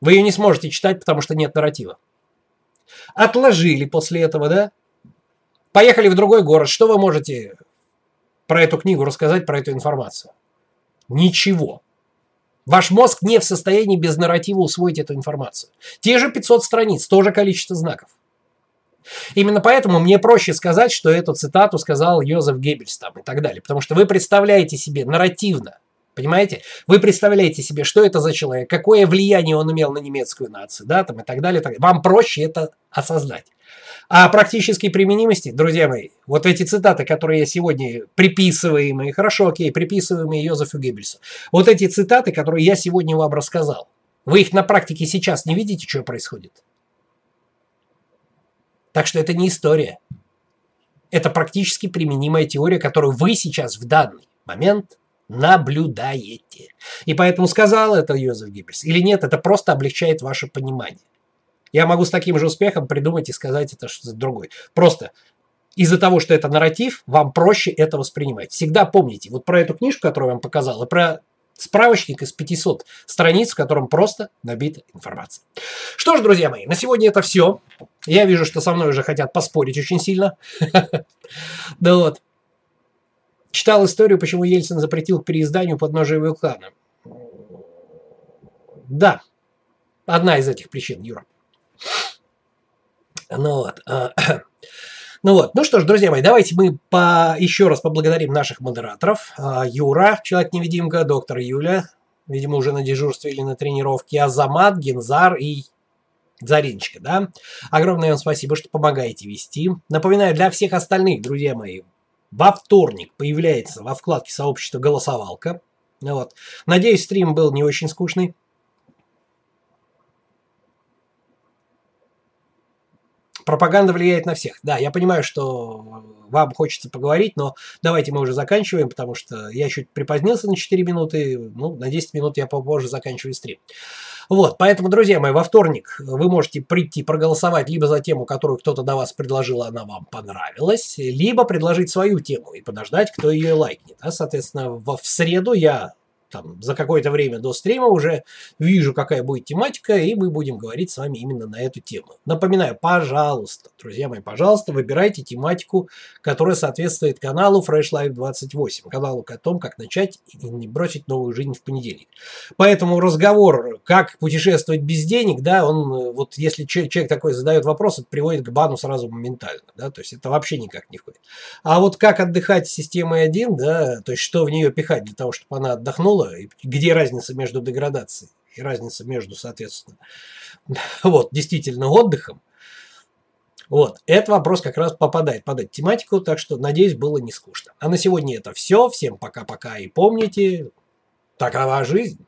Вы 0.00 0.12
ее 0.12 0.22
не 0.22 0.32
сможете 0.32 0.70
читать, 0.70 1.00
потому 1.00 1.20
что 1.20 1.34
нет 1.34 1.54
нарратива. 1.54 1.98
Отложили 3.14 3.84
после 3.84 4.22
этого, 4.22 4.48
да? 4.48 4.70
Поехали 5.76 6.08
в 6.08 6.14
другой 6.14 6.42
город. 6.42 6.70
Что 6.70 6.88
вы 6.88 6.96
можете 6.96 7.52
про 8.46 8.62
эту 8.62 8.78
книгу 8.78 9.04
рассказать, 9.04 9.44
про 9.44 9.58
эту 9.58 9.72
информацию? 9.72 10.32
Ничего. 11.10 11.82
Ваш 12.64 12.90
мозг 12.90 13.18
не 13.20 13.38
в 13.38 13.44
состоянии 13.44 13.98
без 13.98 14.16
нарратива 14.16 14.60
усвоить 14.60 14.98
эту 14.98 15.12
информацию. 15.12 15.68
Те 16.00 16.18
же 16.18 16.32
500 16.32 16.64
страниц, 16.64 17.06
тоже 17.06 17.30
количество 17.30 17.76
знаков. 17.76 18.08
Именно 19.34 19.60
поэтому 19.60 20.00
мне 20.00 20.18
проще 20.18 20.54
сказать, 20.54 20.92
что 20.92 21.10
эту 21.10 21.34
цитату 21.34 21.76
сказал 21.76 22.22
Йозеф 22.22 22.56
Геббельс 22.56 22.96
там 22.96 23.12
и 23.18 23.22
так 23.22 23.42
далее. 23.42 23.60
Потому 23.60 23.82
что 23.82 23.94
вы 23.94 24.06
представляете 24.06 24.78
себе 24.78 25.04
нарративно, 25.04 25.76
понимаете? 26.14 26.62
Вы 26.86 27.00
представляете 27.00 27.60
себе, 27.60 27.84
что 27.84 28.02
это 28.02 28.20
за 28.20 28.32
человек, 28.32 28.70
какое 28.70 29.06
влияние 29.06 29.58
он 29.58 29.70
имел 29.70 29.92
на 29.92 29.98
немецкую 29.98 30.50
нацию, 30.50 30.86
да, 30.86 31.04
там 31.04 31.20
и 31.20 31.22
так 31.22 31.42
далее. 31.42 31.60
Так 31.60 31.72
далее. 31.72 31.80
Вам 31.82 32.00
проще 32.00 32.44
это 32.44 32.70
осознать. 32.90 33.44
А 34.08 34.28
практической 34.28 34.88
применимости, 34.88 35.50
друзья 35.50 35.88
мои, 35.88 36.10
вот 36.26 36.46
эти 36.46 36.62
цитаты, 36.62 37.04
которые 37.04 37.40
я 37.40 37.46
сегодня 37.46 38.02
приписываемые, 38.14 39.12
хорошо, 39.12 39.48
окей, 39.48 39.72
приписываемые 39.72 40.44
Йозефу 40.44 40.78
Геббельсу, 40.78 41.18
вот 41.50 41.66
эти 41.66 41.88
цитаты, 41.88 42.30
которые 42.30 42.64
я 42.64 42.76
сегодня 42.76 43.16
вам 43.16 43.32
рассказал, 43.32 43.88
вы 44.24 44.42
их 44.42 44.52
на 44.52 44.62
практике 44.62 45.06
сейчас 45.06 45.44
не 45.44 45.54
видите, 45.54 45.86
что 45.88 46.02
происходит? 46.02 46.52
Так 48.92 49.06
что 49.06 49.18
это 49.18 49.34
не 49.34 49.48
история. 49.48 49.98
Это 51.10 51.28
практически 51.28 51.86
применимая 51.86 52.46
теория, 52.46 52.78
которую 52.78 53.12
вы 53.12 53.34
сейчас 53.34 53.76
в 53.76 53.84
данный 53.86 54.28
момент 54.44 54.98
наблюдаете. 55.28 56.68
И 57.04 57.14
поэтому 57.14 57.48
сказал 57.48 57.94
это 57.94 58.14
Йозеф 58.14 58.50
Гиббельс. 58.50 58.84
Или 58.84 59.00
нет, 59.00 59.24
это 59.24 59.38
просто 59.38 59.72
облегчает 59.72 60.22
ваше 60.22 60.46
понимание. 60.46 61.00
Я 61.76 61.86
могу 61.86 62.06
с 62.06 62.10
таким 62.10 62.38
же 62.38 62.46
успехом 62.46 62.88
придумать 62.88 63.28
и 63.28 63.34
сказать 63.34 63.74
это 63.74 63.86
что-то 63.86 64.16
другое. 64.16 64.48
Просто 64.72 65.10
из-за 65.74 65.98
того, 65.98 66.20
что 66.20 66.32
это 66.32 66.48
нарратив, 66.48 67.02
вам 67.06 67.34
проще 67.34 67.70
это 67.70 67.98
воспринимать. 67.98 68.50
Всегда 68.50 68.86
помните, 68.86 69.28
вот 69.28 69.44
про 69.44 69.60
эту 69.60 69.74
книжку, 69.74 70.08
которую 70.08 70.30
я 70.30 70.34
вам 70.36 70.40
показал, 70.40 70.82
и 70.82 70.88
про 70.88 71.20
Справочник 71.52 72.22
из 72.22 72.32
500 72.32 72.86
страниц, 73.04 73.50
в 73.50 73.56
котором 73.56 73.88
просто 73.88 74.30
набита 74.42 74.80
информация. 74.94 75.44
Что 75.98 76.16
ж, 76.16 76.22
друзья 76.22 76.48
мои, 76.48 76.64
на 76.64 76.74
сегодня 76.74 77.08
это 77.08 77.20
все. 77.20 77.60
Я 78.06 78.24
вижу, 78.24 78.46
что 78.46 78.62
со 78.62 78.72
мной 78.72 78.88
уже 78.88 79.02
хотят 79.02 79.34
поспорить 79.34 79.76
очень 79.76 80.00
сильно. 80.00 80.38
Да 81.78 81.96
вот. 81.96 82.22
Читал 83.50 83.84
историю, 83.84 84.18
почему 84.18 84.44
Ельцин 84.44 84.78
запретил 84.78 85.20
переизданию 85.20 85.76
подножия 85.76 86.20
вулкана. 86.20 86.70
Да, 88.88 89.20
одна 90.06 90.38
из 90.38 90.48
этих 90.48 90.70
причин, 90.70 91.02
Юра. 91.02 91.26
Ну 93.30 93.54
вот. 93.54 93.80
А, 93.86 94.12
Ну 95.22 95.32
вот, 95.32 95.56
ну 95.56 95.64
что 95.64 95.80
ж, 95.80 95.84
друзья 95.84 96.12
мои, 96.12 96.22
давайте 96.22 96.54
мы 96.54 96.78
по... 96.88 97.34
еще 97.36 97.66
раз 97.66 97.80
поблагодарим 97.80 98.32
наших 98.32 98.60
модераторов. 98.60 99.32
А, 99.36 99.64
Юра, 99.66 100.20
Человек-невидимка, 100.22 101.02
доктор 101.02 101.38
Юля, 101.38 101.88
видимо, 102.28 102.56
уже 102.58 102.72
на 102.72 102.82
дежурстве 102.82 103.32
или 103.32 103.40
на 103.42 103.56
тренировке, 103.56 104.22
Азамат, 104.22 104.76
Гензар 104.76 105.34
и 105.34 105.64
Заринчика, 106.40 107.00
да? 107.00 107.28
Огромное 107.72 108.10
вам 108.10 108.18
спасибо, 108.18 108.54
что 108.54 108.68
помогаете 108.68 109.26
вести. 109.26 109.70
Напоминаю, 109.88 110.32
для 110.32 110.48
всех 110.50 110.74
остальных, 110.74 111.22
друзья 111.22 111.56
мои, 111.56 111.80
во 112.30 112.52
вторник 112.52 113.12
появляется 113.16 113.82
во 113.82 113.94
вкладке 113.94 114.32
сообщества 114.32 114.78
голосовалка. 114.78 115.60
Вот. 116.00 116.34
Надеюсь, 116.66 117.04
стрим 117.04 117.34
был 117.34 117.52
не 117.52 117.64
очень 117.64 117.88
скучный. 117.88 118.34
Пропаганда 123.46 123.92
влияет 123.92 124.26
на 124.26 124.34
всех. 124.34 124.58
Да, 124.62 124.76
я 124.76 124.90
понимаю, 124.90 125.22
что 125.22 126.04
вам 126.28 126.52
хочется 126.52 126.90
поговорить, 126.90 127.34
но 127.36 127.54
давайте 127.80 128.12
мы 128.12 128.20
уже 128.20 128.34
заканчиваем, 128.34 128.88
потому 128.88 129.14
что 129.14 129.48
я 129.50 129.68
чуть 129.68 129.88
припозднился 129.90 130.48
на 130.48 130.56
4 130.56 130.82
минуты, 130.82 131.38
ну, 131.38 131.76
на 131.76 131.88
10 131.88 132.12
минут 132.12 132.36
я 132.36 132.46
попозже 132.46 132.88
заканчиваю 132.88 133.32
стрим. 133.32 133.58
Вот, 134.28 134.58
поэтому, 134.58 134.88
друзья 134.88 135.20
мои, 135.20 135.30
во 135.30 135.44
вторник 135.44 135.96
вы 136.00 136.28
можете 136.28 136.60
прийти 136.60 137.04
проголосовать 137.04 137.70
либо 137.70 137.86
за 137.86 138.00
тему, 138.00 138.26
которую 138.26 138.58
кто-то 138.58 138.82
до 138.82 138.96
вас 138.96 139.12
предложил, 139.12 139.62
она 139.62 139.84
вам 139.84 140.06
понравилась, 140.06 140.96
либо 140.98 141.44
предложить 141.44 141.90
свою 141.90 142.18
тему 142.18 142.52
и 142.52 142.60
подождать, 142.60 143.12
кто 143.16 143.30
ее 143.30 143.52
лайкнет. 143.52 143.96
А, 144.00 144.10
соответственно, 144.10 144.70
в, 144.70 144.98
среду 145.02 145.52
я 145.52 145.92
там, 146.30 146.62
за 146.62 146.74
какое-то 146.74 147.10
время 147.10 147.38
до 147.38 147.52
стрима 147.52 147.86
уже 147.86 148.22
вижу, 148.58 148.94
какая 148.94 149.22
будет 149.22 149.44
тематика, 149.44 149.96
и 149.96 150.14
мы 150.14 150.30
будем 150.30 150.58
говорить 150.58 150.90
с 150.90 150.98
вами 150.98 151.18
именно 151.18 151.46
на 151.46 151.60
эту 151.60 151.80
тему. 151.80 152.14
Напоминаю, 152.24 152.76
пожалуйста, 152.80 153.70
друзья 153.78 154.08
мои, 154.08 154.20
пожалуйста, 154.20 154.72
выбирайте 154.72 155.22
тематику, 155.22 155.88
которая 156.20 156.56
соответствует 156.56 157.18
каналу 157.18 157.64
Fresh 157.66 157.92
Life 157.92 158.10
28, 158.10 158.88
каналу 158.88 159.24
о 159.26 159.38
том, 159.38 159.58
как 159.58 159.78
начать 159.78 160.18
и 160.28 160.36
не 160.48 160.68
бросить 160.68 161.08
новую 161.08 161.34
жизнь 161.34 161.52
в 161.52 161.62
понедельник. 161.62 162.08
Поэтому 162.56 163.00
разговор, 163.00 163.80
как 163.84 164.18
путешествовать 164.18 164.82
без 164.82 165.04
денег, 165.04 165.40
да, 165.42 165.66
он, 165.66 166.12
вот 166.12 166.34
если 166.34 166.64
человек 166.64 167.08
такой 167.08 167.32
задает 167.32 167.64
вопрос, 167.64 167.98
это 167.98 168.08
приводит 168.08 168.46
к 168.46 168.50
бану 168.50 168.76
сразу 168.76 169.08
моментально, 169.08 169.62
да, 169.76 169.90
то 169.90 170.00
есть 170.00 170.12
это 170.12 170.30
вообще 170.30 170.58
никак 170.58 170.90
не 170.90 170.98
входит. 170.98 171.20
А 171.62 171.80
вот 171.80 171.96
как 171.96 172.20
отдыхать 172.20 172.66
с 172.66 172.72
системой 172.72 173.24
1, 173.24 173.56
да, 173.56 174.00
то 174.00 174.12
есть 174.12 174.22
что 174.22 174.44
в 174.44 174.50
нее 174.50 174.70
пихать 174.70 175.04
для 175.04 175.14
того, 175.14 175.32
чтобы 175.32 175.56
она 175.56 175.72
отдохнула, 175.72 176.15
было, 176.16 176.34
где 176.62 176.92
разница 176.92 177.34
между 177.34 177.60
деградацией 177.60 178.30
и 178.54 178.62
разница 178.62 179.04
между, 179.04 179.34
соответственно, 179.34 179.98
вот, 181.02 181.28
действительно 181.30 181.88
отдыхом, 181.88 182.40
вот, 183.68 183.98
этот 184.06 184.28
вопрос 184.28 184.60
как 184.60 184.76
раз 184.76 184.92
попадает 184.92 185.44
под 185.44 185.60
эту 185.60 185.68
тематику, 185.68 186.20
так 186.20 186.38
что, 186.38 186.56
надеюсь, 186.56 186.94
было 186.94 187.18
не 187.18 187.32
скучно. 187.32 187.72
А 187.80 187.88
на 187.88 187.98
сегодня 187.98 188.36
это 188.36 188.52
все. 188.52 188.88
Всем 188.88 189.18
пока-пока 189.18 189.78
и 189.78 189.88
помните, 189.88 190.70
такова 191.36 191.84
жизнь. 191.84 192.24